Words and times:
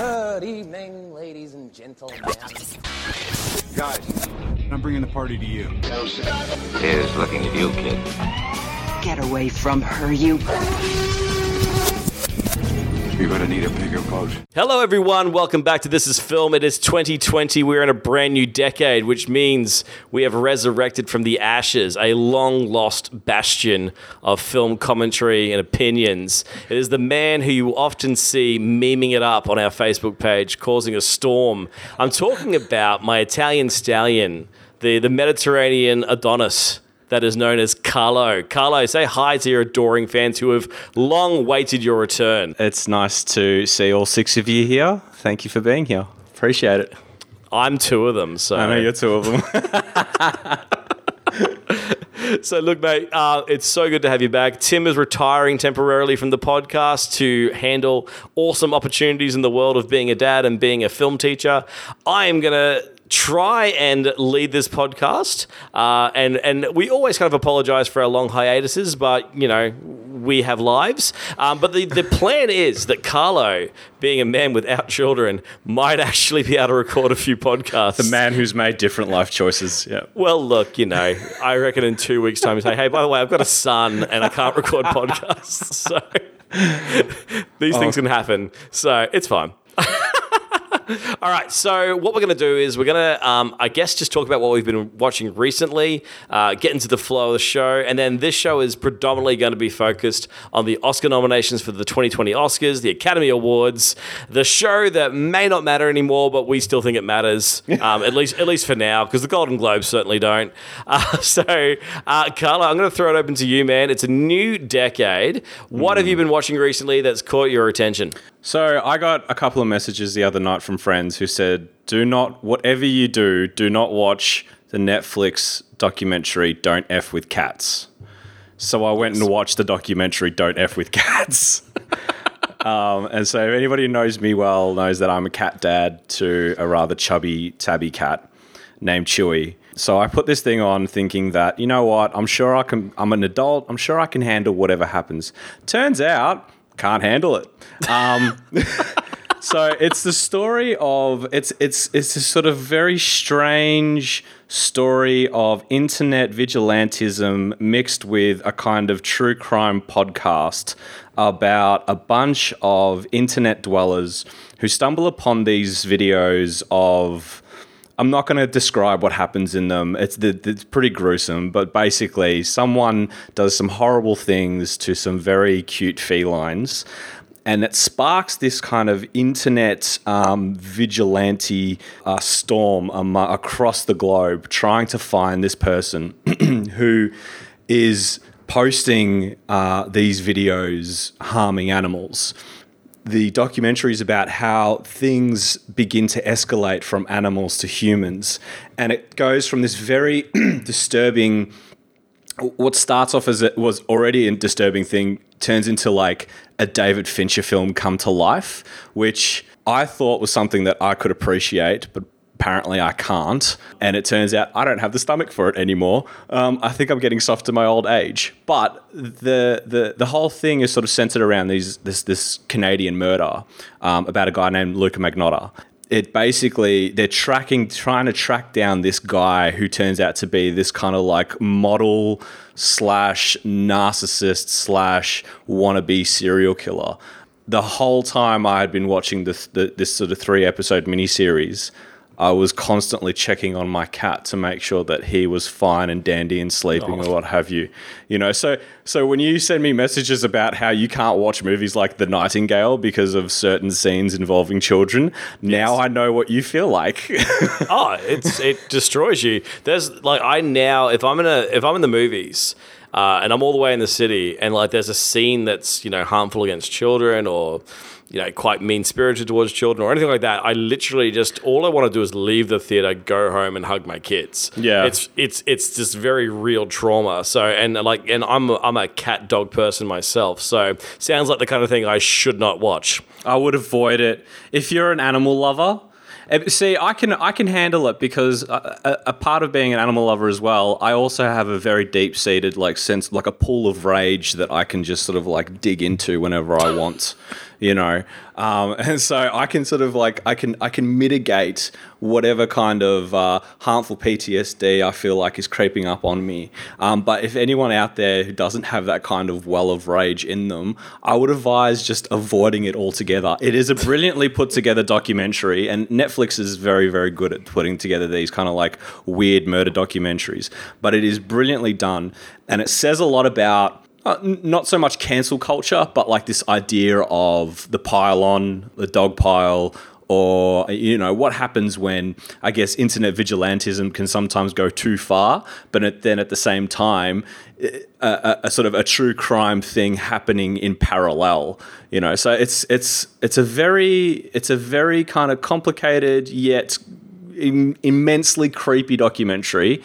Good 0.00 0.44
evening, 0.44 1.12
ladies 1.12 1.52
and 1.52 1.70
gentlemen. 1.74 2.18
Guys, 3.76 4.28
I'm 4.72 4.80
bringing 4.80 5.02
the 5.02 5.06
party 5.06 5.36
to 5.36 5.44
you. 5.44 5.64
Here's 6.78 7.14
looking 7.18 7.44
at 7.44 7.54
you, 7.54 7.68
kid. 7.72 8.02
Get 9.04 9.22
away 9.22 9.50
from 9.50 9.82
her, 9.82 10.10
you. 10.10 10.38
You're 13.20 13.28
gonna 13.28 13.46
need 13.46 13.64
a 13.64 13.70
bigger 13.70 14.00
boat. 14.00 14.30
Hello, 14.54 14.80
everyone. 14.80 15.32
Welcome 15.32 15.60
back 15.60 15.82
to 15.82 15.90
This 15.90 16.06
Is 16.06 16.18
Film. 16.18 16.54
It 16.54 16.64
is 16.64 16.78
2020. 16.78 17.62
We're 17.62 17.82
in 17.82 17.90
a 17.90 17.94
brand 17.94 18.32
new 18.32 18.46
decade, 18.46 19.04
which 19.04 19.28
means 19.28 19.84
we 20.10 20.22
have 20.22 20.32
resurrected 20.32 21.10
from 21.10 21.24
the 21.24 21.38
ashes 21.38 21.98
a 21.98 22.14
long 22.14 22.72
lost 22.72 23.26
bastion 23.26 23.92
of 24.22 24.40
film 24.40 24.78
commentary 24.78 25.52
and 25.52 25.60
opinions. 25.60 26.46
It 26.70 26.78
is 26.78 26.88
the 26.88 26.96
man 26.96 27.42
who 27.42 27.50
you 27.52 27.76
often 27.76 28.16
see 28.16 28.58
memeing 28.58 29.14
it 29.14 29.22
up 29.22 29.50
on 29.50 29.58
our 29.58 29.68
Facebook 29.68 30.18
page, 30.18 30.58
causing 30.58 30.96
a 30.96 31.02
storm. 31.02 31.68
I'm 31.98 32.08
talking 32.08 32.56
about 32.56 33.04
my 33.04 33.18
Italian 33.18 33.68
stallion, 33.68 34.48
the, 34.78 34.98
the 34.98 35.10
Mediterranean 35.10 36.06
Adonis 36.08 36.80
that 37.10 37.22
is 37.22 37.36
known 37.36 37.58
as 37.58 37.74
Carlo. 37.74 38.42
Carlo, 38.42 38.86
say 38.86 39.04
hi 39.04 39.36
to 39.38 39.50
your 39.50 39.60
adoring 39.60 40.06
fans 40.06 40.38
who 40.38 40.50
have 40.50 40.68
long 40.96 41.44
waited 41.44 41.84
your 41.84 41.98
return. 41.98 42.54
It's 42.58 42.88
nice 42.88 43.22
to 43.24 43.66
see 43.66 43.92
all 43.92 44.06
six 44.06 44.36
of 44.36 44.48
you 44.48 44.66
here. 44.66 45.02
Thank 45.12 45.44
you 45.44 45.50
for 45.50 45.60
being 45.60 45.86
here. 45.86 46.06
Appreciate 46.34 46.80
it. 46.80 46.94
I'm 47.52 47.78
two 47.78 48.08
of 48.08 48.14
them, 48.14 48.38
so 48.38 48.56
I 48.56 48.66
know 48.66 48.76
you're 48.76 48.92
two 48.92 49.14
of 49.14 49.26
them. 49.26 49.42
So, 52.42 52.60
look, 52.60 52.80
mate, 52.80 53.08
uh, 53.12 53.42
it's 53.48 53.66
so 53.66 53.90
good 53.90 54.02
to 54.02 54.10
have 54.10 54.22
you 54.22 54.28
back. 54.28 54.60
Tim 54.60 54.86
is 54.86 54.96
retiring 54.96 55.58
temporarily 55.58 56.14
from 56.14 56.30
the 56.30 56.38
podcast 56.38 57.14
to 57.14 57.50
handle 57.54 58.08
awesome 58.36 58.72
opportunities 58.72 59.34
in 59.34 59.42
the 59.42 59.50
world 59.50 59.76
of 59.76 59.88
being 59.88 60.10
a 60.10 60.14
dad 60.14 60.44
and 60.44 60.60
being 60.60 60.84
a 60.84 60.88
film 60.88 61.18
teacher. 61.18 61.64
I 62.06 62.26
am 62.26 62.40
going 62.40 62.52
to 62.52 62.88
try 63.10 63.66
and 63.66 64.12
lead 64.16 64.52
this 64.52 64.68
podcast. 64.68 65.46
Uh, 65.74 66.10
and, 66.14 66.38
and 66.38 66.66
we 66.74 66.88
always 66.88 67.18
kind 67.18 67.26
of 67.26 67.34
apologize 67.34 67.88
for 67.88 68.00
our 68.00 68.08
long 68.08 68.30
hiatuses, 68.30 68.96
but, 68.96 69.36
you 69.36 69.48
know, 69.48 69.74
we 70.20 70.42
have 70.42 70.60
lives. 70.60 71.12
Um, 71.36 71.58
but 71.58 71.72
the, 71.72 71.84
the 71.84 72.04
plan 72.04 72.50
is 72.50 72.86
that 72.86 73.02
Carlo, 73.02 73.68
being 73.98 74.20
a 74.20 74.24
man 74.24 74.52
without 74.52 74.88
children, 74.88 75.42
might 75.64 75.98
actually 76.00 76.44
be 76.44 76.56
able 76.56 76.68
to 76.68 76.74
record 76.74 77.10
a 77.12 77.16
few 77.16 77.36
podcasts. 77.36 77.96
the 77.96 78.10
man 78.10 78.32
who's 78.32 78.54
made 78.54 78.78
different 78.78 79.10
life 79.10 79.30
choices. 79.30 79.86
Yeah. 79.90 80.04
Well, 80.14 80.42
look, 80.42 80.78
you 80.78 80.86
know, 80.86 81.16
I 81.42 81.56
reckon 81.56 81.84
in 81.84 81.96
two 81.96 82.22
weeks' 82.22 82.40
time, 82.40 82.56
you 82.56 82.62
say, 82.62 82.76
hey, 82.76 82.88
by 82.88 83.02
the 83.02 83.08
way, 83.08 83.20
I've 83.20 83.30
got 83.30 83.40
a 83.40 83.46
son 83.46 84.04
and 84.04 84.22
I 84.24 84.28
can't 84.28 84.56
record 84.56 84.84
podcasts. 84.86 85.74
So 85.74 86.00
these 87.58 87.76
things 87.76 87.96
can 87.96 88.06
happen. 88.06 88.52
So 88.70 89.08
it's 89.12 89.26
fine. 89.26 89.52
All 91.22 91.30
right, 91.30 91.52
so 91.52 91.96
what 91.96 92.14
we're 92.14 92.20
going 92.20 92.30
to 92.30 92.34
do 92.34 92.56
is 92.56 92.76
we're 92.76 92.84
going 92.84 93.16
to, 93.16 93.28
um, 93.28 93.54
I 93.60 93.68
guess, 93.68 93.94
just 93.94 94.10
talk 94.10 94.26
about 94.26 94.40
what 94.40 94.50
we've 94.50 94.64
been 94.64 94.96
watching 94.98 95.32
recently, 95.34 96.02
uh, 96.30 96.54
get 96.54 96.72
into 96.72 96.88
the 96.88 96.98
flow 96.98 97.28
of 97.28 97.32
the 97.34 97.38
show, 97.38 97.80
and 97.86 97.98
then 97.98 98.18
this 98.18 98.34
show 98.34 98.60
is 98.60 98.74
predominantly 98.74 99.36
going 99.36 99.52
to 99.52 99.58
be 99.58 99.68
focused 99.68 100.26
on 100.52 100.64
the 100.64 100.78
Oscar 100.82 101.08
nominations 101.08 101.62
for 101.62 101.70
the 101.70 101.84
2020 101.84 102.32
Oscars, 102.32 102.82
the 102.82 102.90
Academy 102.90 103.28
Awards, 103.28 103.94
the 104.28 104.42
show 104.42 104.90
that 104.90 105.14
may 105.14 105.48
not 105.48 105.62
matter 105.62 105.88
anymore, 105.88 106.30
but 106.30 106.48
we 106.48 106.58
still 106.58 106.82
think 106.82 106.96
it 106.96 107.04
matters, 107.04 107.62
um, 107.80 108.02
at 108.02 108.14
least 108.14 108.38
at 108.38 108.48
least 108.48 108.66
for 108.66 108.74
now, 108.74 109.04
because 109.04 109.22
the 109.22 109.28
Golden 109.28 109.56
Globes 109.56 109.86
certainly 109.86 110.18
don't. 110.18 110.52
Uh, 110.86 111.16
so, 111.20 111.74
uh, 112.06 112.30
Carlo, 112.30 112.66
I'm 112.66 112.76
going 112.76 112.90
to 112.90 112.96
throw 112.96 113.14
it 113.14 113.18
open 113.18 113.34
to 113.36 113.46
you, 113.46 113.64
man. 113.64 113.90
It's 113.90 114.04
a 114.04 114.08
new 114.08 114.58
decade. 114.58 115.42
What 115.68 115.98
have 115.98 116.08
you 116.08 116.16
been 116.16 116.30
watching 116.30 116.56
recently 116.56 117.00
that's 117.00 117.22
caught 117.22 117.50
your 117.50 117.68
attention? 117.68 118.12
So 118.42 118.80
I 118.84 118.96
got 118.96 119.24
a 119.28 119.34
couple 119.34 119.60
of 119.60 119.68
messages 119.68 120.14
the 120.14 120.24
other 120.24 120.40
night 120.40 120.62
from 120.62 120.78
friends 120.78 121.18
who 121.18 121.26
said, 121.26 121.68
"Do 121.86 122.04
not, 122.04 122.42
whatever 122.42 122.84
you 122.84 123.06
do, 123.06 123.46
do 123.46 123.68
not 123.68 123.92
watch 123.92 124.46
the 124.70 124.78
Netflix 124.78 125.62
documentary 125.76 126.54
Don't 126.54 126.86
F 126.88 127.12
with 127.12 127.28
Cats." 127.28 127.88
So 128.56 128.84
I 128.84 128.92
went 128.92 129.16
and 129.16 129.28
watched 129.28 129.56
the 129.56 129.64
documentary 129.64 130.30
Don't 130.30 130.58
F 130.58 130.76
with 130.76 130.90
Cats. 130.90 131.62
um, 132.60 133.06
and 133.06 133.28
so 133.28 133.46
if 133.46 133.54
anybody 133.54 133.82
who 133.82 133.88
knows 133.88 134.20
me 134.20 134.32
well 134.32 134.74
knows 134.74 134.98
that 135.00 135.10
I'm 135.10 135.26
a 135.26 135.30
cat 135.30 135.60
dad 135.60 136.06
to 136.10 136.54
a 136.58 136.66
rather 136.66 136.94
chubby 136.94 137.52
tabby 137.52 137.90
cat 137.90 138.30
named 138.80 139.06
Chewy. 139.06 139.56
So 139.76 139.98
I 139.98 140.08
put 140.08 140.26
this 140.26 140.40
thing 140.40 140.60
on 140.60 140.86
thinking 140.86 141.30
that, 141.32 141.58
you 141.58 141.66
know 141.66 141.84
what, 141.84 142.10
I'm 142.14 142.26
sure 142.26 142.56
I 142.56 142.62
can 142.62 142.92
I'm 142.96 143.12
an 143.12 143.22
adult, 143.22 143.66
I'm 143.68 143.76
sure 143.76 144.00
I 144.00 144.06
can 144.06 144.22
handle 144.22 144.54
whatever 144.54 144.86
happens. 144.86 145.32
Turns 145.66 146.00
out, 146.00 146.50
can't 146.80 147.02
handle 147.02 147.36
it. 147.36 147.46
Um, 147.88 148.38
so 149.40 149.76
it's 149.78 150.02
the 150.02 150.14
story 150.14 150.76
of 150.80 151.26
it's 151.30 151.52
it's 151.60 151.90
it's 151.92 152.16
a 152.16 152.20
sort 152.20 152.46
of 152.46 152.56
very 152.56 152.98
strange 152.98 154.24
story 154.48 155.28
of 155.28 155.62
internet 155.68 156.30
vigilantism 156.30 157.60
mixed 157.60 158.04
with 158.04 158.40
a 158.46 158.52
kind 158.52 158.90
of 158.90 159.02
true 159.02 159.34
crime 159.34 159.82
podcast 159.82 160.74
about 161.18 161.84
a 161.86 161.94
bunch 161.94 162.54
of 162.62 163.06
internet 163.12 163.62
dwellers 163.62 164.24
who 164.60 164.68
stumble 164.68 165.06
upon 165.06 165.44
these 165.44 165.84
videos 165.84 166.62
of 166.70 167.42
I'm 168.00 168.08
not 168.08 168.24
going 168.24 168.38
to 168.38 168.46
describe 168.46 169.02
what 169.02 169.12
happens 169.12 169.54
in 169.54 169.68
them. 169.68 169.94
It's 169.94 170.16
it's 170.16 170.64
pretty 170.64 170.88
gruesome, 170.88 171.50
but 171.50 171.74
basically, 171.74 172.42
someone 172.42 173.10
does 173.34 173.54
some 173.54 173.68
horrible 173.68 174.16
things 174.16 174.78
to 174.78 174.94
some 174.94 175.18
very 175.18 175.62
cute 175.62 176.00
felines, 176.00 176.86
and 177.44 177.62
it 177.62 177.74
sparks 177.74 178.36
this 178.36 178.58
kind 178.58 178.88
of 178.88 179.04
internet 179.12 179.98
um, 180.06 180.54
vigilante 180.54 181.78
uh, 182.06 182.18
storm 182.20 182.90
um, 182.92 183.16
across 183.16 183.84
the 183.84 183.92
globe, 183.92 184.48
trying 184.48 184.86
to 184.86 184.98
find 184.98 185.44
this 185.44 185.54
person 185.54 186.14
who 186.76 187.10
is 187.68 188.18
posting 188.46 189.36
uh, 189.50 189.86
these 189.90 190.22
videos 190.22 191.12
harming 191.20 191.70
animals 191.70 192.32
the 193.10 193.30
documentary 193.30 193.92
is 193.92 194.00
about 194.00 194.28
how 194.28 194.76
things 194.84 195.56
begin 195.56 196.06
to 196.08 196.22
escalate 196.22 196.84
from 196.84 197.06
animals 197.08 197.58
to 197.58 197.66
humans. 197.66 198.38
And 198.78 198.92
it 198.92 199.16
goes 199.16 199.46
from 199.46 199.62
this 199.62 199.74
very 199.74 200.22
disturbing, 200.64 201.52
what 202.56 202.74
starts 202.74 203.14
off 203.14 203.28
as 203.28 203.42
it 203.42 203.58
was 203.58 203.80
already 203.82 204.28
a 204.28 204.36
disturbing 204.36 204.84
thing, 204.84 205.18
turns 205.40 205.66
into 205.66 205.90
like 205.90 206.28
a 206.58 206.66
David 206.66 207.08
Fincher 207.08 207.42
film 207.42 207.74
come 207.74 207.98
to 207.98 208.10
life, 208.10 208.62
which 208.94 209.44
I 209.66 209.86
thought 209.86 210.20
was 210.20 210.32
something 210.32 210.64
that 210.64 210.76
I 210.80 210.94
could 210.94 211.10
appreciate, 211.10 211.88
but 211.92 212.04
apparently 212.40 212.80
I 212.80 212.92
can't. 212.92 213.56
And 213.80 213.96
it 213.96 214.04
turns 214.04 214.32
out 214.32 214.48
I 214.54 214.64
don't 214.64 214.78
have 214.78 214.92
the 214.92 214.98
stomach 214.98 215.30
for 215.30 215.48
it 215.50 215.56
anymore. 215.56 216.06
Um, 216.30 216.58
I 216.62 216.70
think 216.70 216.90
I'm 216.90 216.98
getting 216.98 217.20
soft 217.20 217.46
to 217.46 217.52
my 217.52 217.66
old 217.66 217.86
age. 217.86 218.34
But 218.46 218.82
the 218.92 219.62
the 219.66 219.94
the 219.96 220.06
whole 220.06 220.30
thing 220.30 220.62
is 220.62 220.72
sort 220.72 220.84
of 220.84 220.90
centered 220.90 221.22
around 221.22 221.48
these 221.48 221.76
this 221.78 222.02
this 222.02 222.38
Canadian 222.48 222.96
murder 222.96 223.44
um, 223.82 224.06
about 224.06 224.28
a 224.28 224.32
guy 224.32 224.48
named 224.48 224.76
Luka 224.76 224.98
Magnotta. 224.98 225.50
It 225.90 226.12
basically 226.12 226.90
they're 226.90 227.08
tracking, 227.08 227.68
trying 227.68 228.06
to 228.06 228.12
track 228.12 228.52
down 228.52 228.82
this 228.82 228.98
guy 229.00 229.50
who 229.50 229.68
turns 229.68 230.00
out 230.00 230.14
to 230.16 230.26
be 230.26 230.50
this 230.50 230.70
kind 230.70 230.94
of 230.94 231.02
like 231.02 231.40
model 231.40 232.22
slash 232.54 233.36
narcissist 233.44 234.48
slash 234.48 235.24
wannabe 235.48 236.06
serial 236.06 236.54
killer. 236.54 236.96
The 237.48 237.62
whole 237.62 238.04
time 238.04 238.46
I 238.46 238.60
had 238.60 238.70
been 238.70 238.86
watching 238.86 239.24
this 239.24 239.48
the, 239.48 239.74
this 239.76 239.92
sort 239.94 240.12
of 240.12 240.18
three 240.18 240.44
episode 240.44 240.84
miniseries, 240.86 241.72
I 242.20 242.32
was 242.32 242.52
constantly 242.52 243.14
checking 243.14 243.56
on 243.56 243.70
my 243.70 243.86
cat 243.86 244.26
to 244.26 244.36
make 244.36 244.60
sure 244.60 244.84
that 244.84 245.04
he 245.04 245.26
was 245.26 245.48
fine 245.48 245.88
and 245.88 246.04
dandy 246.04 246.38
and 246.38 246.52
sleeping 246.52 247.02
or 247.02 247.10
what 247.10 247.24
have 247.24 247.48
you. 247.48 247.70
You 248.08 248.18
know, 248.18 248.30
so 248.30 248.58
so 248.84 249.06
when 249.06 249.20
you 249.20 249.38
send 249.38 249.62
me 249.62 249.72
messages 249.72 250.22
about 250.22 250.52
how 250.52 250.68
you 250.68 250.86
can't 250.86 251.16
watch 251.16 251.42
movies 251.42 251.74
like 251.74 251.96
The 251.96 252.04
Nightingale 252.04 252.76
because 252.76 253.14
of 253.14 253.32
certain 253.32 253.70
scenes 253.70 254.12
involving 254.12 254.60
children, 254.60 255.12
now 255.40 255.78
I 255.78 255.88
know 255.88 256.12
what 256.12 256.28
you 256.28 256.42
feel 256.42 256.68
like. 256.68 257.06
oh, 257.70 257.96
it's 258.02 258.38
it 258.38 258.68
destroys 258.68 259.22
you. 259.22 259.42
There's 259.64 259.90
like 260.04 260.20
I 260.22 260.42
now 260.42 260.88
if 260.88 261.02
I'm 261.02 261.20
in 261.20 261.26
a 261.26 261.48
if 261.50 261.64
I'm 261.64 261.74
in 261.74 261.80
the 261.80 261.88
movies 261.88 262.54
uh, 262.92 263.20
and 263.22 263.32
I'm 263.32 263.42
all 263.42 263.52
the 263.52 263.58
way 263.58 263.72
in 263.72 263.80
the 263.80 263.86
city 263.86 264.38
and 264.38 264.52
like 264.52 264.72
there's 264.72 264.90
a 264.90 264.94
scene 264.94 265.46
that's 265.46 265.86
you 265.86 265.90
know 265.90 266.04
harmful 266.04 266.44
against 266.44 266.70
children 266.70 267.26
or 267.26 267.62
you 268.10 268.20
know 268.20 268.30
quite 268.32 268.60
mean 268.60 268.82
spirited 268.82 269.28
towards 269.28 269.52
children 269.52 269.86
or 269.86 269.92
anything 269.92 270.10
like 270.10 270.20
that, 270.20 270.44
I 270.44 270.52
literally 270.52 271.12
just 271.12 271.38
all 271.40 271.64
I 271.64 271.68
want 271.68 271.90
to 271.90 271.96
do 271.96 272.02
is 272.02 272.12
leave 272.12 272.48
the 272.48 272.58
theater, 272.58 272.92
go 272.92 273.30
home 273.30 273.56
and 273.56 273.64
hug 273.64 273.86
my 273.86 274.00
kids. 274.00 274.50
Yeah. 274.56 274.84
it's 274.84 275.08
it's 275.16 275.44
it's 275.46 275.76
just 275.76 275.96
very 275.96 276.28
real 276.28 276.66
trauma. 276.66 277.24
So 277.24 277.46
and 277.46 277.74
like 277.74 278.08
and 278.08 278.24
I'm 278.24 278.50
a, 278.50 278.56
I'm 278.56 278.76
a 278.76 278.88
cat 278.88 279.28
dog 279.28 279.52
person 279.52 279.86
myself, 279.86 280.40
so 280.40 280.76
sounds 280.98 281.28
like 281.28 281.38
the 281.38 281.46
kind 281.46 281.62
of 281.62 281.68
thing 281.68 281.86
I 281.86 281.98
should 281.98 282.40
not 282.40 282.58
watch. 282.58 283.00
I 283.24 283.36
would 283.36 283.54
avoid 283.54 284.00
it. 284.00 284.26
If 284.50 284.72
you're 284.72 284.90
an 284.90 284.98
animal 284.98 285.38
lover, 285.38 285.80
eh, 286.30 286.48
see, 286.48 286.76
I 286.76 286.94
can 286.94 287.12
I 287.12 287.30
can 287.30 287.46
handle 287.46 287.86
it 287.86 288.00
because 288.00 288.42
a, 288.42 288.80
a, 288.84 289.10
a 289.10 289.12
part 289.12 289.44
of 289.44 289.52
being 289.52 289.72
an 289.72 289.78
animal 289.78 290.06
lover 290.06 290.26
as 290.26 290.40
well. 290.40 290.78
I 290.80 290.92
also 290.92 291.24
have 291.24 291.46
a 291.46 291.60
very 291.60 291.84
deep 291.84 292.16
seated 292.16 292.56
like 292.56 292.76
sense, 292.76 293.12
like 293.12 293.28
a 293.28 293.32
pool 293.32 293.68
of 293.68 293.84
rage 293.84 294.32
that 294.32 294.50
I 294.50 294.64
can 294.64 294.82
just 294.82 295.04
sort 295.04 295.16
of 295.16 295.28
like 295.28 295.60
dig 295.60 295.80
into 295.80 296.20
whenever 296.20 296.60
I 296.60 296.74
want. 296.74 297.14
You 297.60 297.74
know. 297.74 298.02
Um, 298.34 298.74
and 298.78 299.00
so 299.00 299.30
I 299.32 299.46
can 299.46 299.64
sort 299.64 299.82
of 299.82 299.94
like 299.94 300.20
I 300.26 300.34
can 300.34 300.56
I 300.60 300.68
can 300.68 300.98
mitigate 300.98 301.70
whatever 302.00 302.46
kind 302.46 302.82
of 302.82 303.14
uh, 303.14 303.40
harmful 303.60 303.96
PTSD 303.96 304.82
I 304.82 304.90
feel 304.90 305.16
like 305.16 305.38
is 305.38 305.46
creeping 305.46 305.86
up 305.86 306.04
on 306.04 306.26
me. 306.26 306.50
Um, 306.78 307.02
but 307.02 307.22
if 307.22 307.36
anyone 307.36 307.70
out 307.70 307.96
there 307.96 308.24
who 308.24 308.32
doesn't 308.32 308.64
have 308.64 308.86
that 308.86 309.02
kind 309.02 309.28
of 309.28 309.46
well 309.46 309.70
of 309.70 309.86
rage 309.86 310.24
in 310.24 310.48
them, 310.48 310.76
I 311.02 311.14
would 311.14 311.30
advise 311.30 311.82
just 311.82 312.08
avoiding 312.10 312.64
it 312.64 312.74
altogether. 312.74 313.36
It 313.40 313.54
is 313.54 313.68
a 313.68 313.74
brilliantly 313.74 314.30
put 314.30 314.50
together 314.50 314.82
documentary, 314.82 315.68
and 315.68 315.86
Netflix 315.88 316.38
is 316.38 316.56
very 316.56 316.88
very 316.88 317.10
good 317.10 317.32
at 317.32 317.44
putting 317.44 317.78
together 317.78 318.08
these 318.08 318.30
kind 318.30 318.48
of 318.48 318.54
like 318.54 318.78
weird 319.06 319.46
murder 319.46 319.70
documentaries. 319.70 320.50
But 320.80 320.94
it 320.94 321.04
is 321.04 321.18
brilliantly 321.18 321.74
done, 321.74 322.14
and 322.48 322.62
it 322.62 322.70
says 322.70 322.98
a 322.98 323.04
lot 323.04 323.26
about 323.26 323.84
uh, 324.04 324.16
n- 324.22 324.40
not 324.42 324.66
so 324.66 324.78
much 324.78 324.98
cancel 324.98 325.38
culture, 325.38 325.88
but 325.94 326.08
like 326.08 326.26
this 326.26 326.42
idea 326.48 327.00
of 327.00 327.70
the 327.70 327.78
pile 327.78 328.22
on, 328.22 328.70
the 328.76 328.86
dog 328.86 329.16
pile, 329.16 329.74
or 330.08 330.68
you 330.70 330.98
know 330.98 331.14
what 331.14 331.32
happens 331.34 331.78
when 331.78 332.16
I 332.42 332.50
guess 332.50 332.74
internet 332.74 333.14
vigilantism 333.14 333.94
can 333.94 334.08
sometimes 334.08 334.52
go 334.52 334.68
too 334.68 334.98
far, 334.98 335.44
but 335.70 336.02
then 336.02 336.18
at 336.18 336.30
the 336.30 336.36
same 336.36 336.66
time, 336.66 337.24
a, 337.62 337.84
a, 338.00 338.40
a 338.44 338.50
sort 338.50 338.66
of 338.66 338.74
a 338.74 338.82
true 338.82 339.14
crime 339.14 339.62
thing 339.62 339.94
happening 339.94 340.56
in 340.56 340.74
parallel. 340.74 341.60
You 341.92 342.00
know, 342.00 342.16
so 342.16 342.32
it's 342.32 342.66
it's 342.68 343.06
it's 343.22 343.38
a 343.38 343.44
very 343.44 344.30
it's 344.34 344.50
a 344.50 344.56
very 344.56 345.04
kind 345.04 345.30
of 345.30 345.42
complicated 345.42 346.28
yet 346.28 346.76
im- 347.36 347.76
immensely 347.84 348.48
creepy 348.48 348.96
documentary 348.96 349.80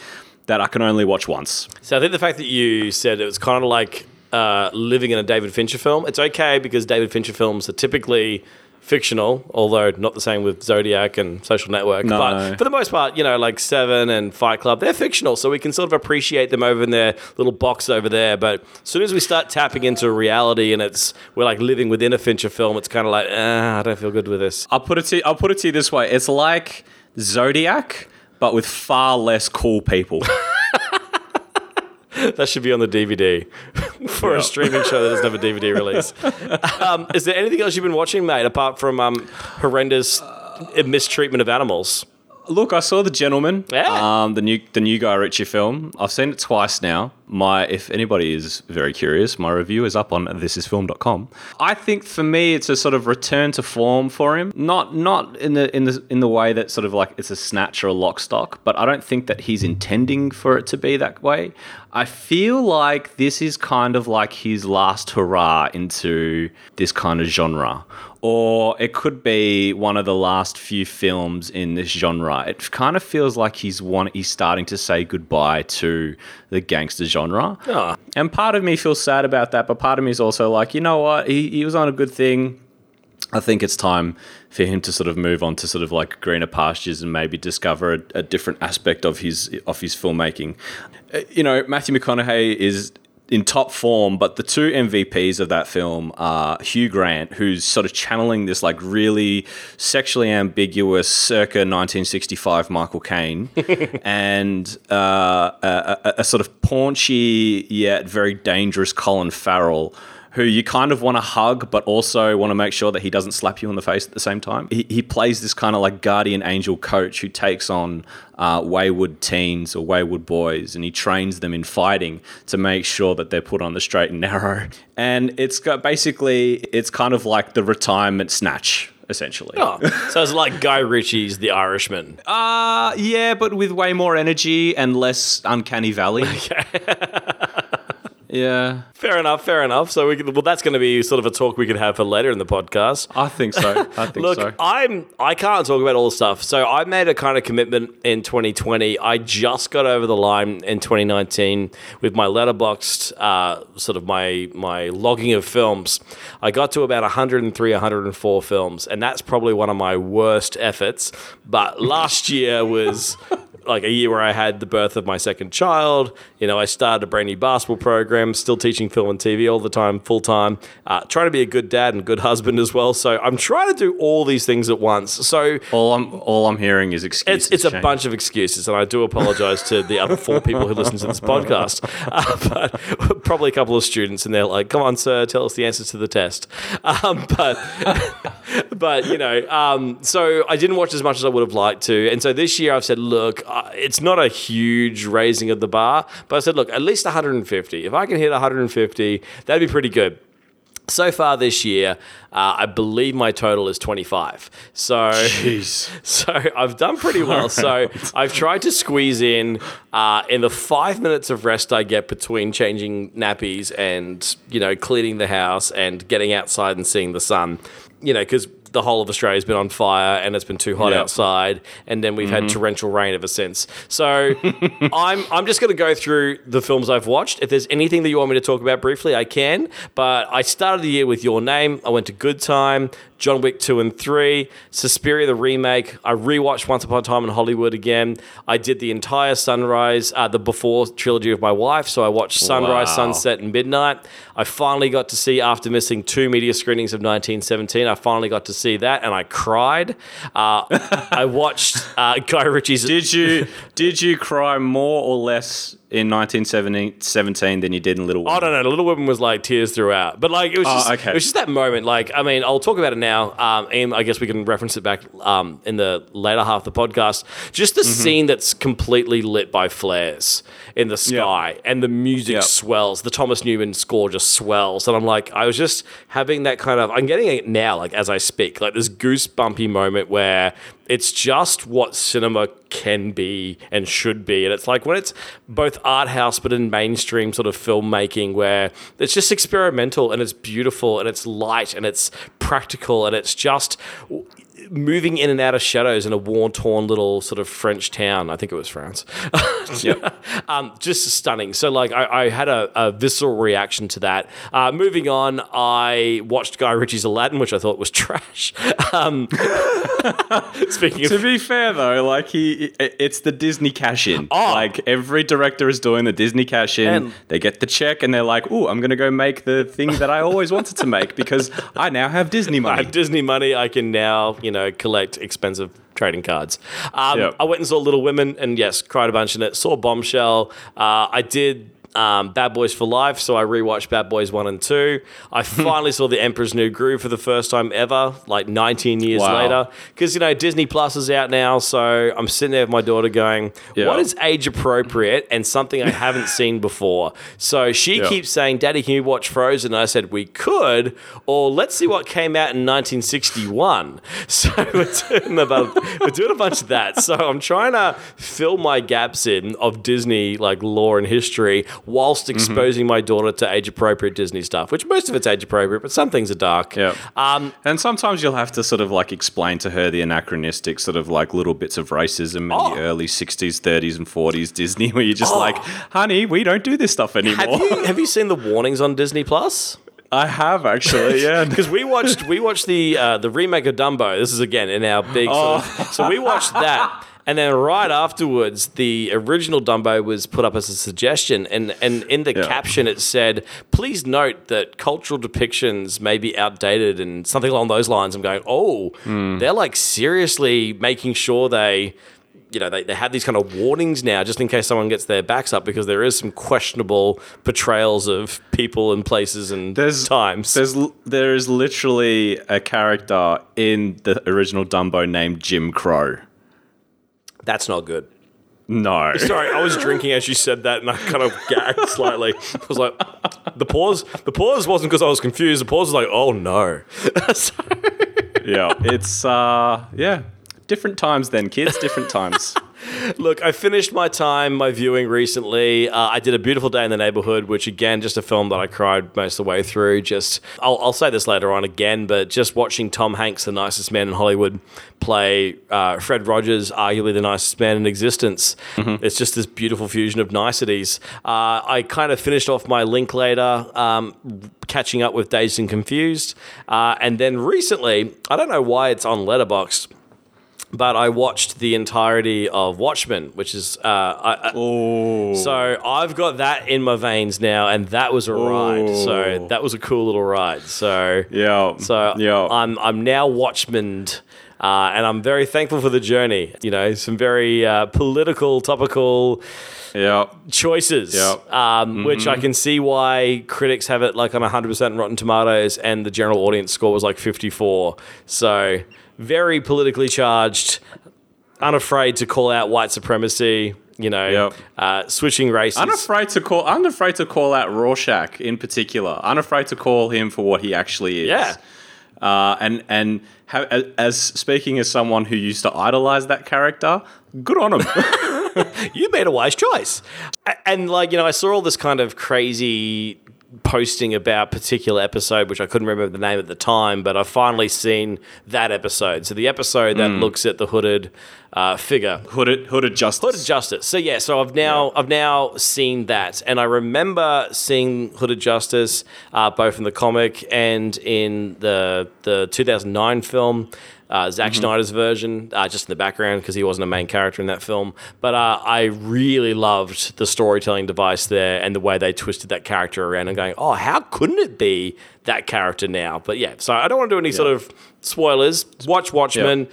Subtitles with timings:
[0.47, 1.67] that I can only watch once.
[1.81, 5.11] So I think the fact that you said it was kind of like uh, living
[5.11, 8.43] in a David Fincher film, it's okay because David Fincher films are typically
[8.85, 12.05] fictional, although not the same with Zodiac and Social Network.
[12.05, 12.19] No.
[12.19, 15.49] But for the most part, you know, like Seven and Fight Club, they're fictional, so
[15.49, 18.37] we can sort of appreciate them over in their little box over there.
[18.37, 22.13] But as soon as we start tapping into reality and it's we're like living within
[22.13, 24.67] a Fincher film, it's kind of like, ah, I don't feel good with this.
[24.69, 26.85] I'll put it to you, I'll put it to you this way: it's like
[27.17, 28.07] Zodiac,
[28.39, 30.21] but with far less cool people.
[32.37, 33.45] That should be on the DVD
[34.09, 36.13] for a streaming show that doesn't have a DVD release.
[36.81, 39.27] um, is there anything else you've been watching, mate, apart from um,
[39.59, 40.21] horrendous
[40.85, 42.05] mistreatment of animals?
[42.47, 44.23] Look, I saw The Gentlemen, Yeah.
[44.23, 45.91] um, the new the new Guy Ritchie film.
[45.99, 47.11] I've seen it twice now.
[47.27, 51.29] My, if anybody is very curious, my review is up on thisisfilm.com.
[51.59, 54.51] I think for me, it's a sort of return to form for him.
[54.55, 57.35] Not not in the in the in the way that sort of like it's a
[57.35, 60.77] snatch or a lock stock, but I don't think that he's intending for it to
[60.77, 61.51] be that way.
[61.93, 67.27] I feel like this is kind of like his last hurrah into this kind of
[67.27, 67.85] genre
[68.27, 72.43] or it could be one of the last few films in this genre.
[72.47, 76.15] It kind of feels like he's one he's starting to say goodbye to
[76.49, 77.57] the gangster genre.
[77.67, 77.95] Oh.
[78.15, 80.69] And part of me feels sad about that, but part of me is also like,
[80.75, 81.27] you know what?
[81.27, 82.59] He, he was on a good thing.
[83.33, 84.15] I think it's time
[84.49, 87.37] for him to sort of move on to sort of like greener pastures and maybe
[87.37, 90.55] discover a, a different aspect of his of his filmmaking.
[91.13, 92.91] Uh, You know, Matthew McConaughey is
[93.29, 97.85] in top form, but the two MVPs of that film are Hugh Grant, who's sort
[97.85, 103.49] of channeling this like really sexually ambiguous circa 1965 Michael Caine,
[104.03, 109.93] and uh, a, a, a sort of paunchy yet very dangerous Colin Farrell
[110.35, 113.09] who you kind of want to hug, but also want to make sure that he
[113.09, 114.67] doesn't slap you in the face at the same time.
[114.69, 118.05] He, he plays this kind of like guardian angel coach who takes on
[118.37, 123.15] uh, wayward teens or wayward boys and he trains them in fighting to make sure
[123.15, 124.67] that they're put on the straight and narrow.
[124.97, 128.91] And it's got basically, it's kind of like the retirement snatch.
[129.07, 129.77] Essentially, Oh,
[130.09, 132.17] so it's like Guy Ritchie's The Irishman.
[132.25, 136.23] uh, yeah, but with way more energy and less uncanny valley.
[138.35, 139.91] yeah, Fair enough, fair enough.
[139.91, 141.97] So we could, well, that's going to be sort of a talk we could have
[141.97, 143.07] for later in the podcast.
[143.13, 143.87] I think so.
[143.97, 144.53] I think Look, so.
[144.57, 146.41] I'm I can't talk about all the stuff.
[146.41, 148.97] So I made a kind of commitment in 2020.
[148.97, 154.49] I just got over the line in 2019 with my Letterboxd uh, sort of my
[154.55, 155.99] my logging of films.
[156.41, 161.11] I got to about 103, 104 films, and that's probably one of my worst efforts.
[161.45, 163.17] But last year was.
[163.67, 166.17] Like a year where I had the birth of my second child.
[166.39, 169.59] You know, I started a brand new basketball program, still teaching film and TV all
[169.59, 170.57] the time, full time,
[170.87, 172.93] uh, trying to be a good dad and good husband as well.
[172.93, 175.11] So I'm trying to do all these things at once.
[175.11, 177.51] So all I'm all I'm hearing is excuses.
[177.51, 180.67] it's, it's a bunch of excuses, and I do apologize to the other four people
[180.67, 181.81] who listen to this podcast.
[182.07, 185.53] Uh, but probably a couple of students, and they're like, "Come on, sir, tell us
[185.55, 186.47] the answers to the test."
[186.83, 187.57] Um, but
[188.75, 191.81] but you know, um, so I didn't watch as much as I would have liked
[191.83, 195.61] to, and so this year I've said, "Look, uh, it's not a huge raising of
[195.61, 197.85] the bar, but I said, look, at least 150.
[197.85, 200.19] If I can hit 150, that'd be pretty good."
[200.87, 201.97] So far this year,
[202.31, 204.51] uh, I believe my total is 25.
[204.73, 205.89] So, Jeez.
[206.05, 207.49] so I've done pretty well.
[207.49, 209.59] So I've tried to squeeze in
[209.93, 214.75] uh, in the five minutes of rest I get between changing nappies and you know
[214.75, 217.57] cleaning the house and getting outside and seeing the sun.
[218.01, 220.93] You know, because the whole of Australia's been on fire and it's been too hot
[220.93, 222.59] outside, and then we've had mm-hmm.
[222.59, 223.65] torrential rain ever since.
[223.87, 224.35] So
[224.93, 227.41] I'm I'm just going to go through the films I've watched.
[227.41, 229.69] If there's anything that you want me to talk about briefly, I can.
[229.95, 231.81] But I started the year with Your Name.
[231.85, 235.97] I went to Good Time, John Wick two and three, Suspiria the remake.
[236.03, 238.17] I rewatched Once Upon a Time in Hollywood again.
[238.47, 241.87] I did the entire Sunrise, uh, the before trilogy of my wife.
[241.87, 242.95] So I watched Sunrise, Wow.
[242.95, 244.05] Sunset, and Midnight.
[244.35, 247.87] I finally got to see after missing two media screenings of 1917.
[247.87, 249.95] I finally got to see that, and I cried.
[250.35, 250.63] Uh,
[251.11, 252.83] I watched uh, Guy Ritchie's.
[252.83, 258.23] Did you did you cry more or less in 1917 than you did in Little
[258.23, 258.41] Women?
[258.41, 261.11] no, no, Little Women was like tears throughout, but like it was Oh, just, okay.
[261.11, 261.85] it was just that moment.
[261.85, 263.31] Like, I mean, I'll talk about it now.
[263.37, 266.73] Um, and I guess we can reference it back um, in the later half of
[266.73, 267.23] the podcast.
[267.51, 267.91] Just the Mm-hmm.
[268.03, 270.41] scene that's completely lit by flares
[270.75, 272.43] in the sky, and the music Yep.
[272.43, 273.01] swells.
[273.03, 276.79] The Thomas Newman score just swells, and I'm like, I was just having that kind
[276.79, 276.89] of.
[276.91, 280.53] I'm getting it now, like as I speak, like this goosebumpy moment where
[280.87, 284.45] it's just what cinema can be and should be.
[284.45, 285.13] And it's like when it's
[285.47, 290.33] both art house but in mainstream sort of filmmaking where it's just experimental and it's
[290.33, 293.79] beautiful and it's light and it's practical and it's just
[294.69, 298.29] moving in and out of shadows in a war torn little sort of French town.
[298.29, 299.05] I think it was France.
[300.47, 301.53] um, just stunning.
[301.53, 304.29] So, like, I, I had a, a visceral reaction to that.
[304.53, 308.53] Uh, moving on, I watched Guy Ritchie's Aladdin, which I thought was trash.
[308.93, 309.27] Um,
[310.69, 314.27] speaking of To be fair though, like he, it's the Disney cash in.
[314.31, 314.53] Oh.
[314.53, 316.87] Like every director is doing the Disney cash in.
[316.87, 319.91] And- they get the check and they're like, "Oh, I'm gonna go make the thing
[319.93, 322.79] that I always wanted to make because I now have Disney money.
[322.79, 323.55] I have Disney money.
[323.55, 326.59] I can now, you know, collect expensive trading cards.
[326.93, 327.35] Um, Yep.
[327.39, 329.55] I went and saw Little Women, and yes, cried a bunch in it.
[329.55, 330.51] Saw Bombshell.
[330.75, 331.69] Uh, I did.
[331.95, 334.99] Um, Bad Boys for Life, so I rewatched Bad Boys 1 and 2.
[335.31, 339.21] I finally saw The Emperor's New Groove for the first time ever, like 19 years
[339.21, 339.35] Wow.
[339.41, 339.67] later.
[339.93, 343.07] Because, you know, Disney Plus is out now, so I'm sitting there with my daughter
[343.09, 343.87] going, Yeah.
[343.87, 347.13] What is age appropriate and something I haven't seen before?
[347.37, 348.09] So she Yeah.
[348.09, 349.73] keeps saying, Daddy, can you watch Frozen?
[349.73, 354.01] And I said, We could, or let's see what came out in 1961.
[354.27, 356.99] So we're doing, about, we're doing a bunch of that.
[357.01, 362.29] So I'm trying to fill my gaps in of Disney, like lore and history, whilst
[362.29, 365.91] exposing my daughter to age appropriate Disney stuff, which most of it's age appropriate, but
[365.91, 366.75] some things are dark.
[366.75, 366.95] Yeah.
[367.15, 370.97] Um, And sometimes you'll have to sort of like explain to her the anachronistic sort
[370.97, 372.75] of like little bits of racism in Oh.
[372.75, 375.57] the early 60s, 30s, and 40s Disney where you're just like,
[375.91, 377.45] honey, we don't do this stuff anymore.
[377.59, 379.77] have you have you seen the warnings on Disney Plus?
[380.11, 381.43] I have actually, yeah.
[381.45, 384.17] because we watched we watched the uh, the remake of Dumbo.
[384.19, 385.27] This is again in our big.
[385.31, 385.59] Oh.
[385.61, 387.03] Sort of, so we watched that.
[387.27, 392.03] And then right afterwards, the original Dumbo was put up as a suggestion, and, and
[392.03, 392.47] in the Yeah.
[392.47, 397.89] caption it said, "Please note that cultural depictions may be outdated and something along those
[397.89, 399.39] lines." I'm going, "Oh, Hmm.
[399.39, 401.95] they're like seriously making sure they."
[402.51, 405.05] You know, they, they have these kind of warnings now just in case someone gets
[405.05, 410.07] their backs up because there is some questionable portrayals of people and places and There's
[410.07, 410.53] times.
[410.53, 410.73] There's
[411.05, 416.17] there is literally a character in the original Dumbo named Jim Crow.
[417.45, 418.07] That's not good.
[418.67, 419.13] No.
[419.17, 422.33] Sorry, I was drinking as you said that, and I kind of gagged slightly.
[422.35, 422.97] I was like,
[423.55, 424.03] the pause.
[424.25, 425.61] The pause wasn't because I was confused.
[425.61, 426.81] The pause was like, oh no.
[427.33, 427.53] So-
[428.43, 430.23] yeah, it's uh yeah,
[430.67, 432.55] different times then, kids, different times.
[433.17, 435.89] look, I finished my time, my viewing recently.
[435.89, 438.59] Uh, I did a beautiful day in the neighborhood, which again, just a film that
[438.59, 440.01] I cried most of the way through.
[440.01, 443.91] Just, I'll, I'll say this later on again, but just watching Tom Hanks, the nicest
[443.91, 444.59] man in Hollywood,
[444.99, 448.55] play uh, Fred Rogers, arguably the nicest man in existence.
[449.01, 450.99] It's just this beautiful fusion of niceties.
[451.23, 454.15] Uh, I kind of finished off my Linklater, um,
[454.67, 456.35] catching up with Dazed and Confused,
[456.67, 459.87] uh, and then recently, I don't know why it's on Letterboxd
[460.75, 466.37] but I watched the entirety of Watchmen, which is uh, I, I, so I've got
[466.37, 468.95] that in my veins now, and that was a ride.
[468.95, 470.61] So that was a cool little ride.
[470.63, 471.77] So Yeah.
[471.77, 472.47] so yeah.
[472.47, 474.21] I'm I'm now Watchmaned.
[474.59, 476.53] Uh, and I'm very thankful for the journey.
[476.61, 479.41] You know, some very uh, political, topical
[479.93, 480.25] yeah.
[480.49, 481.35] choices, Yeah.
[481.49, 486.05] um, which I can see why critics have it like on 100% Rotten Tomatoes, and
[486.05, 487.97] the general audience score was like 54.
[488.25, 488.79] So
[489.19, 490.79] very politically charged,
[491.61, 493.75] unafraid to call out white supremacy.
[493.97, 494.53] You know, Yep.
[494.77, 495.77] uh, switching races.
[495.81, 499.21] Unafraid to call unafraid to call out Rorschach in particular.
[499.23, 501.29] Unafraid to call him for what he actually is.
[501.29, 501.55] Yeah.
[502.21, 503.67] Uh, and and ha-
[503.97, 507.01] as, speaking as someone who used to idolize that character,
[507.43, 507.81] good on him.
[508.93, 510.01] you made a wise choice.
[510.65, 513.19] And like, you know, I saw all this kind of crazy
[513.63, 517.27] posting about particular episode, which I couldn't remember the name at the time, but I've
[517.27, 519.25] finally seen that episode.
[519.25, 521.11] So the episode that looks at the hooded
[521.53, 523.21] uh, figure Hooded, hooded justice.
[523.21, 523.85] Hooded Justice.
[523.85, 529.05] So yeah, so I've now I've now seen that, and I remember seeing Hooded Justice
[529.31, 533.69] uh, both in the comic and in the the 2009 film.
[534.07, 537.41] Uh, Zack Snyder's version, uh, just in the background because he wasn't a main character
[537.41, 537.93] in that film.
[538.21, 542.63] But uh, I really loved the storytelling device there and the way they twisted that
[542.65, 546.19] character around and going, oh, how couldn't it be that character now?
[546.19, 547.69] But yeah, so I don't want to do any sort of
[548.01, 548.67] spoilers.
[548.85, 549.67] Watch Watchmen,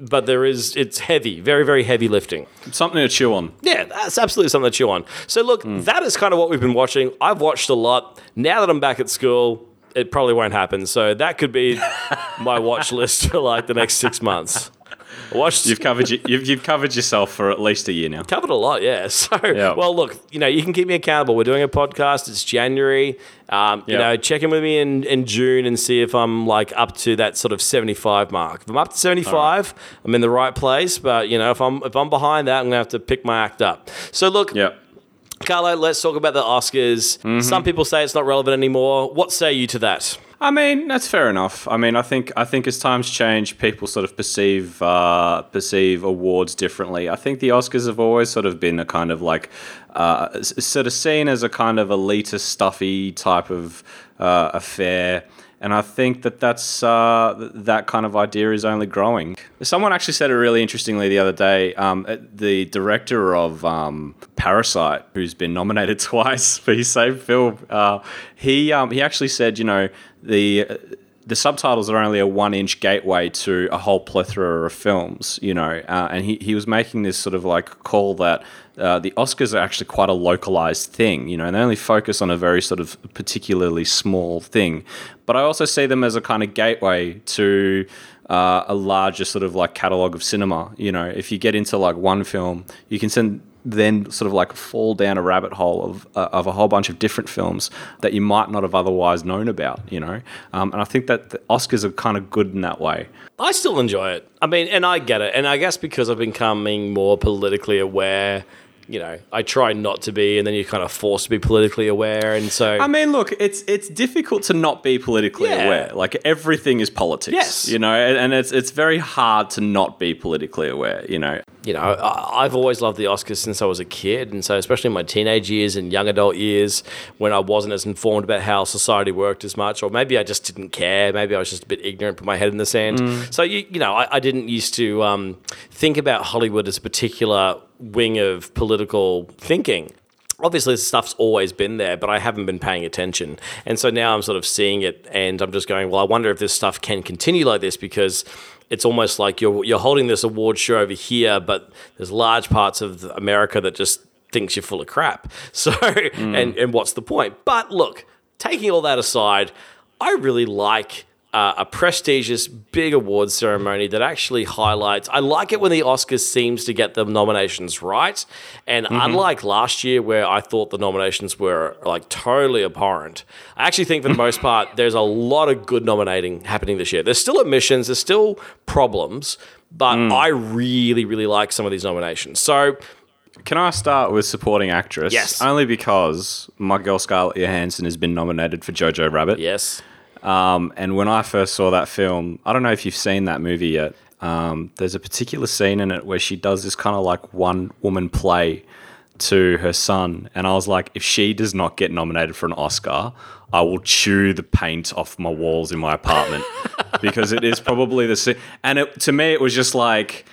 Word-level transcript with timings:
but 0.00 0.26
there 0.26 0.44
is 0.44 0.74
it's 0.76 0.98
heavy, 0.98 1.40
very 1.40 1.64
very 1.64 1.84
heavy 1.84 2.08
lifting. 2.08 2.46
Something 2.72 3.00
to 3.00 3.08
chew 3.08 3.32
on. 3.34 3.52
Yeah, 3.62 3.84
that's 3.84 4.18
absolutely 4.18 4.48
something 4.48 4.70
to 4.70 4.76
chew 4.76 4.90
on. 4.90 5.04
So, 5.28 5.42
look, 5.42 5.62
that 5.64 6.02
is 6.02 6.16
kind 6.16 6.32
of 6.32 6.40
what 6.40 6.50
we've 6.50 6.60
been 6.60 6.74
watching. 6.74 7.12
I've 7.20 7.40
watched 7.40 7.68
a 7.68 7.74
lot. 7.74 8.20
Now 8.34 8.60
that 8.60 8.68
I'm 8.68 8.80
back 8.80 8.98
at 8.98 9.08
school, 9.08 9.66
it 9.96 10.10
probably 10.12 10.34
won't 10.34 10.52
happen. 10.52 10.86
So, 10.86 11.14
that 11.14 11.38
could 11.38 11.52
be 11.52 11.80
my 12.40 12.58
watch 12.58 12.92
list 12.92 13.28
for 13.30 13.40
like 13.40 13.66
the 13.66 13.74
next 13.74 13.94
six 13.94 14.22
months. 14.22 14.70
Watched. 15.32 15.66
You've 15.66 15.80
covered 15.80 16.08
you've, 16.08 16.46
you've 16.46 16.62
covered 16.62 16.94
yourself 16.94 17.32
for 17.32 17.50
at 17.50 17.60
least 17.60 17.88
a 17.88 17.92
year 17.92 18.08
now. 18.08 18.22
covered 18.22 18.50
a 18.50 18.54
lot, 18.54 18.82
yeah. 18.82 19.08
So, 19.16 19.36
Yeah. 19.42 19.74
well, 19.74 19.94
look, 19.94 20.16
you 20.30 20.38
know, 20.38 20.46
you 20.46 20.62
can 20.62 20.72
keep 20.72 20.86
me 20.86 20.94
accountable. 20.94 21.34
We're 21.34 21.42
doing 21.42 21.64
a 21.64 21.68
podcast. 21.68 22.28
It's 22.28 22.44
January. 22.44 23.18
Um, 23.48 23.82
You 23.88 23.98
know, 23.98 24.16
check 24.16 24.42
in 24.44 24.50
with 24.50 24.62
me 24.62 24.78
in, 24.78 25.02
in 25.02 25.24
June 25.24 25.66
and 25.66 25.80
see 25.80 26.00
if 26.00 26.14
I'm 26.14 26.46
like 26.46 26.72
up 26.76 26.96
to 26.98 27.16
that 27.16 27.36
sort 27.36 27.50
of 27.52 27.60
75 27.60 28.30
mark. 28.30 28.62
If 28.62 28.70
I'm 28.70 28.76
up 28.76 28.90
to 28.92 28.96
75, 28.98 29.74
I'm 30.04 30.14
in 30.14 30.20
the 30.20 30.30
right 30.30 30.54
place. 30.54 30.98
But 30.98 31.28
you 31.28 31.38
know, 31.38 31.50
if 31.50 31.60
I'm 31.60 31.82
if 31.82 31.96
I'm 31.96 32.08
behind 32.08 32.46
that, 32.46 32.60
I'm 32.60 32.66
gonna 32.66 32.76
have 32.76 32.88
to 32.88 33.00
pick 33.00 33.24
my 33.24 33.42
act 33.44 33.60
up. 33.62 33.90
So, 34.12 34.28
look, 34.28 34.54
Yeah. 34.54 34.74
Carlo, 35.44 35.74
let's 35.76 36.00
talk 36.00 36.16
about 36.16 36.34
the 36.34 36.42
Oscars. 36.42 37.18
Mm-hmm. 37.18 37.40
Some 37.40 37.62
people 37.62 37.84
say 37.84 38.02
it's 38.02 38.14
not 38.14 38.26
relevant 38.26 38.54
anymore. 38.54 39.12
What 39.12 39.32
say 39.32 39.52
you 39.52 39.66
to 39.68 39.78
that? 39.80 40.18
I 40.40 40.50
mean, 40.50 40.88
that's 40.88 41.08
fair 41.08 41.30
enough. 41.30 41.66
I 41.68 41.78
mean, 41.78 41.96
I 41.96 42.02
think 42.02 42.30
I 42.36 42.44
think 42.44 42.66
as 42.66 42.78
times 42.78 43.08
change, 43.08 43.56
people 43.58 43.86
sort 43.86 44.04
of 44.04 44.16
perceive 44.16 44.82
uh, 44.82 45.42
perceive 45.42 46.04
awards 46.04 46.54
differently. 46.54 47.08
I 47.08 47.16
think 47.16 47.40
the 47.40 47.48
Oscars 47.50 47.86
have 47.86 47.98
always 47.98 48.28
sort 48.28 48.44
of 48.44 48.60
been 48.60 48.78
a 48.78 48.84
kind 48.84 49.10
of 49.10 49.22
like 49.22 49.48
uh, 49.94 50.42
sort 50.42 50.86
of 50.86 50.92
seen 50.92 51.28
as 51.28 51.42
a 51.42 51.48
kind 51.48 51.78
of 51.78 51.88
elitist, 51.88 52.40
stuffy 52.40 53.12
type 53.12 53.50
of 53.50 53.82
uh, 54.18 54.50
affair. 54.52 55.24
And 55.60 55.72
I 55.72 55.80
think 55.80 56.22
that 56.22 56.38
that's 56.38 56.82
uh, 56.82 57.50
that 57.54 57.86
kind 57.86 58.04
of 58.04 58.14
idea 58.14 58.52
is 58.52 58.64
only 58.64 58.86
growing. 58.86 59.36
Someone 59.62 59.92
actually 59.92 60.14
said 60.14 60.30
it 60.30 60.34
really 60.34 60.60
interestingly 60.60 61.08
the 61.08 61.18
other 61.18 61.32
day. 61.32 61.74
Um, 61.76 62.04
uh, 62.06 62.16
the 62.34 62.66
director 62.66 63.34
of 63.34 63.64
um, 63.64 64.14
Parasite, 64.36 65.04
who's 65.14 65.32
been 65.32 65.54
nominated 65.54 65.98
twice 66.12 66.58
for 66.58 66.74
his 66.74 66.88
same 66.88 67.18
film, 67.18 67.64
uh, 67.70 68.00
he 68.34 68.70
um, 68.72 68.90
he 68.90 69.00
actually 69.00 69.28
said, 69.28 69.58
you 69.58 69.64
know, 69.64 69.88
the 70.22 70.66
the 71.26 71.34
subtitles 71.34 71.90
are 71.90 71.96
only 71.96 72.20
a 72.20 72.26
one 72.26 72.54
inch 72.54 72.78
gateway 72.78 73.28
to 73.28 73.68
a 73.72 73.78
whole 73.78 73.98
plethora 73.98 74.64
of 74.64 74.72
films, 74.72 75.40
you 75.42 75.52
know, 75.52 75.82
uh, 75.88 76.08
and 76.10 76.24
he, 76.24 76.38
he 76.40 76.54
was 76.54 76.68
making 76.68 77.02
this 77.02 77.18
sort 77.18 77.34
of 77.34 77.44
like 77.44 77.68
call 77.82 78.14
that 78.14 78.44
uh, 78.78 79.00
the 79.00 79.10
Oscars 79.16 79.52
are 79.52 79.58
actually 79.58 79.86
quite 79.86 80.08
a 80.08 80.12
localized 80.12 80.92
thing, 80.92 81.26
you 81.26 81.36
know, 81.36 81.46
and 81.46 81.56
they 81.56 81.60
only 81.60 81.76
focus 81.76 82.22
on 82.22 82.30
a 82.30 82.36
very 82.36 82.62
sort 82.62 82.78
of 82.78 82.96
particularly 83.14 83.84
small 83.84 84.40
thing. 84.40 84.84
But 85.24 85.36
I 85.36 85.40
also 85.40 85.64
see 85.64 85.86
them 85.86 86.04
as 86.04 86.14
a 86.14 86.20
kind 86.20 86.44
of 86.44 86.54
gateway 86.54 87.14
to 87.14 87.86
uh, 88.30 88.64
a 88.68 88.74
larger 88.74 89.24
sort 89.24 89.42
of 89.42 89.56
like 89.56 89.74
catalog 89.74 90.14
of 90.14 90.22
cinema, 90.22 90.72
you 90.76 90.92
know, 90.92 91.06
if 91.06 91.32
you 91.32 91.38
get 91.38 91.56
into 91.56 91.76
like 91.76 91.96
one 91.96 92.22
film, 92.22 92.64
you 92.88 93.00
can 93.00 93.08
send 93.08 93.40
then 93.66 94.08
sort 94.10 94.26
of 94.26 94.32
like 94.32 94.52
fall 94.52 94.94
down 94.94 95.18
a 95.18 95.22
rabbit 95.22 95.52
hole 95.52 95.84
of, 95.84 96.06
uh, 96.14 96.28
of 96.32 96.46
a 96.46 96.52
whole 96.52 96.68
bunch 96.68 96.88
of 96.88 96.98
different 96.98 97.28
films 97.28 97.70
that 98.00 98.12
you 98.12 98.20
might 98.20 98.50
not 98.50 98.62
have 98.62 98.74
otherwise 98.74 99.24
known 99.24 99.48
about, 99.48 99.80
you 99.90 99.98
know? 99.98 100.20
Um, 100.52 100.72
and 100.72 100.80
I 100.80 100.84
think 100.84 101.08
that 101.08 101.30
the 101.30 101.38
Oscars 101.50 101.82
are 101.82 101.90
kind 101.90 102.16
of 102.16 102.30
good 102.30 102.54
in 102.54 102.60
that 102.60 102.80
way. 102.80 103.08
I 103.38 103.52
still 103.52 103.80
enjoy 103.80 104.12
it. 104.12 104.30
I 104.40 104.46
mean, 104.46 104.68
and 104.68 104.86
I 104.86 105.00
get 105.00 105.20
it. 105.20 105.32
And 105.34 105.46
I 105.46 105.56
guess 105.56 105.76
because 105.76 106.08
I'm 106.08 106.18
becoming 106.18 106.94
more 106.94 107.18
politically 107.18 107.78
aware, 107.78 108.44
you 108.88 108.98
know, 108.98 109.18
I 109.32 109.42
try 109.42 109.72
not 109.72 110.02
to 110.02 110.12
be, 110.12 110.38
and 110.38 110.46
then 110.46 110.54
you're 110.54 110.64
kind 110.64 110.82
of 110.82 110.92
forced 110.92 111.24
to 111.24 111.30
be 111.30 111.38
politically 111.38 111.88
aware. 111.88 112.34
And 112.34 112.50
so, 112.50 112.78
I 112.78 112.86
mean, 112.86 113.12
look, 113.12 113.32
it's 113.40 113.62
it's 113.66 113.88
difficult 113.88 114.44
to 114.44 114.54
not 114.54 114.82
be 114.82 114.98
politically 114.98 115.48
Yeah. 115.50 115.64
aware. 115.64 115.90
Like 115.94 116.16
everything 116.24 116.80
is 116.80 116.90
politics, 116.90 117.34
Yes. 117.34 117.68
you 117.68 117.78
know, 117.78 117.92
and, 117.94 118.16
and 118.16 118.32
it's 118.32 118.52
it's 118.52 118.70
very 118.70 118.98
hard 118.98 119.50
to 119.50 119.60
not 119.60 119.98
be 119.98 120.14
politically 120.14 120.68
aware, 120.68 121.04
you 121.08 121.18
know. 121.18 121.40
you 121.64 121.72
know, 121.72 121.80
I, 121.80 122.44
I've 122.44 122.54
always 122.54 122.80
loved 122.80 122.96
the 122.96 123.06
Oscars 123.06 123.38
since 123.38 123.60
I 123.60 123.66
was 123.66 123.80
a 123.80 123.84
kid, 123.84 124.32
and 124.32 124.44
so 124.44 124.56
especially 124.56 124.88
in 124.88 124.94
my 124.94 125.02
teenage 125.02 125.50
years 125.50 125.74
and 125.74 125.92
young 125.92 126.06
adult 126.06 126.36
years, 126.36 126.84
when 127.18 127.32
I 127.32 127.40
wasn't 127.40 127.72
as 127.74 127.84
informed 127.84 128.22
about 128.22 128.42
how 128.42 128.62
society 128.64 129.10
worked 129.10 129.44
as 129.44 129.56
much, 129.56 129.82
or 129.82 129.90
maybe 129.90 130.16
I 130.16 130.22
just 130.22 130.44
didn't 130.46 130.68
care, 130.70 131.12
maybe 131.12 131.34
I 131.34 131.38
was 131.40 131.50
just 131.50 131.64
a 131.64 131.66
bit 131.66 131.84
ignorant, 131.84 132.18
put 132.18 132.24
my 132.26 132.36
head 132.36 132.48
in 132.50 132.58
the 132.58 132.66
sand. 132.66 133.00
So 133.34 133.42
you, 133.42 133.66
you 133.68 133.80
know, 133.80 133.92
I, 133.94 134.06
I 134.16 134.20
didn't 134.20 134.48
used 134.48 134.74
to 134.74 135.02
um, 135.02 135.36
think 135.72 135.96
about 135.96 136.22
Hollywood 136.22 136.68
as 136.68 136.76
a 136.78 136.80
particular 136.80 137.56
wing 137.78 138.18
of 138.18 138.52
political 138.54 139.24
thinking. 139.38 139.92
Obviously, 140.38 140.74
this 140.74 140.86
stuff's 140.86 141.14
always 141.14 141.52
been 141.52 141.78
there, 141.78 141.96
but 141.96 142.10
I 142.10 142.18
haven't 142.18 142.44
been 142.44 142.58
paying 142.58 142.84
attention. 142.84 143.38
And 143.64 143.78
so 143.78 143.88
now 143.88 144.14
I'm 144.14 144.20
sort 144.20 144.36
of 144.36 144.44
seeing 144.44 144.82
it, 144.82 145.06
and 145.10 145.40
I'm 145.40 145.50
just 145.50 145.66
going, 145.66 145.88
well, 145.88 146.00
I 146.00 146.04
wonder 146.04 146.30
if 146.30 146.38
this 146.38 146.52
stuff 146.52 146.80
can 146.80 147.02
continue 147.02 147.46
like 147.46 147.62
this 147.62 147.78
because 147.78 148.24
it's 148.68 148.84
almost 148.84 149.18
like 149.18 149.40
you're 149.40 149.64
you're 149.64 149.78
holding 149.78 150.08
this 150.08 150.24
award 150.24 150.58
show 150.58 150.78
over 150.78 150.92
here, 150.92 151.40
but 151.40 151.70
there's 151.96 152.10
large 152.10 152.50
parts 152.50 152.80
of 152.80 153.04
America 153.16 153.60
that 153.60 153.74
just 153.74 154.00
thinks 154.32 154.56
you're 154.56 154.62
full 154.62 154.80
of 154.80 154.86
crap. 154.86 155.32
So, 155.52 155.72
hmm. 155.72 156.34
and 156.34 156.56
and 156.56 156.72
what's 156.72 156.92
the 156.92 157.02
point? 157.02 157.44
But 157.44 157.70
look, 157.70 158.04
taking 158.38 158.70
all 158.70 158.82
that 158.82 158.98
aside, 158.98 159.52
I 160.00 160.12
really 160.12 160.46
like. 160.46 161.06
Uh, 161.34 161.52
a 161.58 161.66
prestigious 161.66 162.48
big 162.48 162.94
awards 162.94 163.34
ceremony 163.34 163.86
that 163.88 164.00
actually 164.00 164.44
highlights. 164.44 165.06
I 165.12 165.18
like 165.18 165.52
it 165.52 165.60
when 165.60 165.70
the 165.70 165.80
Oscars 165.80 166.20
seems 166.20 166.64
to 166.64 166.72
get 166.72 166.94
the 166.94 167.04
nominations 167.04 167.82
right, 167.82 168.24
and 168.66 168.86
unlike 168.88 169.44
last 169.44 169.84
year 169.84 170.00
where 170.00 170.26
I 170.26 170.40
thought 170.40 170.70
the 170.70 170.78
nominations 170.78 171.38
were 171.38 171.76
like 171.84 172.08
totally 172.08 172.64
abhorrent, 172.64 173.24
I 173.54 173.66
actually 173.66 173.84
think 173.84 174.02
for 174.02 174.08
the 174.08 174.14
most 174.14 174.40
part 174.40 174.76
there's 174.76 174.94
a 174.94 175.00
lot 175.00 175.50
of 175.50 175.66
good 175.66 175.84
nominating 175.84 176.42
happening 176.44 176.78
this 176.78 176.90
year. 176.90 177.02
There's 177.02 177.20
still 177.20 177.38
omissions, 177.38 177.88
there's 177.88 177.98
still 177.98 178.36
problems, 178.64 179.36
but 179.70 179.98
I 179.98 180.28
really 180.28 181.04
really 181.04 181.26
like 181.26 181.52
some 181.52 181.66
of 181.66 181.72
these 181.72 181.84
nominations. 181.84 182.40
So 182.40 182.78
Can 183.44 183.58
I 183.58 183.70
start 183.70 184.10
with 184.10 184.24
supporting 184.24 184.70
actress? 184.70 185.12
Yes. 185.12 185.42
Only 185.42 185.66
because 185.66 186.48
my 186.56 186.78
girl 186.78 186.98
Scarlett 186.98 187.36
Johansson 187.36 187.84
has 187.84 187.98
been 187.98 188.14
nominated 188.14 188.64
for 188.64 188.72
Jojo 188.72 189.12
Rabbit. 189.12 189.38
yes, 189.38 189.82
Um, 190.22 190.72
and 190.76 190.96
when 190.96 191.08
I 191.08 191.22
first 191.22 191.54
saw 191.54 191.70
that 191.70 191.88
film, 191.88 192.38
I 192.44 192.52
don't 192.52 192.62
know 192.62 192.72
if 192.72 192.84
you've 192.84 192.96
seen 192.96 193.24
that 193.24 193.40
movie 193.40 193.68
yet. 193.68 193.94
Um, 194.20 194.72
there's 194.76 194.94
a 194.94 195.00
particular 195.00 195.46
scene 195.46 195.80
in 195.80 195.90
it 195.90 196.06
where 196.06 196.18
she 196.18 196.36
does 196.36 196.64
this 196.64 196.74
kind 196.74 196.96
of 196.96 197.04
like 197.04 197.34
one 197.34 197.70
woman 197.82 198.08
play 198.08 198.64
to 199.18 199.58
her 199.58 199.72
son. 199.72 200.28
And 200.34 200.46
I 200.46 200.54
was 200.54 200.68
like, 200.68 200.90
if 200.94 201.02
she 201.02 201.34
does 201.34 201.54
not 201.54 201.76
get 201.76 201.90
nominated 201.90 202.36
for 202.36 202.46
an 202.46 202.52
Oscar, 202.52 203.12
I 203.52 203.60
will 203.60 203.78
chew 203.80 204.32
the 204.32 204.42
paint 204.42 204.92
off 204.94 205.18
my 205.18 205.30
walls 205.30 205.72
in 205.72 205.78
my 205.78 205.94
apartment 205.94 206.44
because 207.00 207.32
it 207.32 207.44
is 207.44 207.60
probably 207.60 208.06
the 208.06 208.16
scene. 208.16 208.36
And 208.62 208.78
it, 208.78 209.00
to 209.00 209.12
me, 209.12 209.32
it 209.32 209.40
was 209.40 209.54
just 209.54 209.74
like, 209.74 210.26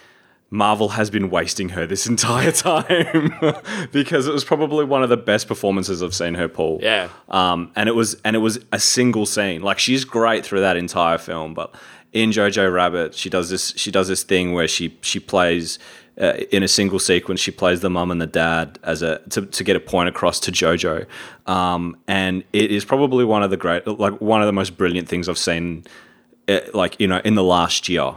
Marvel 0.54 0.90
has 0.90 1.10
been 1.10 1.32
wasting 1.32 1.70
her 1.70 1.88
this 1.88 2.06
entire 2.14 2.52
time 2.52 3.34
because 3.92 4.28
it 4.28 4.34
was 4.34 4.44
probably 4.44 4.86
one 4.86 5.02
of 5.02 5.10
the 5.10 5.18
best 5.18 5.48
performances 5.48 6.04
I've 6.04 6.14
seen 6.14 6.36
her 6.36 6.48
pull. 6.48 6.80
Yeah. 6.82 7.10
Um, 7.30 7.72
and 7.76 7.90
it 7.90 7.94
was 7.94 8.16
and 8.24 8.36
it 8.36 8.40
was 8.40 8.60
a 8.72 8.80
single 8.80 9.26
scene. 9.26 9.64
Like 9.64 9.80
she's 9.80 10.06
great 10.06 10.46
through 10.46 10.62
that 10.62 10.78
entire 10.78 11.18
film, 11.18 11.56
but 11.56 11.74
in 12.12 12.30
Jojo 12.30 12.72
Rabbit, 12.72 13.16
she 13.16 13.32
does 13.32 13.50
this 13.50 13.74
she 13.76 13.90
does 13.90 14.08
this 14.08 14.22
thing 14.22 14.54
where 14.54 14.68
she 14.68 14.96
she 15.02 15.20
plays 15.20 15.80
uh, 16.22 16.34
in 16.52 16.62
a 16.62 16.68
single 16.68 17.00
sequence. 17.00 17.40
She 17.40 17.50
plays 17.50 17.82
the 17.82 17.90
mum 17.90 18.12
and 18.12 18.22
the 18.22 18.28
dad 18.28 18.78
as 18.84 19.02
a 19.02 19.20
to, 19.30 19.48
to 19.48 19.64
get 19.64 19.76
a 19.76 19.80
point 19.80 20.08
across 20.08 20.40
to 20.42 20.52
Jojo, 20.52 21.08
um, 21.48 21.98
and 22.08 22.44
it 22.54 22.70
is 22.70 22.86
probably 22.86 23.26
one 23.26 23.42
of 23.42 23.50
the 23.50 23.58
great 23.58 23.88
like 23.88 24.22
one 24.22 24.42
of 24.42 24.46
the 24.46 24.54
most 24.54 24.78
brilliant 24.78 25.10
things 25.10 25.28
I've 25.28 25.40
seen, 25.40 25.86
uh, 26.48 26.60
like 26.76 27.00
you 27.00 27.08
know, 27.08 27.22
in 27.26 27.34
the 27.34 27.44
last 27.44 27.90
year. 27.90 28.14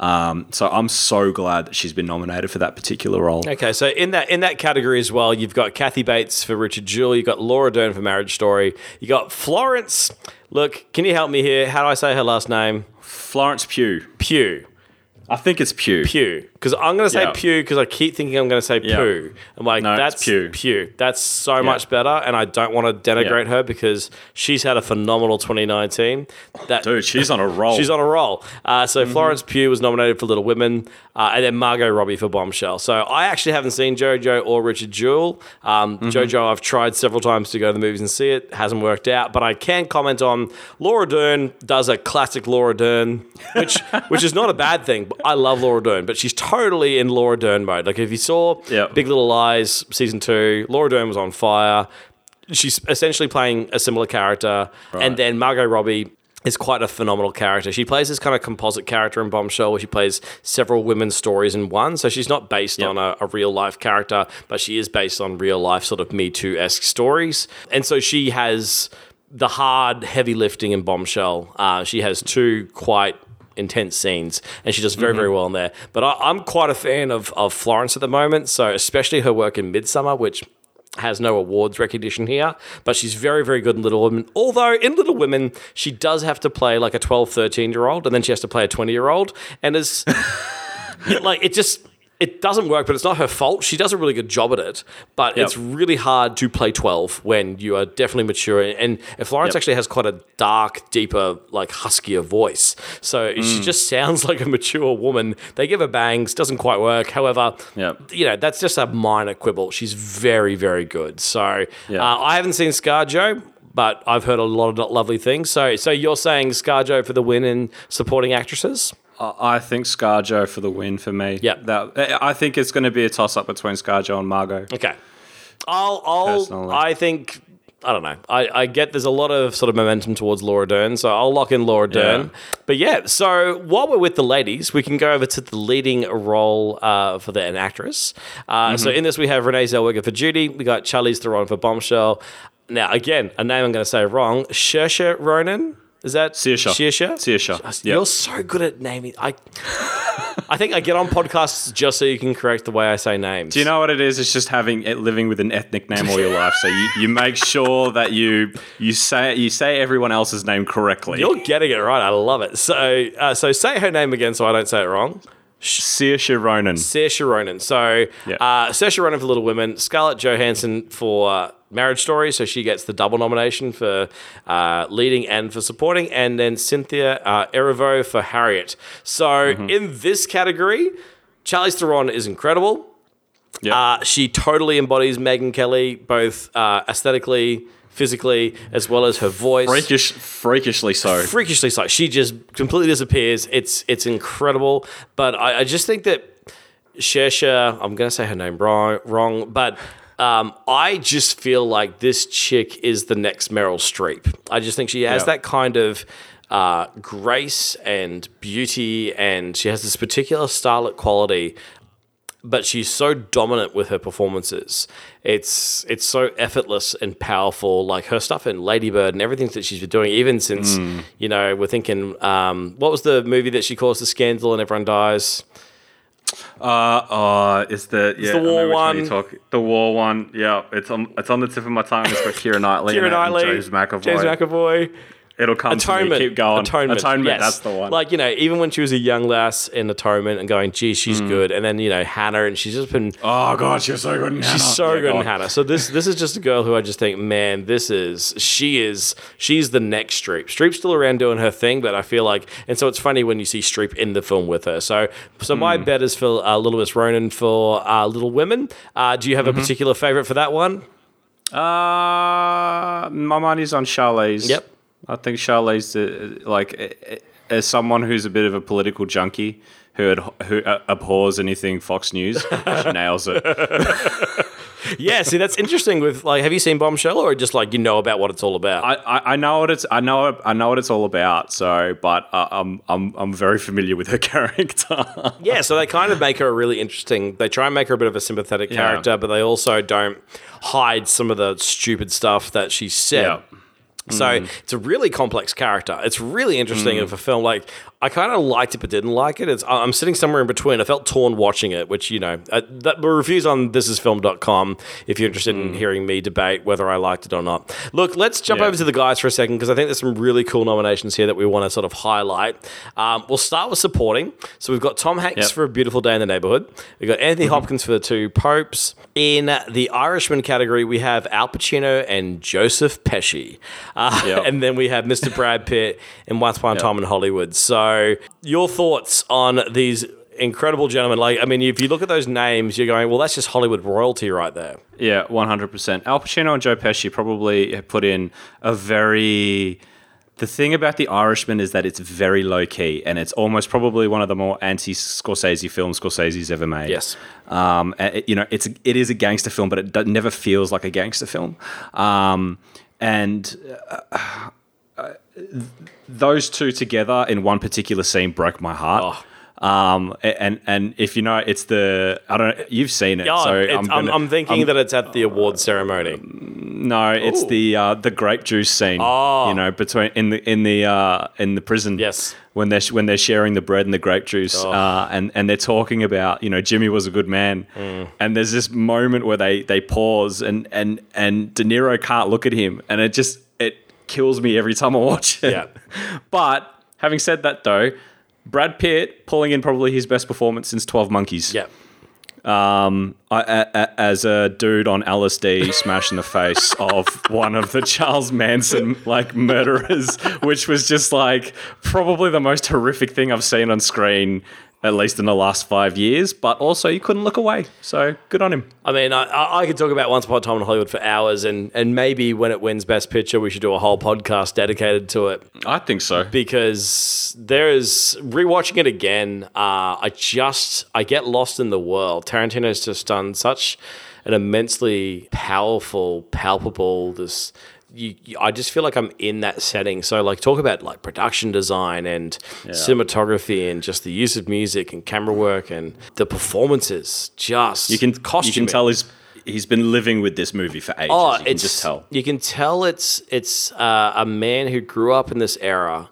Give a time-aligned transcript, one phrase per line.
[0.00, 3.46] Um, so I'm so glad that she's been nominated for that particular role.
[3.46, 6.86] Okay, so in that in that category as well, you've got Kathy Bates for Richard
[6.86, 10.10] Jewell, you've got Laura Dern for Marriage Story, you got Florence.
[10.50, 11.68] Look, can you help me here?
[11.68, 12.86] How do I say her last name?
[13.00, 14.06] Florence Pugh.
[14.18, 14.66] Pugh.
[15.28, 16.04] I think it's Pugh.
[16.04, 16.49] Pugh.
[16.60, 17.32] Because I'm going to say Yeah.
[17.34, 18.96] Pew because I keep thinking I'm going to say Yeah.
[18.96, 19.32] Pooh.
[19.56, 20.50] I'm like, No, that's Pew.
[20.52, 20.92] Pew.
[20.98, 24.82] That's so much better, and I don't want to denigrate her because she's had a
[24.82, 26.26] phenomenal 2019.
[26.68, 27.76] That Dude, she's on a roll.
[27.78, 28.44] She's on a roll.
[28.64, 29.12] Uh, so Mm-hmm.
[29.12, 32.78] Florence Pugh was nominated for Little Women, uh, and then Margot Robbie for Bombshell.
[32.78, 35.40] So I actually haven't seen JoJo or Richard Jewell.
[35.62, 36.08] Um, Mm-hmm.
[36.10, 38.52] JoJo, I've tried several times to go to the movies and see it.
[38.52, 43.24] Hasn't worked out, but I can comment on Laura Dern does a classic Laura Dern,
[43.56, 45.10] which which is not a bad thing.
[45.24, 46.49] I love Laura Dern, but she's totally
[46.98, 47.86] in Laura Dern mode.
[47.86, 48.94] Like if you saw Yep.
[48.94, 51.86] Big Little Lies season two, Laura Dern was on fire.
[52.52, 56.10] She's essentially playing a similar character, and then Margot Robbie
[56.44, 57.70] is quite a phenomenal character.
[57.70, 61.54] She plays this kind of composite character in Bombshell where she plays several women's stories
[61.54, 61.96] in one.
[61.98, 65.36] So she's not based on a, a real life character, but she is based on
[65.38, 67.46] real life sort of Me Too esque stories.
[67.70, 68.88] And so she has
[69.30, 71.54] the hard, heavy lifting in Bombshell.
[71.56, 73.16] Uh, she has two quite
[73.56, 75.34] intense scenes, and she does very, very mm-hmm.
[75.34, 75.72] well in there.
[75.92, 79.32] But I, I'm quite a fan of, of Florence at the moment, so especially her
[79.32, 80.42] work in Midsommar, which
[80.98, 84.26] has no awards recognition here, but she's very, very good in Little Women.
[84.34, 88.06] Although in Little Women, she does have to play like a 12, 13 year old,
[88.06, 89.32] and then she has to play a 20 year old.
[89.62, 90.04] And it's
[91.06, 91.86] it, like, it just.
[92.20, 93.64] It doesn't work, but it's not her fault.
[93.64, 94.84] She does a really good job at it,
[95.16, 95.46] but Yep.
[95.46, 98.60] it's really hard to play 12 when you are definitely mature.
[98.60, 99.56] And and Florence Yep.
[99.60, 102.76] actually has quite a dark, deeper, like huskier voice.
[103.00, 103.42] So Mm.
[103.42, 105.34] she just sounds like a mature woman.
[105.54, 107.10] They give her bangs, doesn't quite work.
[107.10, 108.12] However, Yep.
[108.12, 109.70] you know, that's just a minor quibble.
[109.70, 111.20] She's very, very good.
[111.20, 111.40] So
[111.90, 113.42] uh, I haven't seen ScarJo,
[113.74, 115.50] but I've heard a lot of lovely things.
[115.50, 118.92] So, so you're saying ScarJo for the win in supporting actresses?
[119.20, 121.38] I think ScarJo for the win for me.
[121.42, 121.56] Yeah.
[121.62, 124.66] That I think it's going to be a toss up between ScarJo and Margot.
[124.72, 124.94] Okay.
[125.68, 126.74] I'll, I'll, Personally.
[126.74, 127.42] I think,
[127.84, 128.16] I don't know.
[128.30, 131.32] I, I get there's a lot of sort of momentum towards Laura Dern, so I'll
[131.34, 132.30] lock in Laura Dern.
[132.64, 136.08] But yeah, so while we're with the ladies, we can go over to the leading
[136.08, 138.14] role uh, for the, an actress.
[138.48, 140.48] Uh, So in this, we have Renee Zellweger for Judy.
[140.48, 142.22] We got Charlize Theron for Bombshell.
[142.70, 144.44] Now, again, a name I'm going to say wrong.
[144.44, 145.76] Saoirse Ronan.
[146.02, 146.72] Is that Saoirse.
[146.72, 147.60] Saoirse?
[147.60, 147.94] Saoirse, yeah.
[147.94, 149.12] You're so good at naming.
[149.18, 149.34] I,
[150.48, 153.18] I think I get on podcasts just so you can correct the way I say
[153.18, 153.52] names.
[153.52, 154.18] Do you know what it is?
[154.18, 156.54] It's just having it living with an ethnic name all your life.
[156.54, 161.20] So you, you make sure that you you say you say everyone else's name correctly.
[161.20, 162.00] You're getting it right.
[162.00, 162.56] I love it.
[162.56, 165.20] So, uh, so say her name again, so I don't say it wrong.
[165.60, 166.76] Saoirse Ronan.
[166.76, 167.60] Saoirse Ronan.
[167.60, 168.36] So, Yeah.
[168.36, 172.84] uh, Saoirse Ronan for Little Women, Scarlett Johansson for uh, Marriage Story, so she gets
[172.84, 174.08] the double nomination for
[174.46, 178.74] uh, leading and for supporting, and then Cynthia uh, Erivo for Harriet.
[179.04, 179.68] So, Mm-hmm.
[179.70, 180.90] in this category,
[181.44, 182.86] Charlize Theron is incredible.
[183.62, 183.74] Yep.
[183.74, 189.68] Uh, she totally embodies Megyn Kelly, both uh, aesthetically, physically, as well as her voice.
[189.68, 191.22] Freakish, freakishly so.
[191.24, 191.86] freakishly so.
[191.86, 193.46] She just completely disappears.
[193.52, 194.86] It's it's incredible.
[195.16, 196.24] But I, I just think that
[196.96, 199.78] Shesha, I'm gonna say her name wrong, wrong, but
[200.18, 204.34] um, I just feel like this chick is the next Meryl Streep.
[204.50, 205.26] I just think she has Yeah.
[205.26, 206.04] that kind of
[206.50, 211.54] uh, grace and beauty, and she has this particular starlet quality
[212.42, 214.88] but she's so dominant with her performances.
[215.22, 217.86] It's it's so effortless and powerful.
[217.86, 220.78] Like her stuff in Ladybird and everything that she's been doing, even since
[221.18, 224.60] you know we're thinking, um, what was the movie that she caused the scandal and
[224.62, 225.44] everyone dies?
[226.60, 229.06] Uh, uh, it's the yeah, the war one.
[229.06, 229.34] talk.
[229.50, 230.30] The war one.
[230.34, 232.06] Yeah, it's on it's on the tip of my tongue.
[232.06, 234.02] It's got Keira Knightley, Keira in it and Knightley, James McAvoy.
[234.02, 234.94] James McAvoy.
[235.40, 236.20] It'll come to Atonement.
[236.20, 236.28] me.
[236.28, 236.60] Keep going.
[236.60, 237.00] Atonement.
[237.24, 237.40] yes.
[237.40, 237.90] That's the one.
[237.90, 240.92] Like, you know, even when she was a young lass in Atonement and going, gee,
[240.94, 241.50] she's good.
[241.50, 244.32] And then, you know, Hanna, and she's just been oh god, she's so good.
[244.34, 245.48] In She's so good in Hanna.
[245.48, 248.82] So this this is just a girl who I just think, man, this is she
[248.82, 250.46] is she's the next Streep.
[250.46, 253.38] Streep's still around doing her thing, but I feel like, and so it's funny when
[253.38, 254.80] you see Streep in the film with her.
[254.80, 255.08] So
[255.40, 258.68] so my bet is for uh, Little Miss Ronan for uh, Little Women.
[258.94, 260.82] Uh, do you have a particular favorite for that one?
[261.52, 264.48] Uh, my money's on Charlize.
[264.48, 264.68] Yep.
[265.12, 269.60] I think Charlize, uh, like, as someone who's a bit of a political junkie
[269.94, 272.42] who had, who uh, abhors anything Fox News,
[272.82, 273.42] she nails it.
[274.98, 276.00] Yeah, see, that's interesting.
[276.00, 278.56] With like, have you seen Bombshell, or just like you know about what it's all
[278.56, 278.82] about?
[278.82, 281.52] I, I, I know what it's I know I know what it's all about.
[281.52, 285.04] So, but uh, I'm I'm I'm very familiar with her character.
[285.42, 287.36] Yeah, so they kind of make her a really interesting.
[287.36, 288.76] They try and make her a bit of a sympathetic Yeah.
[288.76, 290.16] character, but they also don't
[290.62, 293.22] hide some of the stupid stuff that she said.
[293.26, 293.40] Yeah.
[294.10, 294.28] So
[294.62, 295.98] it's a really complex character.
[296.02, 297.42] It's really interesting of a film.
[297.42, 297.68] Like
[298.02, 299.48] I kind of liked it, but didn't like it.
[299.48, 300.80] It's I'm sitting somewhere in between.
[300.80, 305.18] I felt torn watching it, which you know, uh, that the reviews on thisisfilm.com if
[305.18, 307.74] you're interested in hearing me debate whether I liked it or not.
[307.92, 308.66] Look, let's jump Yeah.
[308.68, 311.14] over to the guys for a second because I think there's some really cool nominations
[311.16, 312.56] here that we want to sort of highlight.
[312.96, 314.32] Um, we'll start with supporting.
[314.58, 315.50] So we've got Tom Hanks Yep.
[315.52, 316.66] for A Beautiful Day in the Neighborhood.
[316.98, 318.94] We've got Anthony Hopkins for The Two Popes.
[319.14, 323.58] In the Irishman category, we have Al Pacino and Joseph Pesci.
[324.00, 324.42] Uh, Yep.
[324.46, 325.34] And then we have Mr.
[325.34, 327.54] Brad Pitt and Once Upon a Time in Hollywood.
[327.54, 330.04] So your thoughts on these
[330.38, 331.18] incredible gentlemen?
[331.18, 333.84] Like, I mean, if you look at those names, you're going, well, that's just Hollywood
[333.84, 334.76] royalty right there.
[334.98, 336.04] Yeah, one hundred percent.
[336.06, 338.30] Al Pacino and Joe Pesci probably put in
[338.62, 339.80] a very.
[340.36, 344.08] The thing about The Irishman is that it's very low key, and it's almost probably
[344.08, 346.88] one of the more anti Scorsese films Scorsese's ever made.
[346.88, 347.18] Yes.
[347.48, 350.84] um, it- you know, it's it is a gangster film, but it never feels like
[350.84, 351.56] a gangster film.
[351.92, 352.56] Um,
[353.00, 353.56] and
[354.12, 354.50] uh,
[354.96, 355.14] uh,
[356.08, 359.24] those two together in one particular scene broke my heart.
[359.60, 363.44] Um, and and if you know, it's the I don't know, you've seen it, Oh,
[363.44, 366.18] so I'm, gonna- I'm thinking I'm- that it's at the award ceremony.
[366.22, 367.46] no, it's Ooh.
[367.48, 369.00] the uh, the grape juice scene.
[369.02, 369.50] Oh.
[369.50, 371.98] You know, between in the in the uh, in the prison.
[371.98, 372.34] Yes.
[372.54, 374.72] When they're when they're sharing the bread and the grape juice, Oh.
[374.72, 378.08] uh, and and they're talking about you know Jimmy was a good man, Mm.
[378.18, 382.46] and there's this moment where they they pause and and and De Niro can't look
[382.46, 385.52] at him, and it just it kills me every time I watch it.
[385.52, 385.66] Yeah.
[386.30, 387.90] But having said that, though,
[388.50, 391.54] Brad Pitt pulling in probably his best performance since Twelve Monkeys.
[391.54, 391.66] Yeah.
[392.42, 397.72] Um, I, a, a, as a dude on LSD smashing the face of one of
[397.72, 403.44] the Charles Manson like murderers, which was just like probably the most horrific thing I've
[403.44, 404.42] seen on screen,
[404.82, 406.32] at least in the last five years.
[406.32, 407.66] But also, you couldn't look away.
[407.82, 408.68] So good on him.
[408.84, 411.44] I mean, I- I, could talk about Once Upon a Time in Hollywood for hours,
[411.44, 415.08] and, and maybe when it wins Best Picture, we should do a whole podcast dedicated
[415.10, 416.24] to it I think so.
[416.24, 419.44] because there is rewatching it again.
[419.54, 422.26] Uh, I just I get lost in the world.
[422.26, 423.78] Tarantino's just done such
[424.24, 427.52] an immensely powerful, palpable this.
[427.92, 430.02] You, you- I just feel like I'm in that setting.
[430.02, 434.92] So, like, talk about like production design and cinematography and just the use of music
[434.92, 437.30] and camera work and the performances.
[437.36, 438.54] Just You can costuming.
[438.54, 439.04] You can tell he's
[439.44, 441.08] he's been living with this movie for ages.
[441.10, 442.04] Oh, you can it's just tell.
[442.10, 446.08] You can tell it's it's uh, a man who grew up in this era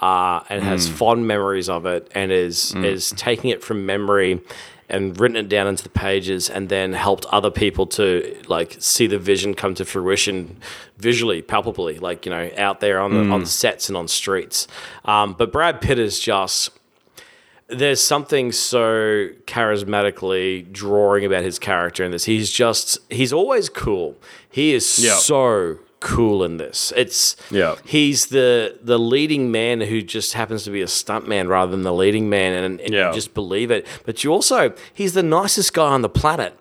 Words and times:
uh, 0.00 0.40
and 0.48 0.62
has 0.64 0.88
Hmm. 0.88 0.94
fond 0.94 1.26
memories 1.26 1.68
of 1.68 1.86
it, 1.86 2.10
and 2.14 2.32
is 2.32 2.74
is 2.76 3.12
taking 3.16 3.50
it 3.50 3.62
from 3.62 3.86
memory 3.86 4.40
and 4.92 5.18
written 5.18 5.36
it 5.36 5.48
down 5.48 5.66
into 5.66 5.82
the 5.82 5.88
pages, 5.88 6.48
and 6.50 6.68
then 6.68 6.92
helped 6.92 7.24
other 7.26 7.50
people 7.50 7.86
to 7.88 8.36
like 8.46 8.76
see 8.78 9.06
the 9.08 9.18
vision 9.18 9.54
come 9.54 9.74
to 9.74 9.84
fruition 9.84 10.58
visually, 10.98 11.42
palpably, 11.42 11.98
like 11.98 12.24
you 12.26 12.30
know, 12.30 12.50
out 12.56 12.78
there 12.80 13.00
on 13.00 13.12
the 13.14 13.24
Hmm. 13.24 13.32
on 13.32 13.46
sets 13.46 13.88
and 13.88 13.96
on 13.96 14.06
streets. 14.06 14.68
Um, 15.04 15.34
but 15.36 15.50
Brad 15.50 15.80
Pitt 15.80 15.98
is 15.98 16.20
just 16.20 16.70
there's 17.68 18.02
something 18.02 18.52
so 18.52 19.28
charismatically 19.46 20.70
drawing 20.72 21.24
about 21.24 21.42
his 21.42 21.58
character 21.58 22.04
in 22.04 22.10
this. 22.10 22.24
He's 22.24 22.50
just 22.50 22.98
he's 23.10 23.32
always 23.32 23.68
cool. 23.68 24.16
He 24.50 24.74
is 24.74 24.98
Yeah. 25.02 25.14
so 25.16 25.78
cool 26.02 26.44
in 26.44 26.58
this. 26.58 26.92
It's 26.96 27.36
Yeah. 27.50 27.76
He's 27.84 28.26
the 28.26 28.78
the 28.82 28.98
leading 28.98 29.50
man 29.50 29.80
who 29.80 30.02
just 30.02 30.34
happens 30.34 30.64
to 30.64 30.70
be 30.70 30.82
a 30.82 30.86
stuntman 30.86 31.48
rather 31.48 31.70
than 31.70 31.82
the 31.82 31.92
leading 31.94 32.28
man, 32.28 32.52
and, 32.64 32.80
and 32.80 32.92
Yeah. 32.92 33.08
you 33.08 33.14
just 33.14 33.32
believe 33.32 33.70
it. 33.70 33.86
But 34.04 34.22
you 34.24 34.32
also 34.32 34.72
he's 34.92 35.14
the 35.14 35.22
nicest 35.22 35.72
guy 35.72 35.86
on 35.88 36.02
the 36.02 36.08
planet. 36.10 36.58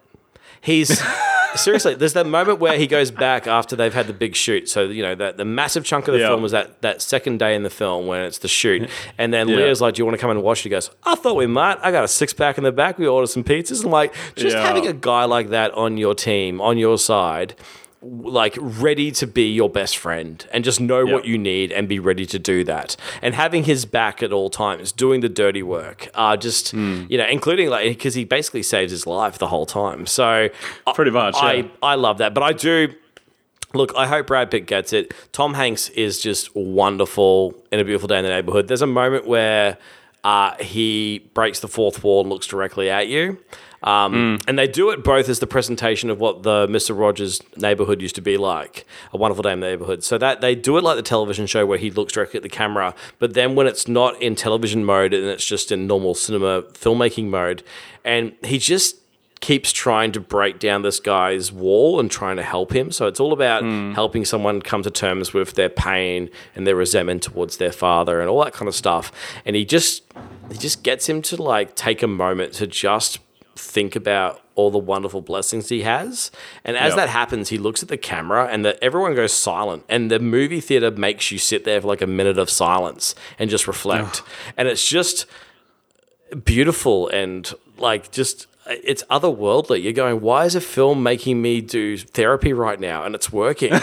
He's 0.61 1.01
seriously. 1.55 1.95
There's 1.95 2.13
that 2.13 2.27
moment 2.27 2.59
where 2.59 2.77
he 2.77 2.85
goes 2.87 3.09
back 3.11 3.47
after 3.47 3.75
they've 3.75 3.93
had 3.93 4.07
the 4.07 4.13
big 4.13 4.35
shoot. 4.35 4.69
So 4.69 4.83
you 4.83 5.01
know 5.01 5.15
that 5.15 5.37
the 5.37 5.43
massive 5.45 5.83
chunk 5.83 6.07
of 6.07 6.13
the 6.13 6.19
Yeah. 6.21 6.27
film 6.27 6.41
was 6.43 6.51
that 6.53 6.81
that 6.81 7.01
second 7.01 7.39
day 7.39 7.55
in 7.55 7.63
the 7.63 7.69
film 7.69 8.05
when 8.07 8.21
it's 8.21 8.37
the 8.37 8.47
shoot, 8.47 8.87
and 9.17 9.33
then 9.33 9.47
Yeah. 9.49 9.55
Leah's 9.57 9.81
like, 9.81 9.95
"Do 9.95 10.01
you 10.01 10.05
want 10.05 10.15
to 10.17 10.21
come 10.21 10.29
and 10.31 10.43
watch?" 10.43 10.59
He 10.61 10.69
goes, 10.69 10.91
"I 11.03 11.15
thought 11.15 11.35
we 11.35 11.47
might. 11.47 11.77
I 11.81 11.91
got 11.91 12.03
a 12.03 12.07
six 12.07 12.31
pack 12.31 12.57
in 12.57 12.63
the 12.63 12.71
back. 12.71 12.97
We 12.99 13.07
ordered 13.07 13.27
some 13.27 13.43
pizzas." 13.43 13.81
And 13.81 13.91
like, 13.91 14.13
just 14.35 14.55
Yeah. 14.55 14.63
having 14.65 14.87
a 14.87 14.93
guy 14.93 15.25
like 15.25 15.49
that 15.49 15.71
on 15.73 15.97
your 15.97 16.13
team, 16.13 16.61
on 16.61 16.77
your 16.77 16.97
side. 16.97 17.55
Like 18.03 18.57
ready 18.59 19.11
to 19.11 19.27
be 19.27 19.43
your 19.51 19.69
best 19.69 19.95
friend 19.95 20.43
and 20.51 20.63
just 20.63 20.79
know 20.81 21.05
what 21.05 21.25
you 21.25 21.37
need 21.37 21.71
and 21.71 21.87
be 21.87 21.99
ready 21.99 22.25
to 22.25 22.39
do 22.39 22.63
that. 22.63 22.97
And 23.21 23.35
having 23.35 23.65
his 23.65 23.85
back 23.85 24.23
at 24.23 24.33
all 24.33 24.49
times, 24.49 24.91
doing 24.91 25.21
the 25.21 25.29
dirty 25.29 25.61
work, 25.61 26.09
uh, 26.15 26.35
just, 26.35 26.71
Hmm. 26.71 27.03
you 27.09 27.17
know, 27.19 27.27
including 27.27 27.69
like, 27.69 27.87
because 27.89 28.15
he 28.15 28.23
basically 28.25 28.63
saves 28.63 28.91
his 28.91 29.05
life 29.05 29.37
the 29.37 29.47
whole 29.47 29.67
time. 29.67 30.07
So 30.07 30.49
Pretty 30.95 31.11
much, 31.11 31.35
I, 31.37 31.53
yeah. 31.53 31.63
I 31.83 31.93
love 31.95 32.17
that. 32.17 32.33
But 32.33 32.41
I 32.43 32.53
do, 32.53 32.93
Look, 33.73 33.93
I 33.95 34.05
hope 34.05 34.27
Brad 34.27 34.51
Pitt 34.51 34.65
gets 34.65 34.91
it. 34.91 35.13
Tom 35.31 35.53
Hanks 35.53 35.87
is 35.89 36.19
just 36.19 36.53
wonderful 36.55 37.53
in 37.71 37.79
A 37.79 37.85
Beautiful 37.85 38.07
Day 38.09 38.17
in 38.17 38.23
the 38.25 38.29
Neighborhood. 38.29 38.67
There's 38.67 38.81
a 38.81 38.87
moment 38.87 39.25
where 39.27 39.77
uh, 40.25 40.55
he 40.61 41.29
breaks 41.33 41.59
the 41.61 41.69
fourth 41.69 42.03
wall 42.03 42.19
and 42.21 42.29
looks 42.29 42.47
directly 42.47 42.89
at 42.89 43.07
you. 43.07 43.37
Um, 43.83 44.37
And 44.47 44.59
they 44.59 44.67
do 44.67 44.89
it 44.91 45.03
both 45.03 45.27
as 45.29 45.39
the 45.39 45.47
presentation 45.47 46.09
of 46.09 46.19
what 46.19 46.43
the 46.43 46.67
Mr. 46.67 46.97
Rogers 46.97 47.41
neighborhood 47.57 48.01
used 48.01 48.15
to 48.15 48.21
be 48.21 48.37
like, 48.37 48.85
a 49.13 49.17
wonderful 49.17 49.41
day 49.41 49.53
in 49.53 49.59
the 49.59 49.67
neighborhood. 49.67 50.03
So 50.03 50.17
that 50.19 50.41
they 50.41 50.53
do 50.55 50.77
it 50.77 50.83
like 50.83 50.97
the 50.97 51.01
television 51.03 51.47
show 51.47 51.65
where 51.65 51.77
he 51.77 51.89
looks 51.89 52.13
directly 52.13 52.37
at 52.37 52.43
the 52.43 52.49
camera, 52.49 52.93
but 53.19 53.33
then 53.33 53.55
when 53.55 53.67
it's 53.67 53.87
not 53.87 54.21
in 54.21 54.35
television 54.35 54.85
mode 54.85 55.13
and 55.13 55.25
it's 55.25 55.45
just 55.45 55.71
in 55.71 55.87
normal 55.87 56.13
cinema 56.13 56.61
filmmaking 56.63 57.29
mode, 57.29 57.63
and 58.05 58.33
he 58.43 58.57
just 58.59 58.97
keeps 59.39 59.71
trying 59.71 60.11
to 60.11 60.19
break 60.19 60.59
down 60.59 60.83
this 60.83 60.99
guy's 60.99 61.51
wall 61.51 61.99
and 61.99 62.11
trying 62.11 62.35
to 62.37 62.43
help 62.43 62.75
him. 62.75 62.91
So 62.91 63.07
it's 63.07 63.19
all 63.19 63.33
about 63.33 63.63
helping 63.95 64.23
someone 64.23 64.61
come 64.61 64.83
to 64.83 64.91
terms 64.91 65.33
with 65.33 65.55
their 65.55 65.69
pain 65.69 66.29
and 66.55 66.67
their 66.67 66.75
resentment 66.75 67.23
towards 67.23 67.57
their 67.57 67.71
father 67.71 68.21
and 68.21 68.29
all 68.29 68.43
that 68.43 68.53
kind 68.53 68.69
of 68.69 68.75
stuff. 68.75 69.11
And 69.43 69.55
he 69.55 69.65
just 69.65 70.03
he 70.51 70.59
just 70.59 70.83
gets 70.83 71.09
him 71.09 71.23
to 71.23 71.41
like 71.41 71.75
take 71.75 72.03
a 72.03 72.07
moment 72.07 72.53
to 72.53 72.67
just 72.67 73.17
think 73.55 73.95
about 73.95 74.41
all 74.55 74.69
the 74.71 74.77
wonderful 74.77 75.21
blessings 75.21 75.69
he 75.69 75.81
has. 75.81 76.31
And 76.63 76.75
as 76.77 76.89
Yep. 76.91 76.95
that 76.97 77.09
happens, 77.09 77.49
he 77.49 77.57
looks 77.57 77.81
at 77.83 77.89
the 77.89 77.97
camera 77.97 78.47
and 78.51 78.63
the, 78.65 78.81
everyone 78.83 79.15
goes 79.15 79.33
silent. 79.33 79.83
And 79.89 80.09
the 80.11 80.19
movie 80.19 80.61
theater 80.61 80.91
makes 80.91 81.31
you 81.31 81.37
sit 81.37 81.63
there 81.63 81.81
for 81.81 81.87
like 81.87 82.01
a 82.01 82.07
minute 82.07 82.37
of 82.37 82.49
silence 82.49 83.15
and 83.39 83.49
just 83.49 83.67
reflect. 83.67 84.21
And 84.57 84.67
it's 84.67 84.87
just 84.87 85.25
beautiful 86.45 87.07
and 87.09 87.53
like 87.77 88.11
just 88.11 88.47
it's 88.67 89.03
otherworldly. 89.09 89.81
You're 89.83 89.93
going, 89.93 90.21
why 90.21 90.45
is 90.45 90.55
a 90.55 90.61
film 90.61 91.03
making 91.03 91.41
me 91.41 91.61
do 91.61 91.97
therapy 91.97 92.53
right 92.53 92.79
now? 92.79 93.03
And 93.03 93.15
it's 93.15 93.31
working. 93.31 93.73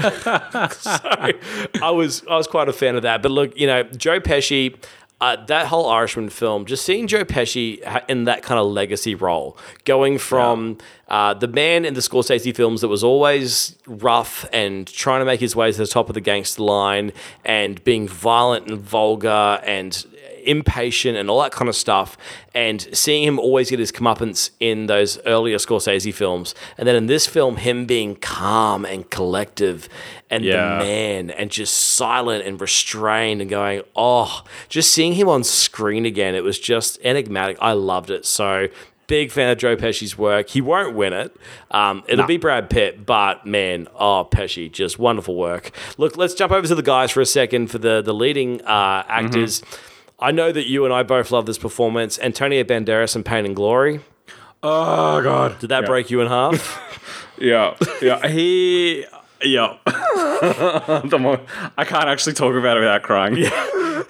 so 0.00 0.10
I 1.82 1.90
was 1.92 2.22
I 2.30 2.36
was 2.36 2.46
quite 2.46 2.68
a 2.68 2.72
fan 2.72 2.96
of 2.96 3.02
that. 3.02 3.22
But 3.22 3.32
look, 3.32 3.58
you 3.58 3.66
know, 3.66 3.82
Joe 3.82 4.20
Pesci. 4.20 4.76
Uh, 5.20 5.36
that 5.46 5.66
whole 5.66 5.88
Irishman 5.88 6.30
film, 6.30 6.64
just 6.64 6.84
seeing 6.84 7.06
Joe 7.06 7.24
Pesci 7.24 7.80
in 8.08 8.24
that 8.24 8.42
kind 8.42 8.58
of 8.58 8.66
legacy 8.66 9.14
role, 9.14 9.56
going 9.84 10.16
from 10.16 10.78
uh, 11.08 11.34
the 11.34 11.48
man 11.48 11.84
in 11.84 11.94
the 11.94 12.00
Scorsese 12.00 12.54
films 12.54 12.80
that 12.80 12.88
was 12.88 13.04
always 13.04 13.76
rough 13.86 14.46
and 14.52 14.86
trying 14.86 15.20
to 15.20 15.26
make 15.26 15.40
his 15.40 15.54
way 15.54 15.70
to 15.70 15.76
the 15.76 15.86
top 15.86 16.08
of 16.08 16.14
the 16.14 16.20
gangster 16.20 16.62
line 16.62 17.12
and 17.44 17.82
being 17.84 18.08
violent 18.08 18.70
and 18.70 18.80
vulgar 18.80 19.60
and 19.64 20.06
impatient 20.44 21.16
and 21.16 21.28
all 21.30 21.40
that 21.42 21.52
kind 21.52 21.68
of 21.68 21.76
stuff, 21.76 22.16
and 22.54 22.88
seeing 22.92 23.22
him 23.24 23.38
always 23.38 23.70
get 23.70 23.78
his 23.78 23.92
comeuppance 23.92 24.50
in 24.60 24.86
those 24.86 25.18
earlier 25.26 25.56
Scorsese 25.56 26.12
films, 26.14 26.54
and 26.78 26.86
then 26.88 26.96
in 26.96 27.06
this 27.06 27.26
film, 27.26 27.56
him 27.56 27.86
being 27.86 28.16
calm 28.16 28.84
and 28.84 29.08
collective 29.10 29.88
and 30.30 30.44
Yeah. 30.44 30.78
the 30.78 30.84
man 30.84 31.30
and 31.30 31.50
just 31.50 31.74
silent 31.74 32.44
and 32.46 32.60
restrained 32.60 33.40
and 33.40 33.50
going, 33.50 33.82
oh, 33.96 34.42
just 34.68 34.90
seeing 34.92 35.14
him 35.14 35.28
on 35.28 35.42
screen 35.44 36.06
again, 36.06 36.34
it 36.34 36.44
was 36.44 36.58
just 36.58 36.98
enigmatic. 37.02 37.56
I 37.60 37.72
loved 37.72 38.10
it. 38.10 38.24
So 38.26 38.68
big 39.08 39.32
fan 39.32 39.50
of 39.50 39.58
Joe 39.58 39.74
Pesci's 39.74 40.16
work. 40.16 40.48
He 40.50 40.60
won't 40.60 40.94
win 40.94 41.12
it. 41.12 41.36
Um, 41.72 42.04
it'll 42.06 42.26
be 42.28 42.36
Brad 42.36 42.70
Pitt, 42.70 43.04
but 43.04 43.44
man, 43.44 43.88
oh 43.98 44.28
Pesci, 44.30 44.70
just 44.70 45.00
wonderful 45.00 45.34
work. 45.34 45.72
Look, 45.98 46.16
let's 46.16 46.32
jump 46.32 46.52
over 46.52 46.64
to 46.68 46.76
the 46.76 46.82
guys 46.82 47.10
for 47.10 47.20
a 47.20 47.26
second 47.26 47.72
for 47.72 47.78
the 47.78 48.02
the 48.02 48.14
leading 48.14 48.62
uh, 48.62 49.02
actors. 49.08 49.62
I 50.20 50.30
know 50.32 50.52
that 50.52 50.66
you 50.68 50.84
and 50.84 50.92
I 50.92 51.02
both 51.02 51.30
love 51.30 51.46
this 51.46 51.58
performance. 51.58 52.18
Antonio 52.18 52.62
Banderas 52.64 53.16
in 53.16 53.22
Pain 53.24 53.46
and 53.46 53.56
Glory. 53.56 54.00
Oh 54.62 55.22
god. 55.22 55.58
Did 55.58 55.70
that 55.70 55.82
Yeah. 55.82 55.86
break 55.86 56.10
you 56.10 56.20
in 56.20 56.28
half? 56.28 56.86
Yeah, 57.42 57.74
yeah. 58.02 58.28
He, 58.28 59.06
yeah. 59.42 59.78
the 59.86 61.16
more, 61.18 61.40
I 61.78 61.84
can't 61.86 62.04
actually 62.04 62.34
talk 62.34 62.54
about 62.54 62.76
it 62.76 62.80
without 62.80 63.02
crying. 63.02 63.38
Yeah. 63.38 64.02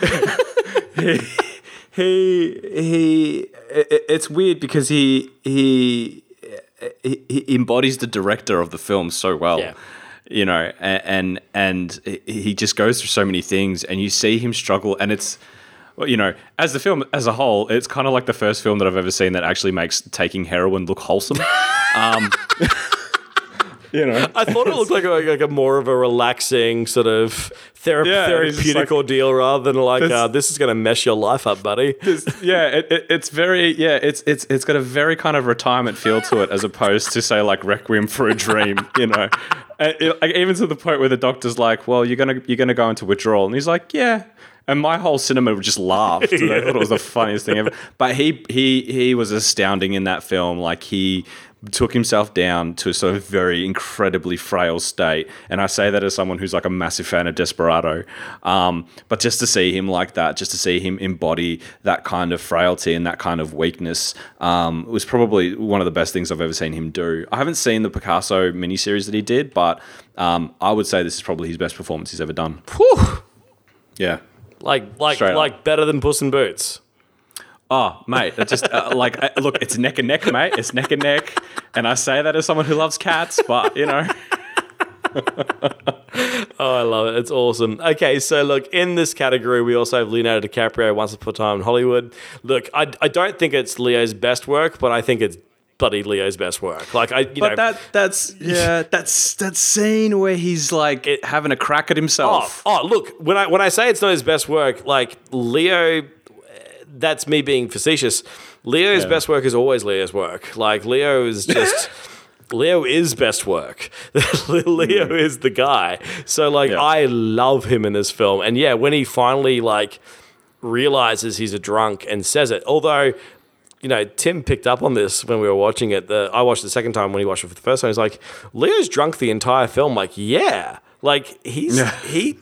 he, 0.97 1.21
he, 1.93 2.61
he. 2.83 3.39
it- 3.71 4.05
It's 4.09 4.29
weird 4.29 4.59
because 4.59 4.89
he, 4.89 5.31
he, 5.45 6.25
he, 7.05 7.23
he 7.29 7.55
embodies 7.55 7.99
the 7.99 8.09
director 8.09 8.61
of 8.61 8.71
the 8.71 8.79
film 8.79 9.13
so 9.13 9.37
well. 9.37 9.61
Yeah. 9.61 9.75
You 10.29 10.45
know, 10.45 10.73
a- 10.81 10.83
and 11.09 11.41
and 11.55 12.01
he 12.27 12.53
just 12.53 12.75
goes 12.75 13.01
through 13.01 13.09
so 13.09 13.25
many 13.25 13.43
things, 13.43 13.85
and 13.85 14.01
you 14.01 14.11
see 14.11 14.39
him 14.39 14.53
struggle, 14.53 14.97
and 14.99 15.13
it's. 15.13 15.39
Well, 16.01 16.09
you 16.09 16.17
know, 16.17 16.33
as 16.59 16.73
the 16.73 16.81
film 16.81 17.05
as 17.13 17.27
a 17.27 17.33
whole, 17.35 17.69
it's 17.69 17.87
kind 17.87 18.07
of 18.07 18.15
like 18.15 18.25
the 18.25 18.33
first 18.33 18.63
film 18.63 18.79
that 18.79 18.89
I've 18.89 18.97
ever 18.97 19.11
seen 19.11 19.35
that 19.35 19.45
actually 19.45 19.73
makes 19.73 20.01
taking 20.01 20.47
heroin 20.47 20.87
look 20.87 20.99
wholesome. 20.99 21.37
Um, 21.95 22.31
you 23.93 24.07
know, 24.07 24.27
I 24.35 24.47
thought 24.47 24.67
it 24.67 24.75
looked 24.75 24.91
like 24.91 25.05
a, 25.05 25.11
like 25.11 25.43
a 25.43 25.49
more 25.49 25.77
of 25.77 25.89
a 25.89 25.95
relaxing 25.95 26.87
sort 26.87 27.07
of 27.07 27.53
thera- 27.75 28.07
Yeah, 28.07 28.25
therapeutic 28.29 28.75
like- 28.77 28.93
ordeal 28.93 29.35
rather 29.35 29.63
than 29.63 29.83
like 29.83 30.01
This- 30.01 30.11
uh, 30.13 30.29
this 30.29 30.51
is 30.51 30.57
going 30.57 30.71
to 30.71 30.75
mess 30.75 31.05
your 31.05 31.17
life 31.17 31.47
up, 31.47 31.63
buddy. 31.63 31.95
yeah, 32.41 32.69
it, 32.69 32.87
it, 32.91 33.07
it's 33.11 33.29
very 33.29 33.77
yeah, 33.77 33.99
it's 34.01 34.23
it's 34.27 34.47
it's 34.49 34.65
got 34.65 34.77
a 34.77 34.81
very 34.81 35.17
kind 35.17 35.37
of 35.37 35.45
retirement 35.45 35.99
feel 35.99 36.23
to 36.23 36.41
it, 36.43 36.51
as 36.51 36.65
opposed 36.65 37.13
to 37.13 37.21
say 37.21 37.43
like 37.43 37.63
Requiem 37.63 38.07
for 38.07 38.27
a 38.27 38.35
Dream, 38.35 38.79
you 38.97 39.07
know. 39.09 39.29
And 39.79 39.95
it- 40.01 40.23
like, 40.23 40.35
even 40.35 40.55
to 40.57 40.67
the 40.67 40.77
point 40.77 40.99
where 41.01 41.11
the 41.11 41.19
doctor's 41.19 41.59
like, 41.59 41.87
"Well, 41.87 42.07
you're 42.07 42.17
gonna 42.17 42.41
you're 42.47 42.57
gonna 42.57 42.73
go 42.73 42.89
into 42.89 43.05
withdrawal," 43.05 43.45
and 43.45 43.55
he's 43.55 43.67
like, 43.67 43.93
"Yeah." 43.93 44.25
And 44.67 44.81
my 44.81 44.99
whole 44.99 45.19
cinema 45.19 45.59
just 45.61 45.79
laughed. 45.79 46.33
and 46.33 46.53
I 46.53 46.61
thought 46.61 46.77
it 46.77 46.79
was 46.79 46.91
the 46.91 46.99
funniest 46.99 47.47
thing 47.47 47.59
ever. 47.59 47.71
But 47.99 48.15
he 48.15 48.45
he 48.49 48.83
he 48.83 49.15
was 49.15 49.33
astounding 49.33 49.95
in 49.95 50.05
that 50.05 50.23
film. 50.23 50.59
Like 50.59 50.83
he 50.83 51.25
took 51.71 51.93
himself 51.93 52.33
down 52.33 52.75
to 52.75 52.89
a 52.89 52.95
sort 52.95 53.15
of 53.15 53.27
very 53.27 53.67
incredibly 53.67 54.37
frail 54.37 54.81
state. 54.81 55.29
And 55.51 55.61
I 55.61 55.67
say 55.67 55.91
that 55.91 56.03
as 56.03 56.15
someone 56.15 56.39
who's 56.39 56.55
like 56.55 56.65
a 56.65 56.71
massive 56.71 57.07
fan 57.07 57.27
of 57.27 57.35
Desperado. 57.35 58.05
Um, 58.43 58.87
but 59.09 59.21
just 59.21 59.39
to 59.41 59.47
see 59.47 59.77
him 59.77 59.87
like 59.87 60.15
that, 60.15 60.37
just 60.37 60.51
to 60.53 60.59
see 60.59 60.81
him 60.81 60.99
embody 60.99 61.61
that 61.83 62.05
kind 62.05 62.33
of 62.33 62.41
frailty 62.41 62.95
and 62.95 63.07
that 63.07 63.19
kind 63.19 63.41
of 63.41 63.53
weakness 63.53 64.15
um, 64.41 64.87
was 64.87 65.05
probably 65.05 65.55
one 65.55 65.81
of 65.81 65.85
the 65.85 65.91
best 65.91 66.13
things 66.13 66.33
I've 66.33 66.41
ever 66.41 66.55
seen 66.55 66.73
him 66.73 66.91
do. 66.91 67.27
I 67.31 67.37
haven't 67.37 67.57
seen 67.57 67.83
the 67.83 67.91
Picasso 67.91 68.53
miniseries 68.53 69.05
that 69.05 69.15
he 69.15 69.23
did, 69.23 69.53
but 69.53 69.81
um, 70.17 70.55
I 70.61 70.73
would 70.73 70.87
say 70.87 71.03
this 71.03 71.17
is 71.17 71.23
probably 71.23 71.49
his 71.49 71.59
best 71.59 71.75
performance 71.75 72.11
he's 72.11 72.21
ever 72.23 72.33
done. 72.33 72.63
Whew. 72.77 73.19
Yeah. 73.99 74.21
Like 74.61 74.99
like 75.01 75.17
Straight 75.17 75.35
like 75.35 75.65
better 75.65 75.85
than 75.85 76.01
Puss 76.01 76.21
in 76.23 76.31
Boots. 76.31 76.81
Oh, 77.73 78.03
mate, 78.09 78.35
it 78.37 78.49
just 78.49 78.69
uh, 78.71 78.93
like 78.95 79.23
uh, 79.23 79.31
look, 79.37 79.59
it's 79.63 79.79
neck 79.79 79.99
and 79.99 80.09
neck, 80.09 80.31
mate. 80.33 80.55
It's 80.59 80.75
neck 80.75 80.91
and 80.91 81.03
neck, 81.03 81.41
and 81.75 81.87
I 81.87 81.95
say 81.95 82.21
that 82.21 82.35
as 82.35 82.45
someone 82.45 82.67
who 82.67 82.75
loves 82.75 82.99
cats, 82.99 83.41
but 83.47 83.77
you 83.77 83.87
know, 83.87 84.09
Oh, 86.59 86.77
I 86.77 86.83
love 86.83 87.07
it. 87.09 87.17
It's 87.17 87.31
awesome. 87.31 87.81
Okay, 87.81 88.19
so 88.21 88.43
look, 88.43 88.67
in 88.69 88.95
this 88.95 89.15
category, 89.15 89.63
we 89.63 89.75
also 89.75 89.99
have 89.99 90.11
Leonardo 90.11 90.47
DiCaprio, 90.47 90.95
Once 90.95 91.15
Upon 91.15 91.31
a 91.31 91.33
Time 91.33 91.57
in 91.59 91.63
Hollywood. 91.63 92.15
Look, 92.43 92.69
I, 92.75 92.93
I 93.01 93.09
don't 93.09 93.39
think 93.39 93.55
it's 93.55 93.79
Leo's 93.79 94.13
best 94.13 94.47
work, 94.47 94.79
but 94.79 94.93
I 94.93 95.01
think 95.01 95.21
it's 95.21 95.37
bloody 95.81 96.05
Leo's 96.05 96.37
best 96.37 96.63
work. 96.63 96.95
Like, 96.95 97.11
I, 97.11 97.21
you 97.21 97.27
know, 97.43 97.49
but 97.49 97.57
that 97.57 97.81
that's 97.91 98.33
yeah, 98.37 98.83
that's 98.91 99.35
that 99.37 99.57
scene 99.57 100.21
where 100.21 100.37
he's 100.37 100.71
like 100.71 101.09
having 101.25 101.51
a 101.51 101.57
crack 101.57 101.91
at 101.91 101.97
Oh, 101.97 102.01
himself. 102.01 102.63
oh, 102.65 102.87
look, 102.87 103.09
when 103.19 103.37
I 103.37 103.49
when 103.49 103.61
I 103.61 103.69
say 103.69 103.91
it's 103.91 104.01
not 104.01 104.13
his 104.13 104.23
best 104.23 104.49
work, 104.49 104.85
like 104.87 105.17
Leo, 105.33 106.03
that's 106.87 107.27
me 107.27 107.43
being 107.43 107.69
facetious. 107.69 108.23
Leo's 108.63 109.03
Yeah. 109.03 109.09
best 109.09 109.29
work 109.29 109.45
is 109.45 109.55
always 109.57 109.83
Leo's 109.85 110.13
work. 110.15 110.57
Like 110.57 110.85
Leo 110.85 111.27
is 111.27 111.47
just 111.47 111.91
Leo 112.53 112.85
is 112.85 113.15
best 113.15 113.47
work. 113.47 113.91
Leo 114.49 115.15
is 115.15 115.39
the 115.39 115.51
guy. 115.51 115.99
So 116.27 116.49
like 116.51 116.71
Mm. 116.71 116.75
Yeah. 116.75 116.83
I 116.83 117.05
love 117.07 117.65
him 117.65 117.85
in 117.85 117.95
this 117.95 118.11
film. 118.11 118.43
And 118.43 118.57
yeah, 118.59 118.75
when 118.75 118.93
he 118.93 119.05
finally 119.05 119.61
like 119.61 119.99
realizes 120.61 121.39
he's 121.39 121.55
a 121.55 121.59
drunk 121.59 122.05
and 122.09 122.25
says 122.27 122.51
it, 122.51 122.63
although 122.67 123.13
you 123.81 123.89
know, 123.89 124.05
Tim 124.05 124.43
picked 124.43 124.67
up 124.67 124.83
on 124.83 124.95
this 124.95 125.25
when 125.25 125.41
we 125.41 125.49
were 125.49 125.55
watching 125.55 125.91
it. 125.91 126.09
The 126.09 126.31
I 126.33 126.43
watched 126.43 126.63
it 126.63 126.67
the 126.67 126.71
second 126.71 126.93
time 126.93 127.13
when 127.13 127.21
he 127.21 127.27
watched 127.27 127.45
it 127.45 127.49
for 127.49 127.55
the 127.55 127.61
first 127.61 127.81
time. 127.81 127.89
He's 127.89 127.99
like, 127.99 128.21
Leo's 128.53 128.89
drunk 128.89 129.19
the 129.19 129.31
entire 129.31 129.67
film. 129.67 129.95
Like, 129.95 130.13
yeah, 130.15 130.79
like 131.03 131.45
he's 131.47 131.81
he. 132.03 132.39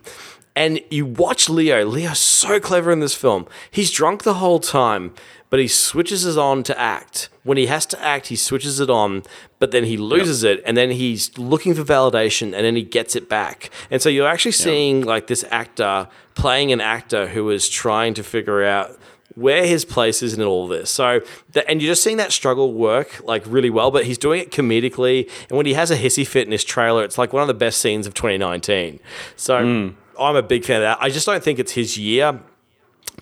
And 0.57 0.81
you 0.91 1.07
watch 1.07 1.49
Leo. 1.49 1.85
Leo's 1.85 2.19
so 2.19 2.59
clever 2.59 2.91
in 2.91 2.99
this 2.99 3.15
film. 3.15 3.47
He's 3.71 3.93
drunk 3.93 4.25
the 4.25 4.35
whole 4.35 4.59
time, 4.59 5.15
but 5.51 5.61
he 5.61 5.69
switches 5.69 6.27
it 6.27 6.37
on 6.37 6.65
to 6.65 6.77
act. 6.77 7.29
When 7.45 7.57
he 7.57 7.67
has 7.67 7.87
to 7.87 8.05
act, 8.05 8.27
he 8.27 8.35
switches 8.35 8.81
it 8.81 8.91
on, 8.91 9.23
but 9.61 9.71
then 9.71 9.85
he 9.85 9.97
loses 9.97 10.43
it, 10.43 10.61
and 10.67 10.77
then 10.77 10.91
he's 10.91 11.39
looking 11.39 11.75
for 11.75 11.85
validation, 11.85 12.47
and 12.47 12.65
then 12.65 12.75
he 12.75 12.83
gets 12.83 13.15
it 13.15 13.29
back. 13.29 13.71
And 13.89 14.03
so 14.03 14.09
you're 14.09 14.27
actually 14.27 14.51
seeing 14.53 15.03
like 15.03 15.29
this 15.29 15.45
actor 15.51 16.09
playing 16.35 16.73
an 16.73 16.81
actor 16.81 17.29
who 17.29 17.51
is 17.51 17.69
trying 17.69 18.15
to 18.15 18.25
figure 18.25 18.65
out 18.65 18.99
where 19.39 19.65
his 19.67 19.85
place 19.85 20.23
is 20.23 20.35
in 20.35 20.43
all 20.43 20.67
this. 20.67 20.91
So, 20.91 21.21
the, 21.53 21.69
and 21.71 21.81
you're 21.81 21.93
just 21.93 22.03
seeing 22.03 22.17
that 22.17 22.33
struggle 22.33 22.73
work 22.75 23.21
like 23.25 23.43
really 23.47 23.71
well, 23.71 23.91
but 23.91 24.05
he's 24.05 24.19
doing 24.19 24.41
it 24.41 24.51
comedically. 24.51 25.31
And 25.49 25.57
when 25.57 25.67
he 25.67 25.75
has 25.75 25.91
a 25.91 25.97
hissy 25.97 26.27
fit 26.27 26.47
in 26.47 26.53
his 26.53 26.65
trailer, 26.65 27.05
it's 27.05 27.19
like 27.19 27.33
one 27.33 27.43
of 27.43 27.49
the 27.49 27.55
best 27.55 27.81
scenes 27.81 28.07
of 28.07 28.15
2019. 28.15 29.01
So, 29.37 29.57
I'm 30.21 30.37
a 30.37 30.43
big 30.43 30.65
fan 30.65 30.77
of 30.77 30.83
that. 30.83 30.99
I 31.01 31.11
just 31.11 31.27
don't 31.27 31.43
think 31.43 31.59
it's 31.59 31.73
his 31.73 31.97
year. 31.97 32.41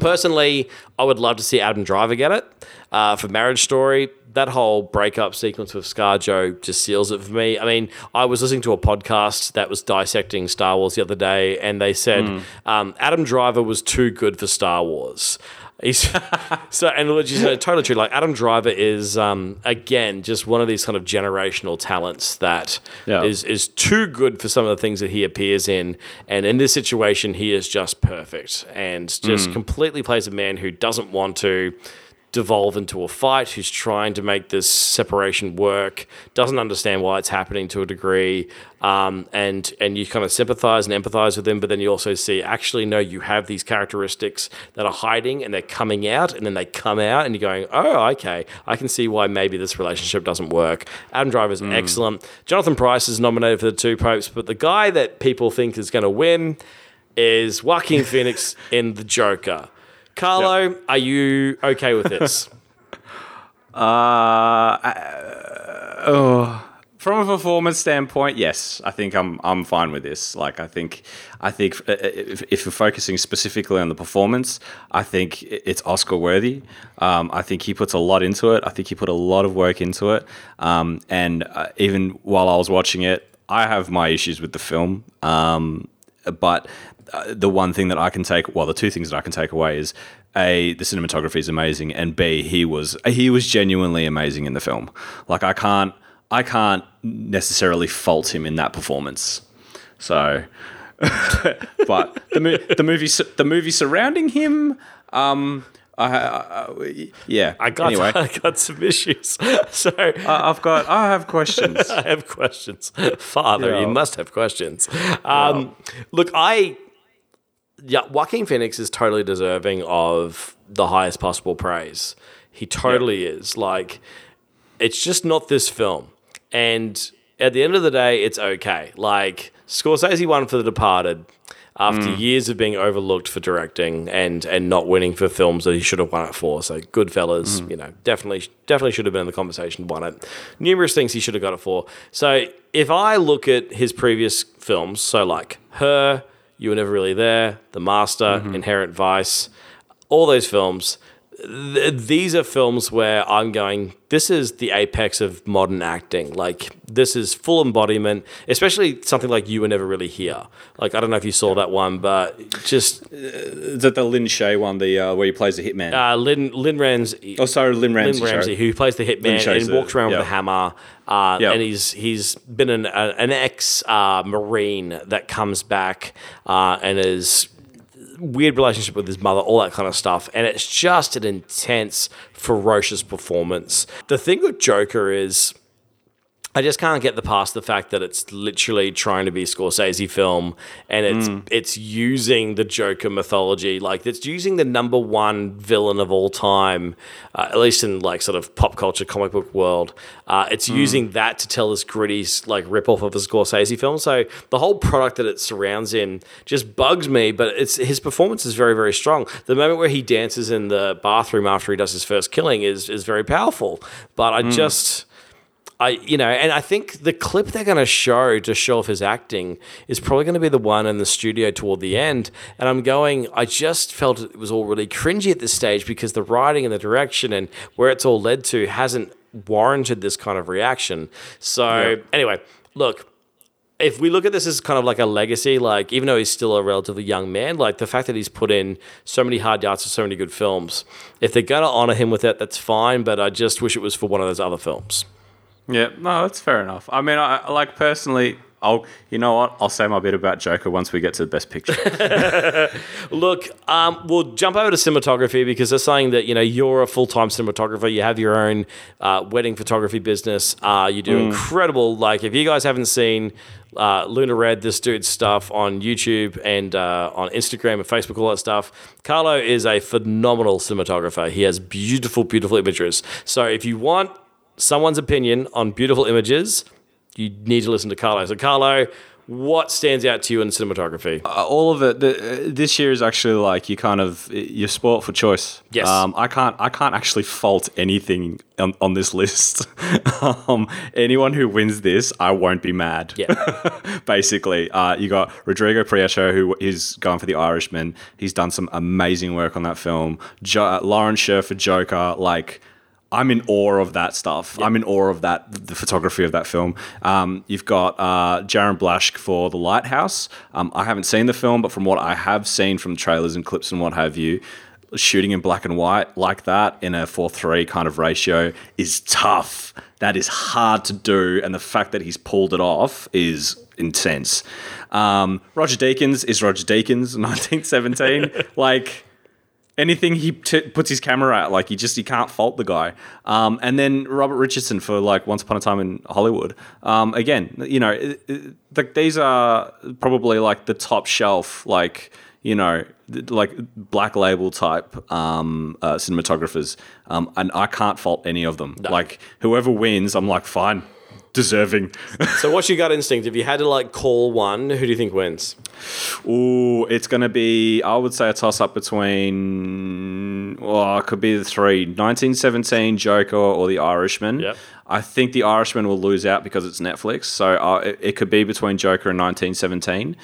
Personally, 0.00 0.68
I 0.98 1.04
would 1.04 1.18
love 1.18 1.36
to 1.36 1.42
see 1.42 1.60
Adam 1.60 1.84
Driver 1.84 2.14
get 2.14 2.30
it 2.32 2.66
uh, 2.92 3.16
for 3.16 3.28
Marriage 3.28 3.62
Story. 3.62 4.08
That 4.34 4.48
whole 4.48 4.82
breakup 4.82 5.34
sequence 5.34 5.72
with 5.72 5.86
ScarJo 5.86 6.60
just 6.60 6.82
seals 6.82 7.10
it 7.10 7.22
for 7.22 7.32
me. 7.32 7.58
I 7.58 7.64
mean, 7.64 7.88
I 8.14 8.26
was 8.26 8.42
listening 8.42 8.60
to 8.62 8.72
a 8.72 8.78
podcast 8.78 9.52
that 9.52 9.70
was 9.70 9.82
dissecting 9.82 10.48
Star 10.48 10.76
Wars 10.76 10.94
the 10.96 11.00
other 11.02 11.14
day, 11.14 11.58
and 11.58 11.80
they 11.80 11.94
said 11.94 12.24
um, 12.66 12.94
Adam 12.98 13.24
Driver 13.24 13.62
was 13.62 13.80
too 13.80 14.10
good 14.10 14.38
for 14.38 14.46
Star 14.46 14.84
Wars. 14.84 15.38
He's 15.82 16.08
so, 16.70 16.88
and 16.88 17.14
which 17.14 17.30
is 17.30 17.42
totally 17.58 17.82
true. 17.82 17.96
Like 17.96 18.10
Adam 18.12 18.32
Driver 18.32 18.70
is 18.70 19.18
um, 19.18 19.60
again 19.64 20.22
just 20.22 20.46
one 20.46 20.60
of 20.62 20.68
these 20.68 20.84
kind 20.86 20.96
of 20.96 21.04
generational 21.04 21.76
talents 21.78 22.36
that 22.36 22.80
is 23.06 23.42
Yeah. 23.44 23.50
is 23.50 23.68
too 23.68 24.06
good 24.06 24.40
for 24.40 24.48
some 24.48 24.64
of 24.64 24.74
the 24.76 24.80
things 24.80 25.00
that 25.00 25.10
he 25.10 25.22
appears 25.22 25.68
in. 25.68 25.96
And 26.28 26.46
in 26.46 26.56
this 26.56 26.72
situation, 26.72 27.34
he 27.34 27.52
is 27.52 27.68
just 27.68 28.00
perfect 28.00 28.64
and 28.74 29.08
just 29.22 29.52
completely 29.52 30.02
plays 30.02 30.26
a 30.26 30.30
man 30.30 30.56
who 30.56 30.70
doesn't 30.70 31.10
want 31.12 31.36
to 31.38 31.74
devolve 32.36 32.76
into 32.76 33.02
a 33.02 33.08
fight, 33.08 33.48
who's 33.48 33.70
trying 33.70 34.12
to 34.12 34.20
make 34.20 34.50
this 34.50 34.68
separation 34.68 35.56
work, 35.56 36.06
doesn't 36.34 36.58
understand 36.58 37.00
why 37.00 37.18
it's 37.18 37.30
happening 37.30 37.66
to 37.68 37.80
a 37.80 37.86
degree, 37.86 38.46
um, 38.82 39.26
and 39.32 39.72
and 39.80 39.96
you 39.96 40.04
kind 40.04 40.22
of 40.22 40.30
sympathize 40.30 40.86
and 40.86 40.92
empathize 40.94 41.34
with 41.36 41.46
them, 41.46 41.60
but 41.60 41.70
then 41.70 41.80
you 41.80 41.88
also 41.88 42.12
see 42.12 42.42
actually 42.42 42.84
no, 42.84 42.98
you 42.98 43.20
have 43.20 43.46
these 43.46 43.62
characteristics 43.62 44.50
that 44.74 44.84
are 44.84 44.92
hiding 44.92 45.42
and 45.42 45.54
they're 45.54 45.62
coming 45.62 46.06
out, 46.06 46.34
and 46.34 46.44
then 46.44 46.52
they 46.52 46.66
come 46.66 46.98
out, 46.98 47.24
and 47.24 47.34
you're 47.34 47.48
going, 47.50 47.66
oh, 47.72 48.10
okay, 48.10 48.44
I 48.66 48.76
can 48.76 48.88
see 48.88 49.08
why 49.08 49.26
maybe 49.28 49.56
this 49.56 49.78
relationship 49.78 50.22
doesn't 50.22 50.50
work. 50.50 50.84
Adam 51.14 51.30
Driver's 51.30 51.62
excellent. 51.62 52.28
Jonathan 52.44 52.76
Pryce 52.76 53.08
is 53.08 53.18
nominated 53.18 53.60
for 53.60 53.66
the 53.66 53.72
two 53.72 53.96
popes, 53.96 54.28
but 54.28 54.44
the 54.44 54.54
guy 54.54 54.90
that 54.90 55.20
people 55.20 55.50
think 55.50 55.78
is 55.78 55.90
going 55.90 56.02
to 56.02 56.10
win 56.10 56.58
is 57.16 57.64
Joaquin 57.64 58.04
Phoenix 58.04 58.54
in 58.70 58.92
The 58.92 59.04
Joker. 59.04 59.70
Carlo, 60.16 60.74
are 60.88 60.98
you 60.98 61.56
okay 61.62 61.94
with 61.94 62.08
this? 62.08 62.48
Uh, 63.74 64.80
I- 64.82 65.94
oh, 66.06 66.64
from 66.96 67.18
a 67.20 67.26
performance 67.36 67.76
standpoint, 67.78 68.38
yes, 68.38 68.80
I 68.84 68.90
think 68.90 69.14
I'm 69.14 69.38
I'm 69.44 69.64
fine 69.64 69.92
with 69.92 70.02
this. 70.02 70.34
Like, 70.34 70.58
I 70.60 70.66
think 70.66 71.02
I 71.42 71.50
think 71.50 71.78
uh, 71.86 71.94
if, 72.00 72.42
if 72.50 72.64
you're 72.64 72.72
focusing 72.72 73.18
specifically 73.18 73.78
on 73.80 73.90
the 73.90 73.94
performance, 73.94 74.60
I 74.92 75.02
think 75.02 75.42
it's 75.42 75.82
Oscar 75.84 76.16
worthy. 76.16 76.62
Um, 76.98 77.30
I 77.34 77.42
think 77.42 77.62
he 77.62 77.74
puts 77.74 77.92
a 77.92 77.98
lot 77.98 78.22
into 78.22 78.52
it. 78.52 78.64
I 78.66 78.70
think 78.70 78.88
he 78.88 78.94
put 78.94 79.10
a 79.10 79.12
lot 79.12 79.44
of 79.44 79.54
work 79.54 79.82
into 79.82 80.12
it. 80.12 80.24
Um, 80.58 81.00
and 81.10 81.44
uh, 81.44 81.66
even 81.76 82.10
while 82.22 82.48
I 82.48 82.56
was 82.56 82.70
watching 82.70 83.02
it, 83.02 83.28
I 83.50 83.66
have 83.66 83.90
my 83.90 84.08
issues 84.08 84.40
with 84.40 84.52
the 84.52 84.58
film. 84.58 85.04
Um, 85.22 85.86
but 86.40 86.66
uh, 86.66 86.95
the 87.28 87.48
one 87.48 87.72
thing 87.72 87.88
that 87.88 87.98
I 87.98 88.10
can 88.10 88.22
take, 88.22 88.54
well, 88.54 88.66
the 88.66 88.74
two 88.74 88.90
things 88.90 89.10
that 89.10 89.16
I 89.16 89.20
can 89.20 89.32
take 89.32 89.52
away 89.52 89.78
is 89.78 89.94
a 90.36 90.74
the 90.74 90.84
cinematography 90.84 91.36
is 91.36 91.48
amazing, 91.48 91.92
and 91.94 92.14
b 92.16 92.42
he 92.42 92.64
was 92.64 92.96
he 93.06 93.30
was 93.30 93.46
genuinely 93.46 94.04
amazing 94.06 94.44
in 94.46 94.52
the 94.54 94.60
film. 94.60 94.90
Like 95.28 95.42
I 95.42 95.52
can't 95.52 95.94
I 96.30 96.42
can't 96.42 96.84
necessarily 97.02 97.86
fault 97.86 98.34
him 98.34 98.44
in 98.46 98.56
that 98.56 98.72
performance. 98.72 99.42
So, 99.98 100.44
but 101.00 102.22
the 102.32 102.74
the 102.76 102.82
movie 102.82 103.08
the 103.36 103.44
movie 103.44 103.70
surrounding 103.70 104.28
him, 104.28 104.78
um, 105.12 105.64
I, 105.98 106.16
I, 106.18 107.08
yeah. 107.26 107.54
I 107.58 107.70
got 107.70 107.86
anyway. 107.92 108.12
I 108.14 108.28
got 108.28 108.58
some 108.58 108.82
issues. 108.82 109.38
So 109.70 109.92
I- 109.98 110.50
I've 110.50 110.60
got 110.62 110.86
I 110.88 111.06
have 111.06 111.26
questions. 111.26 111.88
I 111.90 112.02
have 112.08 112.26
questions. 112.28 112.92
Father, 113.18 113.70
Yeah. 113.70 113.80
you 113.80 113.86
must 113.88 114.16
have 114.16 114.32
questions. 114.32 114.88
Um, 115.24 115.74
Look, 116.12 116.30
I. 116.34 116.76
Yeah, 117.84 118.06
Joaquin 118.10 118.46
Phoenix 118.46 118.78
is 118.78 118.90
totally 118.90 119.22
deserving 119.22 119.82
of 119.82 120.56
the 120.68 120.88
highest 120.88 121.20
possible 121.20 121.54
praise. 121.54 122.16
He 122.50 122.66
totally 122.66 123.26
is. 123.26 123.56
Like, 123.56 124.00
it's 124.78 125.02
just 125.02 125.24
not 125.24 125.48
this 125.48 125.68
film. 125.68 126.08
And 126.52 127.10
at 127.38 127.52
the 127.52 127.62
end 127.62 127.74
of 127.74 127.82
the 127.82 127.90
day, 127.90 128.24
it's 128.24 128.38
okay. 128.38 128.92
Like, 128.96 129.52
Scorsese 129.66 130.26
won 130.26 130.46
for 130.46 130.56
The 130.56 130.62
Departed 130.62 131.26
after 131.78 132.06
mm. 132.06 132.18
years 132.18 132.48
of 132.48 132.56
being 132.56 132.74
overlooked 132.74 133.28
for 133.28 133.40
directing 133.40 134.08
and 134.08 134.44
and 134.46 134.68
not 134.68 134.88
winning 134.88 135.14
for 135.14 135.28
films 135.28 135.64
that 135.64 135.74
he 135.74 135.80
should 135.80 135.98
have 135.98 136.10
won 136.10 136.26
it 136.26 136.34
for. 136.34 136.62
So 136.62 136.80
Goodfellas, 136.80 137.60
mm. 137.60 137.70
you 137.70 137.76
know, 137.76 137.92
definitely 138.04 138.48
definitely 138.66 138.92
should 138.92 139.06
have 139.06 139.12
been 139.12 139.20
in 139.20 139.26
the 139.26 139.32
conversation, 139.32 139.86
won 139.86 140.02
it. 140.02 140.26
Numerous 140.58 140.94
things 140.94 141.12
he 141.12 141.20
should 141.20 141.34
have 141.34 141.42
got 141.42 141.52
it 141.52 141.60
for. 141.60 141.86
So 142.10 142.46
if 142.72 142.90
I 142.90 143.16
look 143.16 143.46
at 143.48 143.74
his 143.74 143.92
previous 143.92 144.42
films, 144.42 145.00
so 145.00 145.24
like 145.24 145.58
Her, 145.72 146.24
You 146.58 146.70
Were 146.70 146.76
Never 146.76 146.90
Really 146.90 147.14
There, 147.14 147.58
The 147.72 147.80
Master, 147.80 148.40
mm-hmm. 148.40 148.54
Inherent 148.54 148.94
Vice, 148.94 149.48
all 150.08 150.26
those 150.26 150.46
films. 150.46 150.98
Th- 151.38 151.92
these 151.94 152.34
are 152.34 152.42
films 152.42 152.90
where 152.90 153.28
I'm 153.28 153.52
going, 153.52 153.92
this 154.08 154.30
is 154.30 154.52
the 154.52 154.70
apex 154.70 155.20
of 155.20 155.46
modern 155.46 155.82
acting. 155.82 156.32
Like, 156.32 156.70
this 156.90 157.14
is 157.14 157.34
full 157.34 157.60
embodiment, 157.60 158.24
especially 158.48 159.02
something 159.02 159.28
like 159.28 159.46
You 159.48 159.60
Were 159.60 159.68
Never 159.68 159.86
Really 159.86 160.08
Here. 160.08 160.44
Like, 160.78 160.94
I 160.94 161.00
don't 161.00 161.10
know 161.10 161.16
if 161.16 161.24
you 161.26 161.32
saw 161.32 161.54
that 161.56 161.70
one, 161.70 161.98
but 161.98 162.38
just 162.64 163.06
Is 163.12 163.82
that 163.82 163.94
the 163.94 164.04
Lin 164.04 164.26
Shay 164.28 164.56
one, 164.56 164.78
the 164.78 164.98
uh, 164.98 165.14
where 165.14 165.26
he 165.26 165.32
plays 165.32 165.56
the 165.56 165.70
hitman? 165.70 165.92
uh, 165.92 166.16
Lin, 166.16 166.50
Lynne 166.52 166.78
Ramsay. 166.78 167.36
oh, 167.38 167.46
sorry, 167.46 167.74
Lynne 167.74 167.92
Ramsay. 167.94 168.20
Lynne 168.22 168.32
Ramsay, 168.34 168.54
sorry. 168.54 168.66
who 168.68 168.72
plays 168.74 168.96
the 168.96 169.04
hitman 169.04 169.46
and 169.60 169.74
walks 169.74 169.94
around 169.94 170.12
yeah. 170.12 170.18
with 170.18 170.26
a 170.26 170.30
hammer, 170.30 170.72
uh, 171.06 171.38
Yeah. 171.40 171.52
and 171.52 171.60
he's 171.60 171.92
he's 171.92 172.34
been 172.36 172.70
an 172.70 172.86
uh, 172.86 173.14
an 173.18 173.30
ex 173.30 173.82
uh, 173.86 174.22
marine 174.24 175.00
that 175.06 175.28
comes 175.28 175.62
back 175.62 176.14
uh, 176.46 176.78
and 176.82 176.98
is 176.98 177.48
weird 178.18 178.56
relationship 178.56 178.94
with 178.94 179.06
his 179.06 179.20
mother, 179.20 179.40
all 179.40 179.60
that 179.60 179.72
kind 179.72 179.88
of 179.88 179.96
stuff, 179.96 180.28
and 180.34 180.46
it's 180.46 180.66
just 180.66 181.16
an 181.16 181.24
intense, 181.24 182.08
ferocious 182.32 183.02
performance. 183.02 183.86
The 184.08 184.18
thing 184.18 184.42
with 184.42 184.58
Joker 184.58 185.10
is. 185.10 185.54
I 186.56 186.62
just 186.62 186.78
can't 186.78 187.02
get 187.02 187.16
the 187.16 187.22
past 187.22 187.52
the 187.52 187.60
fact 187.60 187.90
that 187.90 188.02
it's 188.02 188.32
literally 188.32 188.90
trying 188.90 189.26
to 189.26 189.30
be 189.30 189.42
a 189.42 189.46
Scorsese 189.46 190.08
film, 190.08 190.56
and 190.88 191.04
it's 191.04 191.28
it's 191.50 191.76
using 191.76 192.54
the 192.54 192.64
Joker 192.64 193.10
mythology, 193.10 193.78
like 193.78 194.06
it's 194.06 194.24
using 194.24 194.56
the 194.56 194.64
number 194.64 194.98
one 194.98 195.52
villain 195.58 196.00
of 196.00 196.10
all 196.10 196.30
time, 196.30 196.96
uh, 197.34 197.48
at 197.50 197.58
least 197.58 197.84
in 197.84 198.00
like 198.00 198.22
sort 198.22 198.36
of 198.36 198.54
pop 198.54 198.76
culture 198.76 199.04
comic 199.04 199.32
book 199.32 199.52
world. 199.52 199.92
Uh, 200.26 200.48
it's 200.50 200.66
using 200.66 201.10
that 201.10 201.38
to 201.40 201.46
tell 201.46 201.68
this 201.68 201.84
gritty 201.84 202.24
like 202.46 202.64
rip 202.68 202.88
off 202.88 203.02
of 203.02 203.14
a 203.14 203.18
Scorsese 203.18 203.78
film. 203.78 203.98
So 203.98 204.24
the 204.48 204.58
whole 204.58 204.76
product 204.78 205.16
that 205.16 205.26
it 205.26 205.38
surrounds 205.38 205.92
in 205.92 206.22
just 206.46 206.74
bugs 206.74 207.06
me, 207.06 207.32
but 207.32 207.48
it's 207.48 207.76
his 207.76 208.00
performance 208.00 208.46
is 208.46 208.54
very 208.54 208.72
very 208.72 208.94
strong. 208.94 209.26
The 209.44 209.54
moment 209.54 209.78
where 209.78 209.90
he 209.90 210.00
dances 210.00 210.50
in 210.50 210.68
the 210.68 210.98
bathroom 211.02 211.46
after 211.46 211.70
he 211.70 211.76
does 211.76 211.92
his 211.92 212.04
first 212.04 212.32
killing 212.32 212.62
is 212.62 212.88
is 212.88 213.04
very 213.04 213.24
powerful, 213.24 213.78
but 214.14 214.32
I 214.32 214.40
just. 214.42 215.04
I, 215.78 215.90
you 215.90 216.16
know, 216.16 216.28
and 216.28 216.52
I 216.52 216.62
think 216.62 217.02
the 217.02 217.12
clip 217.12 217.48
they're 217.48 217.64
going 217.64 217.76
to 217.76 217.84
show 217.84 218.38
to 218.38 218.54
show 218.54 218.78
off 218.78 218.86
his 218.86 219.02
acting 219.02 219.58
is 219.88 220.00
probably 220.00 220.24
going 220.24 220.34
to 220.34 220.40
be 220.40 220.48
the 220.48 220.58
one 220.58 220.86
in 220.86 220.96
the 220.96 221.04
studio 221.04 221.50
toward 221.50 221.80
the 221.80 221.98
end. 221.98 222.30
And 222.58 222.68
I'm 222.68 222.82
going, 222.82 223.28
I 223.34 223.44
just 223.44 223.92
felt 223.92 224.20
it 224.20 224.36
was 224.36 224.50
all 224.50 224.64
really 224.64 224.86
cringy 224.86 225.30
at 225.30 225.38
this 225.38 225.52
stage 225.52 225.86
because 225.86 226.14
the 226.14 226.22
writing 226.22 226.64
and 226.64 226.72
the 226.72 226.78
direction 226.78 227.32
and 227.32 227.48
where 227.76 227.90
it's 227.90 228.06
all 228.06 228.20
led 228.20 228.42
to 228.44 228.66
hasn't 228.66 229.12
warranted 229.46 230.00
this 230.00 230.16
kind 230.16 230.38
of 230.38 230.48
reaction. 230.48 231.10
So, 231.40 231.96
anyway, 232.10 232.40
look, 232.74 233.12
if 233.78 234.00
we 234.00 234.08
look 234.08 234.24
at 234.24 234.32
this 234.32 234.46
as 234.46 234.62
kind 234.62 234.78
of 234.78 234.86
like 234.86 234.98
a 234.98 235.04
legacy, 235.04 235.58
like 235.58 235.92
even 235.92 236.06
though 236.06 236.16
he's 236.16 236.30
still 236.30 236.56
a 236.56 236.62
relatively 236.62 237.02
young 237.02 237.30
man, 237.30 237.58
like 237.58 237.76
the 237.76 237.86
fact 237.86 238.06
that 238.06 238.16
he's 238.16 238.30
put 238.30 238.50
in 238.50 238.78
so 239.04 239.22
many 239.22 239.38
hard 239.38 239.62
yards 239.62 239.82
for 239.82 239.90
so 239.90 240.02
many 240.02 240.16
good 240.16 240.32
films, 240.32 240.86
if 241.20 241.34
they're 241.34 241.42
going 241.42 241.62
to 241.62 241.68
honor 241.68 241.92
him 241.92 242.10
with 242.10 242.22
that, 242.22 242.38
that's 242.38 242.56
fine. 242.56 243.02
But 243.02 243.20
I 243.20 243.28
just 243.28 243.60
wish 243.60 243.76
it 243.76 243.80
was 243.80 243.94
for 243.94 244.08
one 244.08 244.22
of 244.22 244.26
those 244.26 244.40
other 244.40 244.56
films. 244.56 245.04
Yeah, 245.68 245.90
no, 245.98 246.22
that's 246.22 246.40
fair 246.40 246.62
enough. 246.62 246.88
I 246.92 247.00
mean, 247.00 247.18
I 247.18 247.50
like 247.50 247.74
personally, 247.76 248.38
I'll 248.62 248.86
you 249.10 249.18
know 249.18 249.34
what? 249.34 249.56
I'll 249.60 249.68
say 249.68 249.86
my 249.86 249.98
bit 249.98 250.14
about 250.14 250.38
Joker 250.38 250.70
once 250.70 250.92
we 250.92 251.00
get 251.00 251.14
to 251.14 251.24
the 251.24 251.30
best 251.30 251.50
picture. 251.50 252.70
Look, 253.10 253.48
um, 253.68 254.06
we'll 254.06 254.34
jump 254.34 254.56
over 254.56 254.70
to 254.70 254.76
cinematography 254.76 255.44
because 255.44 255.70
they're 255.70 255.78
saying 255.78 256.10
that 256.10 256.24
you 256.26 256.34
know 256.34 256.40
you're 256.40 256.82
a 256.82 256.86
full 256.86 257.06
time 257.06 257.28
cinematographer. 257.28 257.92
You 257.92 258.02
have 258.02 258.18
your 258.18 258.36
own 258.36 258.66
uh, 259.00 259.24
wedding 259.30 259.56
photography 259.56 259.98
business. 259.98 260.56
Uh, 260.62 260.90
you 260.92 261.02
do 261.02 261.18
incredible. 261.18 261.96
Like 261.96 262.24
if 262.24 262.34
you 262.34 262.44
guys 262.44 262.64
haven't 262.64 262.86
seen 262.86 263.32
uh, 263.76 264.06
Luna 264.06 264.34
Red, 264.34 264.62
this 264.62 264.80
dude's 264.80 265.06
stuff 265.06 265.52
on 265.52 265.82
YouTube 265.82 266.40
and 266.44 266.74
uh, 266.74 267.12
on 267.14 267.28
Instagram 267.30 267.74
and 267.74 267.84
Facebook, 267.84 268.18
all 268.18 268.30
that 268.30 268.38
stuff. 268.38 268.72
Carlo 269.04 269.36
is 269.36 269.66
a 269.66 269.80
phenomenal 269.80 270.58
cinematographer. 270.58 271.30
He 271.30 271.42
has 271.42 271.58
beautiful, 271.58 272.24
beautiful 272.24 272.56
images. 272.56 273.02
So 273.24 273.44
if 273.44 273.64
you 273.64 273.76
want 273.76 274.10
someone's 274.56 274.98
opinion 274.98 275.48
on 275.52 275.70
beautiful 275.72 276.04
images, 276.04 276.64
you 277.16 277.30
need 277.44 277.62
to 277.62 277.70
listen 277.70 277.90
to 277.90 277.96
Carlo. 277.96 278.24
So 278.26 278.36
Carlo. 278.36 278.86
What 279.28 279.72
stands 279.72 280.04
out 280.04 280.22
to 280.22 280.34
you 280.34 280.40
in 280.40 280.48
cinematography? 280.50 281.20
Uh, 281.24 281.44
all 281.44 281.72
of 281.72 281.82
it. 281.82 281.98
The, 281.98 282.10
uh, 282.16 282.38
this 282.46 282.78
year 282.78 282.92
is 282.92 283.02
actually 283.02 283.34
like 283.34 283.68
you 283.68 283.76
kind 283.76 284.00
of 284.00 284.32
you're 284.32 284.68
sport 284.68 285.02
for 285.02 285.10
choice. 285.10 285.62
Yes. 285.72 285.88
Um, 285.88 286.14
I 286.16 286.28
can't. 286.28 286.54
I 286.60 286.68
can't 286.68 286.94
actually 286.94 287.24
fault 287.24 287.68
anything 287.76 288.38
on, 288.60 288.74
on 288.80 288.94
this 288.94 289.14
list. 289.14 289.66
um, 290.22 290.68
anyone 290.94 291.32
who 291.32 291.48
wins 291.48 291.80
this, 291.80 292.12
I 292.20 292.30
won't 292.30 292.62
be 292.62 292.70
mad. 292.70 293.14
Yeah. 293.16 293.34
Basically, 294.06 294.70
uh, 294.70 294.94
you 294.94 295.08
got 295.08 295.32
Rodrigo 295.44 295.82
Prieto, 295.82 296.32
who 296.32 296.54
is 296.60 296.94
going 297.00 297.18
for 297.18 297.26
the 297.26 297.34
Irishman. 297.34 297.96
He's 298.18 298.32
done 298.32 298.52
some 298.52 298.68
amazing 298.72 299.34
work 299.34 299.56
on 299.56 299.64
that 299.64 299.76
film. 299.76 300.20
Jo- 300.44 300.66
uh, 300.66 300.80
Lawrence 300.84 301.18
Sher 301.18 301.42
for 301.42 301.54
Joker, 301.56 302.14
like. 302.16 302.60
I'm 303.12 303.30
in 303.30 303.42
awe 303.46 303.76
of 303.76 303.92
that 303.92 304.14
stuff. 304.14 304.58
I'm 304.60 304.74
in 304.74 304.84
awe 304.84 305.08
of 305.08 305.20
that, 305.20 305.66
the 305.66 305.74
photography 305.74 306.24
of 306.24 306.32
that 306.32 306.46
film. 306.46 306.74
Um, 307.02 307.44
you've 307.46 307.64
got 307.64 307.94
uh, 307.98 308.42
Jarin 308.44 308.78
Blaschke 308.78 309.16
for 309.16 309.48
The 309.48 309.56
Lighthouse. 309.56 310.28
Um, 310.54 310.72
I 310.74 310.84
haven't 310.84 311.04
seen 311.04 311.26
the 311.26 311.32
film, 311.32 311.62
but 311.62 311.70
from 311.70 311.84
what 311.84 311.98
I 311.98 312.14
have 312.14 312.48
seen 312.48 312.78
from 312.78 312.96
trailers 312.96 313.36
and 313.36 313.44
clips 313.44 313.70
and 313.70 313.80
what 313.80 313.94
have 313.94 314.16
you, 314.16 314.40
shooting 314.94 315.30
in 315.30 315.40
black 315.40 315.64
and 315.64 315.76
white 315.76 316.16
like 316.16 316.44
that 316.44 316.78
in 316.80 316.94
a 316.94 317.06
4 317.06 317.28
3 317.28 317.64
kind 317.66 317.88
of 317.88 317.98
ratio 317.98 318.52
is 318.78 319.00
tough. 319.00 319.74
That 319.98 320.16
is 320.16 320.28
hard 320.28 320.84
to 320.86 320.92
do. 320.92 321.40
And 321.42 321.54
the 321.54 321.58
fact 321.58 321.92
that 321.92 322.02
he's 322.02 322.16
pulled 322.16 322.54
it 322.54 322.60
off 322.60 323.08
is 323.12 323.56
intense. 323.78 324.42
Um, 324.90 325.40
Roger 325.54 325.76
Deakins 325.76 326.24
is 326.24 326.42
Roger 326.42 326.64
Deakins, 326.64 327.18
1917. 327.20 328.44
like, 328.56 329.04
anything 329.78 330.14
he 330.14 330.32
t- 330.32 330.62
puts 330.62 330.88
his 330.88 331.00
camera 331.00 331.44
at, 331.44 331.52
like, 331.52 331.70
you 331.70 331.76
just, 331.76 331.96
you 331.98 332.04
can't 332.04 332.30
fault 332.30 332.56
the 332.56 332.64
guy. 332.64 332.92
Um, 333.24 333.58
and 333.62 333.78
then 333.78 334.04
Robert 334.04 334.36
Richardson 334.36 334.80
for, 334.80 335.00
like, 335.00 335.26
Once 335.26 335.42
Upon 335.42 335.56
a 335.56 335.60
Time 335.60 335.80
in 335.80 336.02
Hollywood. 336.08 336.54
Um, 336.82 337.12
again, 337.14 337.54
you 337.58 337.78
know, 337.80 337.90
it- 337.90 338.22
it- 338.28 338.54
like, 338.76 338.94
these 338.94 339.18
are 339.18 339.72
probably, 340.00 340.38
like, 340.38 340.64
the 340.66 340.74
top 340.74 341.06
shelf, 341.06 341.66
like, 341.66 342.10
you 342.42 342.54
know, 342.54 342.84
like 343.28 343.52
black 343.76 344.14
label 344.16 344.50
type 344.52 345.10
um, 345.12 345.76
uh, 345.82 345.94
cinematographers, 345.94 346.76
um, 347.08 347.30
and 347.36 347.50
I 347.54 347.66
can't 347.66 347.98
fault 347.98 348.24
any 348.26 348.44
of 348.44 348.56
them. 348.56 348.76
Like 348.88 349.18
whoever 349.40 349.70
wins, 349.70 350.14
I'm 350.14 350.28
like, 350.28 350.44
fine, 350.44 350.82
deserving. 351.36 351.92
So, 352.38 352.50
what's 352.50 352.68
your 352.68 352.76
gut 352.76 352.92
instinct? 352.92 353.26
If 353.26 353.36
you 353.36 353.44
had 353.44 353.58
to 353.60 353.68
like 353.68 353.92
call 353.92 354.32
one, 354.32 354.68
who 354.68 354.78
do 354.78 354.86
you 354.86 354.96
think 354.96 355.12
wins? 355.12 355.56
Ooh, 356.26 356.84
it's 356.86 357.06
going 357.06 357.20
to 357.20 357.28
be, 357.28 357.82
I 357.82 357.96
would 357.96 358.12
say, 358.12 358.28
a 358.28 358.32
toss 358.32 358.60
up 358.60 358.74
between, 358.74 360.56
well, 360.60 360.98
it 360.98 361.06
could 361.06 361.20
be 361.20 361.36
the 361.36 361.44
three 361.44 361.86
1917, 361.86 362.98
Joker, 362.98 363.36
or 363.36 363.68
The 363.68 363.78
Irishman. 363.78 364.40
Yep. 364.40 364.56
I 364.86 365.00
think 365.00 365.32
The 365.32 365.44
Irishman 365.44 365.88
will 365.88 366.00
lose 366.00 366.26
out 366.26 366.44
because 366.44 366.64
it's 366.66 366.80
Netflix. 366.80 367.24
So 367.24 367.54
uh, 367.56 367.78
it, 367.78 367.98
it 368.00 368.12
could 368.16 368.30
be 368.30 368.44
between 368.44 368.76
Joker 368.76 369.10
and 369.10 369.18
1917. 369.18 370.16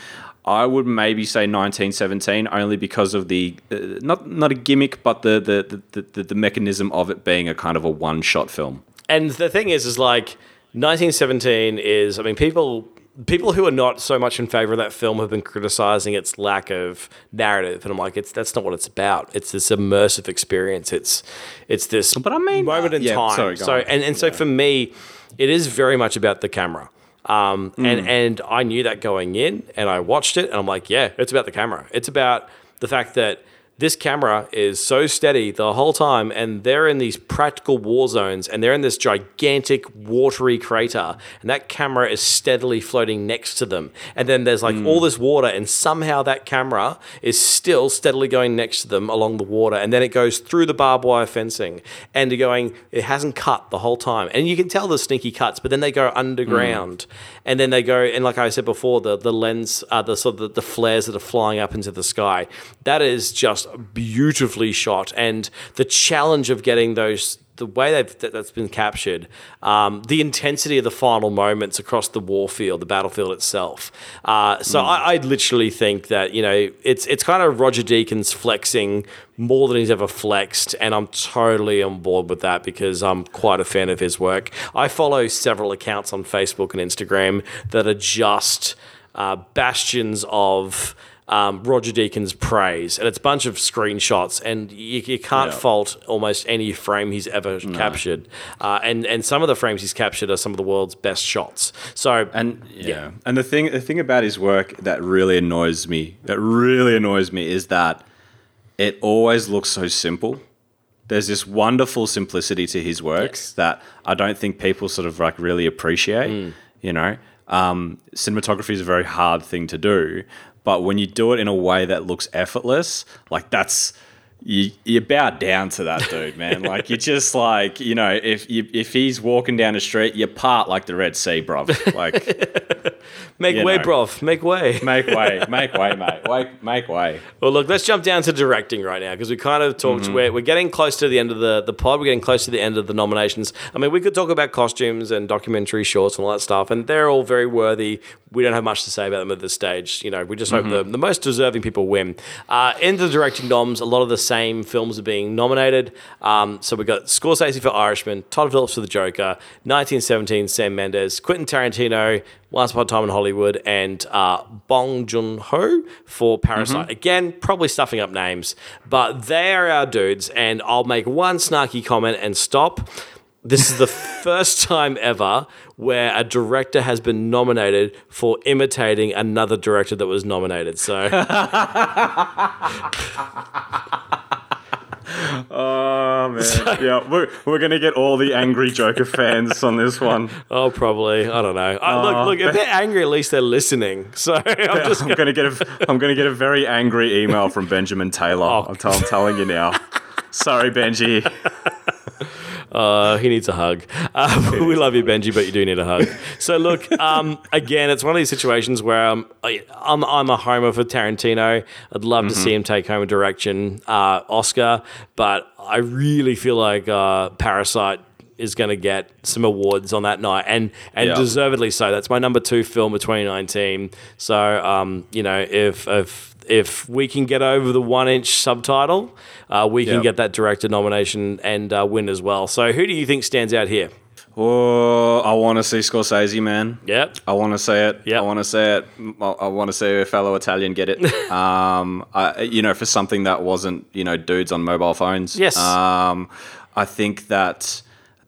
I 0.45 0.67
would 0.67 0.87
maybe 0.87 1.25
say 1.25 1.41
1917 1.41 2.49
only 2.51 2.77
because 2.77 3.15
of 3.15 3.29
the 3.29 3.55
uh, 3.71 3.77
not 4.01 4.29
not 4.29 4.51
a 4.51 4.57
gimmick, 4.57 5.03
but 5.03 5.23
the 5.23 5.41
the, 5.41 5.83
the, 5.93 6.03
the 6.03 6.23
the 6.25 6.35
mechanism 6.35 6.91
of 6.93 7.11
it 7.11 7.23
being 7.25 7.49
a 7.49 7.55
kind 7.55 7.77
of 7.77 7.85
a 7.85 7.91
one 7.91 8.23
shot 8.23 8.51
film. 8.51 8.83
And 9.09 9.31
the 9.33 9.49
thing 9.49 9.69
is, 9.69 9.87
is 9.87 9.99
like 9.99 10.37
1917 10.75 11.79
is. 11.79 12.19
I 12.19 12.23
mean, 12.23 12.35
people 12.37 12.89
people 13.27 13.53
who 13.53 13.67
are 13.67 13.71
not 13.73 14.01
so 14.01 14.19
much 14.19 14.41
in 14.41 14.47
favor 14.47 14.73
of 14.73 14.79
that 14.79 14.91
film 14.93 15.19
have 15.19 15.29
been 15.29 15.43
criticizing 15.43 16.15
its 16.15 16.39
lack 16.39 16.71
of 16.71 17.11
narrative, 17.31 17.85
and 17.85 17.93
I'm 17.93 17.99
like, 17.99 18.17
it's 18.17 18.33
that's 18.33 18.55
not 18.55 18.65
what 18.65 18.73
it's 18.73 18.87
about. 18.87 19.31
It's 19.35 19.53
this 19.53 19.69
immersive 19.71 20.29
experience. 20.29 20.93
It's 20.93 21.23
it's 21.69 21.87
this 21.89 22.15
But 22.15 22.33
I 22.33 22.39
mean- 22.39 22.65
moment 22.65 22.95
in 22.95 23.03
yeah, 23.03 23.15
time. 23.15 23.37
sorry, 23.37 23.57
so 23.59 23.75
on. 23.75 23.81
and 23.83 24.03
and 24.03 24.17
so 24.17 24.31
for 24.31 24.47
me, 24.47 24.93
it 25.37 25.51
is 25.51 25.67
very 25.67 25.97
much 25.97 26.17
about 26.17 26.41
the 26.41 26.49
camera. 26.49 26.89
Um, 27.27 27.73
Mm. 27.77 27.87
and 27.87 28.09
and 28.09 28.41
I 28.49 28.63
knew 28.63 28.83
that 28.83 29.01
going 29.01 29.37
in, 29.37 29.63
and 29.77 29.89
I 29.91 30.01
watched 30.01 30.37
it, 30.39 30.47
and 30.49 30.55
I'm 30.59 30.67
like, 30.67 30.89
yeah, 30.89 31.11
it's 31.19 31.31
about 31.33 31.45
the 31.45 31.53
camera. 31.53 31.87
It's 31.93 32.09
about 32.09 32.49
the 32.81 32.89
fact 32.89 33.15
that 33.15 33.45
this 33.83 33.97
camera 33.97 34.49
is 34.53 34.79
so 34.79 35.09
steady 35.09 35.51
the 35.51 35.73
whole 35.73 35.93
time, 35.93 36.31
and 36.31 36.63
they're 36.63 36.87
in 36.87 36.99
these 36.99 37.17
practical 37.17 37.79
war 37.79 38.07
zones, 38.07 38.47
and 38.47 38.63
they're 38.63 38.73
in 38.73 38.81
this 38.81 38.97
gigantic 38.97 39.85
watery 39.93 40.57
crater, 40.57 41.17
and 41.41 41.51
that 41.51 41.69
camera 41.69 42.09
is 42.09 42.21
steadily 42.21 42.81
floating 42.81 43.27
next 43.27 43.57
to 43.57 43.67
them. 43.67 43.91
And 44.15 44.29
then 44.29 44.45
there's 44.45 44.63
like 44.63 44.77
all 44.87 45.01
this 45.01 45.19
water, 45.19 45.49
and 45.49 45.69
somehow 45.69 46.23
that 46.23 46.47
camera 46.47 46.97
is 47.23 47.41
still 47.41 47.91
steadily 47.91 48.29
going 48.29 48.55
next 48.55 48.83
to 48.83 48.89
them 48.89 49.11
along 49.11 49.39
the 49.39 49.45
water, 49.45 49.75
and 49.75 49.93
then 49.93 50.01
it 50.01 50.11
goes 50.11 50.39
through 50.39 50.67
the 50.67 50.75
barbed 50.75 51.05
wire 51.05 51.27
fencing, 51.27 51.83
and 52.15 52.39
going, 52.39 52.73
it 52.93 53.03
hasn't 53.03 53.35
cut 53.35 53.71
the 53.71 53.81
whole 53.81 53.97
time, 53.97 54.31
and 54.33 54.47
you 54.47 54.55
can 54.55 54.69
tell 54.69 54.87
the 54.87 54.97
sneaky 54.97 55.33
cuts, 55.33 55.59
but 55.59 55.73
then 55.73 55.81
they 55.81 55.91
go 55.91 56.13
underground, 56.15 57.07
and 57.45 57.59
then 57.59 57.71
they 57.71 57.83
go, 57.83 58.01
and 58.05 58.23
like 58.23 58.39
I 58.39 58.49
said 58.49 58.65
before, 58.65 59.01
the 59.01 59.17
the 59.17 59.33
lens, 59.33 59.83
uh, 59.91 60.03
the 60.03 60.17
sort 60.17 60.37
of 60.37 60.39
the, 60.39 60.49
the 60.49 60.63
flares 60.63 61.07
that 61.07 61.17
are 61.17 61.19
flying 61.19 61.59
up 61.59 61.75
into 61.75 61.91
the 61.91 62.05
sky, 62.05 62.47
that 62.85 63.03
is 63.03 63.33
just 63.33 63.67
beautifully 63.79 64.73
shot, 64.73 65.13
and 65.17 65.49
the 65.75 65.85
challenge 65.85 66.51
of 66.51 66.63
getting 66.63 66.95
those. 66.95 67.39
The 67.57 67.67
way 67.67 67.93
they've, 67.93 68.19
that, 68.21 68.33
that's 68.33 68.51
been 68.51 68.71
captured, 68.71 69.29
um, 69.63 70.03
the 70.09 70.23
intensity 70.23 70.79
of 70.79 70.85
the 70.85 70.91
final 70.91 71.29
moments 71.29 71.79
across 71.79 72.09
the 72.09 72.19
war 72.19 72.49
field, 72.49 72.81
the 72.81 72.87
battlefield 72.87 73.31
itself. 73.31 73.93
Uh, 74.25 74.61
so 74.63 74.81
I, 74.81 75.13
I 75.13 75.17
literally 75.19 75.69
think 75.69 76.09
that 76.09 76.33
you 76.33 76.41
know 76.41 76.71
it's 76.83 77.07
it's 77.07 77.23
kind 77.23 77.43
of 77.43 77.61
Roger 77.61 77.83
Deakins 77.83 78.35
flexing 78.35 79.05
more 79.37 79.69
than 79.69 79.77
he's 79.77 79.91
ever 79.91 80.09
flexed, 80.09 80.75
and 80.81 80.95
I'm 80.95 81.09
totally 81.09 81.83
on 81.83 82.01
board 82.01 82.31
with 82.31 82.41
that 82.41 82.65
because 82.65 83.03
I'm 83.03 83.25
quite 83.25 83.61
a 83.61 83.65
fan 83.65 83.91
of 83.91 84.01
his 84.01 84.19
work. 84.19 84.51
I 84.75 84.89
follow 84.89 85.29
several 85.29 85.73
accounts 85.73 86.13
on 86.15 86.25
Facebook 86.25 86.73
and 86.73 86.81
Instagram 86.81 87.45
that 87.71 87.87
are 87.87 87.95
just 87.95 88.77
uh, 89.15 89.37
bastions 89.55 90.25
of 90.29 90.95
um, 91.29 91.63
Roger 91.63 91.93
Deakins' 91.93 92.39
praise, 92.39 92.99
and 92.99 93.07
it's 93.09 93.19
a 93.19 93.21
bunch 93.21 93.47
of 93.47 93.55
screenshots, 93.57 94.43
and 94.45 94.71
you, 94.73 95.01
you 95.07 95.19
can't 95.19 95.53
Yeah. 95.53 95.57
fault 95.59 95.97
almost 96.07 96.45
any 96.49 96.73
frame 96.73 97.13
he's 97.13 97.27
ever 97.29 97.61
captured. 97.61 98.29
Uh, 98.61 98.81
and 98.83 99.07
and 99.07 99.25
some 99.25 99.41
of 99.41 99.49
the 99.49 99.55
frames 99.57 99.81
he's 99.81 99.95
captured 99.95 100.31
are 100.31 100.37
some 100.37 100.53
of 100.53 100.57
the 100.57 100.63
world's 100.65 100.95
best 100.97 101.23
shots. 101.25 101.73
So 101.95 102.29
And 102.35 102.63
yeah. 102.75 103.13
and 103.25 103.37
the 103.37 103.45
thing 103.45 103.71
the 103.71 103.81
thing 103.81 104.01
about 104.01 104.25
his 104.25 104.39
work 104.39 104.77
that 104.79 105.03
really 105.03 105.39
annoys 105.39 105.87
me, 105.89 106.17
that 106.25 106.39
really 106.41 106.97
annoys 106.97 107.31
me, 107.33 107.47
is 107.51 107.69
that 107.69 108.05
it 108.79 108.99
always 109.01 109.49
looks 109.49 109.69
so 109.71 109.87
simple. 109.89 110.41
There's 111.09 111.29
this 111.29 111.47
wonderful 111.47 112.07
simplicity 112.07 112.67
to 112.69 112.83
his 112.83 113.03
works 113.03 113.41
Yes. 113.41 113.53
that 113.53 113.83
I 114.05 114.15
don't 114.15 114.37
think 114.37 114.59
people 114.59 114.89
sort 114.89 115.07
of 115.07 115.19
like 115.21 115.39
really 115.39 115.67
appreciate. 115.67 116.53
You 116.81 116.93
know, 116.93 117.17
um, 117.49 117.99
cinematography 118.17 118.71
is 118.71 118.81
a 118.81 118.85
very 118.85 119.05
hard 119.05 119.43
thing 119.43 119.67
to 119.69 119.79
do, 119.79 120.25
but 120.65 120.83
when 120.83 120.99
you 120.99 121.07
do 121.07 121.33
it 121.33 121.41
in 121.41 121.49
a 121.49 121.55
way 121.55 121.85
that 121.85 122.07
looks 122.07 122.29
effortless, 122.33 123.05
like 123.31 123.51
that's 123.51 123.93
you, 124.45 124.71
you 124.85 125.01
bow 125.01 125.31
down 125.31 125.69
to 125.71 125.85
that 125.85 126.09
dude, 126.11 126.37
man. 126.37 126.63
like 126.73 126.89
you're 126.89 126.97
just 126.97 127.35
like 127.35 127.81
you 127.81 127.95
know, 127.95 128.19
if 128.23 128.51
you, 128.51 128.69
if 128.73 128.93
he's 128.93 129.21
walking 129.21 129.57
down 129.57 129.75
the 129.75 129.81
street, 129.81 130.15
you 130.15 130.27
part 130.27 130.69
like 130.69 130.87
the 130.87 130.97
Red 130.97 131.17
Sea, 131.17 131.43
bruv. 131.43 131.95
Like 131.95 132.15
make 133.39 133.65
way, 133.65 133.77
know. 133.77 133.83
broth, 133.83 134.23
make 134.23 134.43
way. 134.43 134.81
make 134.83 135.07
way, 135.07 135.45
make 135.49 135.73
way, 135.75 135.95
mate. 135.95 136.23
Wait, 136.29 136.63
make 136.63 136.89
way. 136.89 137.21
Well, 137.41 137.53
look, 137.53 137.69
let's 137.69 137.85
jump 137.85 138.03
down 138.03 138.23
to 138.23 138.33
directing 138.33 138.83
right 138.83 139.03
now 139.03 139.13
because 139.15 139.31
we 139.31 139.37
kind 139.37 139.63
of 139.63 139.77
talked. 139.77 140.05
Mm-hmm. 140.05 140.15
We're, 140.15 140.33
we're 140.33 140.41
getting 140.41 140.71
close 140.71 140.97
to 140.97 141.09
the 141.09 141.19
end 141.19 141.31
of 141.31 141.39
the, 141.39 141.63
the 141.63 141.73
pod. 141.73 142.01
We're 142.01 142.07
getting 142.07 142.21
close 142.21 142.45
to 142.47 142.51
the 142.51 142.61
end 142.61 142.79
of 142.79 142.87
the 142.87 142.95
nominations. 142.95 143.53
I 143.75 143.79
mean, 143.79 143.91
we 143.91 144.01
could 144.01 144.15
talk 144.15 144.31
about 144.31 144.53
costumes 144.53 145.11
and 145.11 145.29
documentary 145.29 145.85
shorts 145.85 146.17
and 146.17 146.25
all 146.25 146.33
that 146.33 146.41
stuff, 146.41 146.71
and 146.71 146.87
they're 146.87 147.09
all 147.11 147.23
very 147.25 147.47
worthy. 147.47 148.01
We 148.31 148.43
don't 148.43 148.55
have 148.55 148.65
much 148.65 148.85
to 148.85 148.91
say 148.91 149.07
about 149.07 149.19
them 149.19 149.31
at 149.31 149.41
this 149.41 149.53
stage. 149.53 150.03
You 150.03 150.11
know, 150.11 150.25
we 150.25 150.37
just 150.37 150.51
hope 150.51 150.63
Mm-hmm. 150.63 150.71
the, 150.71 150.85
the 150.85 150.99
most 150.99 151.23
deserving 151.23 151.61
people 151.63 151.89
win. 151.89 152.15
Uh, 152.49 152.75
in 152.81 152.97
the 152.97 153.09
directing 153.09 153.49
noms, 153.49 153.81
a 153.81 153.85
lot 153.85 154.01
of 154.01 154.09
the 154.09 154.17
same 154.33 154.63
films 154.63 154.99
are 154.99 155.03
being 155.03 155.35
nominated. 155.35 155.93
Um, 156.23 156.59
so 156.63 156.75
we've 156.75 156.87
got 156.87 157.03
Scorsese 157.05 157.61
for 157.61 157.69
Irishman, 157.69 158.25
Todd 158.31 158.51
Phillips 158.51 158.73
for 158.73 158.81
The 158.81 158.87
Joker, 158.87 159.37
1917, 159.65 160.49
Sam 160.49 160.75
Mendes, 160.75 161.21
Quentin 161.21 161.45
Tarantino, 161.45 162.23
Once 162.51 162.71
Upon 162.71 162.85
a 162.85 162.87
Time 162.87 163.05
in 163.05 163.11
Hollywood, 163.11 163.61
and 163.67 164.07
uh, 164.11 164.43
Bong 164.69 165.05
Joon 165.05 165.37
Ho 165.37 165.83
for 166.07 166.39
Parasite. 166.39 166.89
Again, 166.89 167.35
probably 167.41 167.69
stuffing 167.69 168.01
up 168.01 168.11
names, 168.11 168.57
but 168.89 169.27
they 169.27 169.53
are 169.53 169.69
our 169.69 169.85
dudes. 169.85 170.31
And 170.31 170.63
I'll 170.63 170.85
make 170.85 171.07
one 171.07 171.37
snarky 171.37 171.85
comment 171.85 172.17
and 172.23 172.35
stop. 172.35 172.89
This 173.45 173.71
is 173.71 173.79
the 173.79 173.89
first 173.89 174.63
time 174.63 174.97
ever 175.01 175.47
where 175.77 176.13
a 176.17 176.23
director 176.23 176.81
has 176.81 177.01
been 177.01 177.29
nominated 177.29 177.97
for 178.09 178.39
imitating 178.47 179.13
another 179.13 179.57
director 179.57 179.97
that 179.97 180.07
was 180.07 180.25
nominated. 180.25 180.79
So, 180.79 181.09
Oh 185.51 186.29
man, 186.29 186.79
yeah, 186.83 187.09
we're, 187.11 187.29
we're 187.45 187.59
gonna 187.59 187.79
get 187.79 187.95
all 187.95 188.17
the 188.17 188.33
angry 188.33 188.71
Joker 188.71 189.05
fans 189.05 189.63
on 189.63 189.77
this 189.77 190.01
one. 190.01 190.31
oh, 190.51 190.71
probably 190.71 191.29
I 191.29 191.43
don't 191.43 191.55
know. 191.55 191.79
I, 191.83 192.03
look, 192.03 192.17
oh. 192.17 192.25
look, 192.27 192.39
if 192.39 192.55
they're 192.55 192.67
angry, 192.69 193.03
at 193.03 193.09
least 193.09 193.31
they're 193.33 193.41
listening. 193.41 194.13
So 194.15 194.35
I'm 194.47 194.89
just 194.89 195.03
I'm 195.03 195.09
gonna, 195.09 195.33
gonna 195.33 195.33
get 195.33 195.47
a, 195.47 195.91
I'm 195.91 195.99
gonna 195.99 196.15
get 196.15 196.27
a 196.27 196.35
very 196.35 196.67
angry 196.67 197.23
email 197.23 197.49
from 197.49 197.67
Benjamin 197.67 198.11
Taylor. 198.11 198.47
Oh. 198.47 198.67
I'm, 198.69 198.77
tell, 198.77 198.93
I'm 198.93 199.03
telling 199.03 199.37
you 199.37 199.45
now. 199.45 199.73
Sorry, 200.31 200.71
Benji. 200.71 201.31
Uh, 202.73 203.19
he 203.19 203.29
needs 203.29 203.49
a 203.49 203.53
hug. 203.53 203.83
Uh, 204.15 204.51
we 204.61 204.75
love 204.77 204.95
you, 204.95 205.03
Benji, 205.05 205.33
but 205.33 205.47
you 205.47 205.53
do 205.53 205.65
need 205.65 205.79
a 205.79 205.85
hug. 205.85 206.07
So 206.39 206.57
look, 206.57 206.91
um, 207.01 207.39
again, 207.53 207.89
it's 207.91 208.03
one 208.05 208.15
of 208.15 208.19
these 208.21 208.29
situations 208.29 208.83
where 208.83 209.07
um, 209.07 209.27
I, 209.43 209.63
I'm 209.75 210.05
I'm 210.05 210.29
a 210.31 210.37
homer 210.37 210.73
for 210.73 210.85
Tarantino. 210.85 211.65
I'd 211.95 212.05
love 212.05 212.29
to 212.29 212.35
see 212.35 212.53
him 212.55 212.63
take 212.63 212.87
home 212.87 213.03
a 213.03 213.07
direction 213.07 213.81
uh, 213.87 214.23
Oscar, 214.29 214.83
but 215.17 215.47
I 215.59 215.77
really 215.79 216.35
feel 216.35 216.57
like 216.57 216.89
uh, 216.89 217.31
Parasite 217.31 218.01
is 218.39 218.55
going 218.55 218.71
to 218.71 218.77
get 218.77 219.11
some 219.23 219.45
awards 219.45 219.93
on 219.93 220.03
that 220.03 220.21
night, 220.21 220.45
and 220.49 220.71
and 220.95 221.09
Yeah. 221.11 221.15
deservedly 221.15 221.71
so. 221.71 221.91
That's 221.91 222.11
my 222.11 222.19
number 222.19 222.41
two 222.41 222.65
film 222.65 222.93
of 222.95 223.01
2019. 223.01 223.91
So 224.19 224.37
um, 224.65 225.07
you 225.13 225.23
know, 225.23 225.47
if 225.49 225.87
if 225.89 226.32
if 226.49 226.89
we 226.89 227.09
can 227.09 227.27
get 227.27 227.43
over 227.43 227.73
the 227.73 227.83
one 227.83 228.09
inch 228.09 228.35
subtitle, 228.35 229.17
uh, 229.49 229.69
we 229.71 229.85
can 229.85 230.03
get 230.03 230.17
that 230.17 230.33
director 230.33 230.69
nomination 230.69 231.41
and 231.43 231.73
uh, 231.73 231.87
win 231.89 232.09
as 232.09 232.23
well. 232.23 232.47
So 232.47 232.73
who 232.73 232.87
do 232.87 232.93
you 232.93 233.07
think 233.07 233.25
stands 233.25 233.53
out 233.53 233.69
here? 233.69 233.91
Oh, 234.35 235.21
I 235.21 235.35
want 235.35 235.59
to 235.59 235.63
see 235.63 235.79
Scorsese, 235.79 236.43
man. 236.43 236.79
Yep. 236.87 237.19
I 237.27 237.33
want 237.33 237.53
to 237.53 237.59
say 237.59 237.89
it. 237.89 238.01
Yep. 238.07 238.17
I 238.17 238.21
want 238.23 238.39
to 238.39 238.45
say 238.45 238.77
it. 238.79 238.87
I, 239.21 239.31
I 239.31 239.47
want 239.49 239.69
to 239.69 239.73
see 239.75 240.01
a 240.01 240.07
fellow 240.07 240.35
Italian 240.35 240.73
get 240.73 240.89
it. 240.89 241.05
um, 241.31 242.05
I, 242.15 242.43
you 242.43 242.63
know, 242.63 242.73
for 242.73 242.87
something 242.87 243.25
that 243.25 243.43
wasn't, 243.43 243.87
you 243.93 244.05
know, 244.05 244.17
dudes 244.17 244.51
on 244.51 244.63
mobile 244.63 244.95
phones. 244.95 245.39
Yes. 245.39 245.57
Um, 245.59 246.31
I 246.75 246.87
think 246.87 247.29
that 247.29 247.83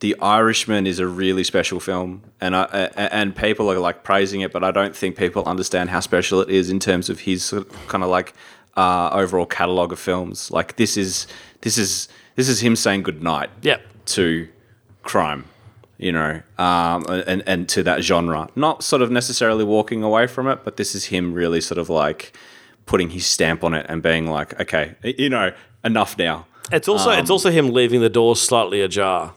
The 0.04 0.14
Irishman 0.20 0.86
is 0.86 0.98
a 0.98 1.06
really 1.06 1.44
special 1.44 1.80
film, 1.80 2.20
and 2.38 2.54
I, 2.54 2.90
and 2.94 3.34
people 3.34 3.70
are 3.70 3.78
like 3.78 4.02
praising 4.04 4.42
it, 4.42 4.52
but 4.52 4.62
I 4.62 4.70
don't 4.70 4.94
think 4.94 5.16
people 5.16 5.42
understand 5.46 5.88
how 5.88 6.00
special 6.00 6.42
it 6.42 6.50
is 6.50 6.68
in 6.68 6.78
terms 6.78 7.08
of 7.08 7.20
his 7.20 7.54
kind 7.88 8.04
of 8.04 8.10
like 8.10 8.34
uh, 8.76 9.08
overall 9.14 9.46
catalog 9.46 9.92
of 9.92 9.98
films. 9.98 10.50
Like 10.50 10.76
this 10.76 10.98
is 10.98 11.26
this 11.62 11.78
is 11.78 12.08
this 12.34 12.50
is 12.50 12.60
him 12.60 12.76
saying 12.76 13.04
goodnight 13.04 13.48
Yep. 13.62 13.80
to 14.16 14.46
crime, 15.04 15.46
you 15.96 16.12
know, 16.12 16.42
um, 16.58 17.06
and 17.26 17.42
and 17.46 17.66
to 17.70 17.82
that 17.84 18.02
genre. 18.02 18.50
Not 18.54 18.82
sort 18.84 19.00
of 19.00 19.10
necessarily 19.10 19.64
walking 19.64 20.02
away 20.02 20.26
from 20.26 20.48
it, 20.48 20.64
but 20.64 20.76
this 20.76 20.94
is 20.94 21.06
him 21.06 21.32
really 21.32 21.62
sort 21.62 21.78
of 21.78 21.88
like 21.88 22.36
putting 22.84 23.08
his 23.08 23.24
stamp 23.24 23.64
on 23.64 23.72
it 23.72 23.86
and 23.88 24.02
being 24.02 24.26
like, 24.26 24.60
okay, 24.60 24.96
you 25.02 25.30
know, 25.30 25.52
enough 25.82 26.18
now. 26.18 26.44
It's 26.70 26.88
also 26.88 27.12
Um, 27.12 27.20
it's 27.20 27.30
also 27.30 27.50
him 27.50 27.72
leaving 27.72 28.02
the 28.02 28.10
door 28.10 28.36
slightly 28.36 28.82
ajar. 28.82 29.32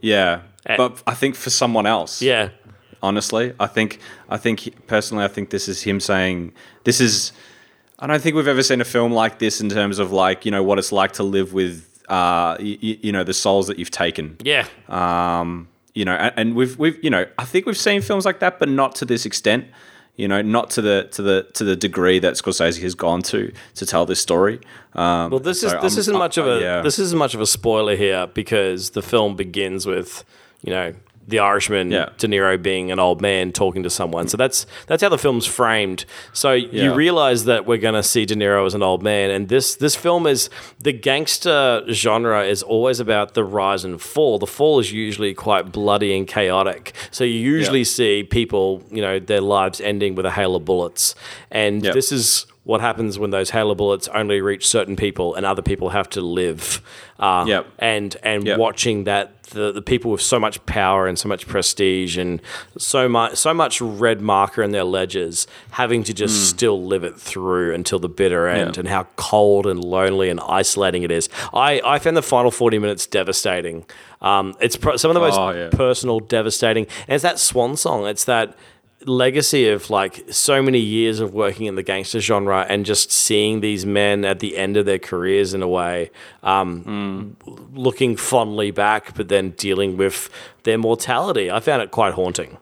Yeah, 0.00 0.40
Eh. 0.66 0.76
but 0.76 1.02
I 1.06 1.14
think 1.14 1.34
for 1.36 1.50
someone 1.50 1.86
else, 1.86 2.20
Yeah. 2.22 2.48
Honestly, 3.02 3.52
I 3.60 3.66
think 3.66 3.98
I 4.28 4.36
think 4.38 4.86
personally, 4.86 5.24
I 5.24 5.28
think 5.28 5.50
this 5.50 5.68
is 5.68 5.82
him 5.82 6.00
saying 6.00 6.52
this 6.84 7.00
is. 7.00 7.32
I 7.98 8.06
don't 8.06 8.20
think 8.20 8.34
we've 8.36 8.48
ever 8.48 8.62
seen 8.62 8.80
a 8.80 8.84
film 8.84 9.12
like 9.12 9.38
this 9.38 9.60
in 9.60 9.68
terms 9.68 9.98
of 9.98 10.12
like 10.12 10.44
you 10.44 10.50
know 10.50 10.62
what 10.62 10.78
it's 10.78 10.92
like 10.92 11.12
to 11.12 11.22
live 11.22 11.52
with 11.52 11.84
uh 12.08 12.56
you, 12.58 12.98
you 13.02 13.12
know 13.12 13.22
the 13.24 13.34
souls 13.34 13.66
that 13.68 13.78
you've 13.78 13.90
taken. 13.90 14.36
Yeah. 14.42 14.66
Um, 14.88 15.68
you 15.94 16.04
know, 16.04 16.14
and, 16.14 16.32
and 16.36 16.54
we've 16.56 16.76
we've 16.78 16.98
you 17.04 17.10
know 17.10 17.26
I 17.38 17.44
think 17.44 17.66
we've 17.66 17.76
seen 17.78 18.00
films 18.02 18.24
like 18.24 18.40
that, 18.40 18.58
but 18.58 18.68
not 18.68 18.94
to 18.96 19.04
this 19.04 19.24
extent. 19.26 19.66
You 20.16 20.28
know, 20.28 20.40
not 20.40 20.70
to 20.70 20.80
the 20.82 21.08
to 21.12 21.22
the 21.22 21.46
to 21.54 21.64
the 21.64 21.76
degree 21.76 22.18
that 22.20 22.34
Scorsese 22.34 22.80
has 22.82 22.94
gone 22.94 23.20
to 23.22 23.52
to 23.74 23.84
tell 23.86 24.06
this 24.06 24.18
story. 24.20 24.60
Um, 24.94 25.30
Well, 25.30 25.40
this 25.40 25.62
is 25.62 25.72
this 25.82 25.92
I'm- 25.94 25.98
isn't 26.00 26.18
much 26.18 26.38
of 26.38 26.46
a 26.46 26.60
yeah. 26.60 26.80
this 26.80 26.98
isn't 26.98 27.18
much 27.18 27.34
of 27.34 27.40
a 27.40 27.46
spoiler 27.46 27.96
here 27.96 28.26
because 28.26 28.90
the 28.90 29.02
film 29.02 29.36
begins 29.36 29.84
with 29.86 30.24
you 30.62 30.72
know 30.72 30.94
the 31.28 31.40
Irishman 31.40 31.90
Yeah. 31.90 32.10
De 32.18 32.26
Niro 32.28 32.60
being 32.60 32.92
an 32.92 32.98
old 32.98 33.20
man 33.20 33.52
talking 33.52 33.82
to 33.82 33.90
someone. 33.90 34.28
So 34.28 34.36
that's 34.36 34.66
that's 34.86 35.02
how 35.02 35.08
the 35.08 35.18
film's 35.18 35.46
framed. 35.46 36.04
So 36.32 36.52
you 36.52 36.94
realize 36.94 37.44
that 37.46 37.66
we're 37.66 37.78
going 37.78 37.94
to 37.94 38.02
see 38.02 38.24
De 38.26 38.34
Niro 38.36 38.64
as 38.66 38.74
an 38.74 38.82
old 38.82 39.02
man, 39.02 39.30
and 39.30 39.48
this 39.48 39.74
this 39.76 39.96
film 39.96 40.26
is 40.26 40.48
the 40.78 40.92
gangster 40.92 41.82
genre 41.90 42.44
is 42.44 42.62
always 42.62 43.00
about 43.00 43.34
the 43.34 43.44
rise 43.44 43.84
and 43.84 44.00
fall. 44.00 44.38
The 44.38 44.46
fall 44.46 44.78
is 44.78 44.92
usually 44.92 45.34
quite 45.34 45.72
bloody 45.72 46.16
and 46.16 46.26
chaotic. 46.26 46.92
So 47.10 47.24
you 47.24 47.34
usually 47.38 47.80
Yeah. 47.80 47.84
see 47.84 48.22
people, 48.22 48.82
you 48.90 49.02
know, 49.02 49.18
their 49.18 49.40
lives 49.40 49.80
ending 49.80 50.14
with 50.14 50.26
a 50.26 50.30
hail 50.30 50.54
of 50.54 50.64
bullets, 50.64 51.14
and 51.50 51.82
this 51.82 52.12
is 52.12 52.46
what 52.66 52.80
happens 52.80 53.16
when 53.18 53.30
those 53.30 53.50
halo 53.50 53.74
bullets 53.74 54.08
only 54.08 54.40
reach 54.40 54.66
certain 54.66 54.96
people 54.96 55.34
and 55.36 55.46
other 55.46 55.62
people 55.62 55.90
have 55.90 56.08
to 56.10 56.20
live. 56.20 56.82
Uh, 57.18 57.44
Yep. 57.46 57.66
And 57.78 58.16
and 58.22 58.44
Yep. 58.46 58.58
watching 58.58 59.04
that 59.04 59.40
the, 59.50 59.70
the 59.70 59.80
people 59.80 60.10
with 60.10 60.20
so 60.20 60.40
much 60.40 60.56
power 60.66 61.06
and 61.06 61.16
so 61.16 61.28
much 61.28 61.46
prestige 61.46 62.18
and 62.18 62.42
so 62.76 63.08
much 63.08 63.36
so 63.36 63.54
much 63.54 63.80
red 63.80 64.20
marker 64.20 64.60
in 64.64 64.72
their 64.72 64.82
ledgers 64.82 65.46
having 65.70 66.02
to 66.02 66.12
just 66.12 66.48
still 66.50 66.84
live 66.84 67.04
it 67.04 67.16
through 67.16 67.72
until 67.72 68.00
the 68.00 68.08
bitter 68.08 68.48
end. 68.48 68.74
Yeah. 68.74 68.80
and 68.80 68.88
how 68.88 69.06
cold 69.14 69.66
and 69.68 69.82
lonely 69.84 70.28
and 70.28 70.40
isolating 70.40 71.04
it 71.04 71.12
is. 71.12 71.28
I, 71.54 71.80
I 71.84 72.00
found 72.00 72.16
the 72.16 72.22
final 72.22 72.50
40 72.50 72.80
minutes 72.80 73.06
devastating. 73.06 73.84
Um, 74.20 74.54
it's 74.60 74.74
pro- 74.76 74.96
some 74.96 75.10
of 75.10 75.14
the 75.14 75.20
most 75.20 75.38
Oh, 75.38 75.50
yeah. 75.50 75.68
personal, 75.70 76.18
devastating. 76.18 76.86
And 77.06 77.14
it's 77.14 77.22
that 77.22 77.38
swan 77.38 77.76
song. 77.76 78.06
It's 78.08 78.24
that 78.24 78.56
legacy 79.06 79.68
of 79.68 79.88
like 79.88 80.24
so 80.30 80.60
many 80.60 80.80
years 80.80 81.20
of 81.20 81.32
working 81.32 81.66
in 81.66 81.76
the 81.76 81.82
gangster 81.82 82.20
genre 82.20 82.66
and 82.68 82.84
just 82.84 83.10
seeing 83.10 83.60
these 83.60 83.86
men 83.86 84.24
at 84.24 84.40
the 84.40 84.56
end 84.56 84.76
of 84.76 84.84
their 84.84 84.98
careers 84.98 85.54
in 85.54 85.62
a 85.62 85.68
way, 85.68 86.10
um, 86.42 87.36
looking 87.72 88.16
fondly 88.16 88.70
back, 88.70 89.14
but 89.14 89.28
then 89.28 89.50
dealing 89.50 89.96
with 89.96 90.28
their 90.64 90.78
mortality. 90.78 91.50
I 91.50 91.60
found 91.60 91.82
it 91.82 91.90
quite 91.90 92.14
haunting. 92.14 92.58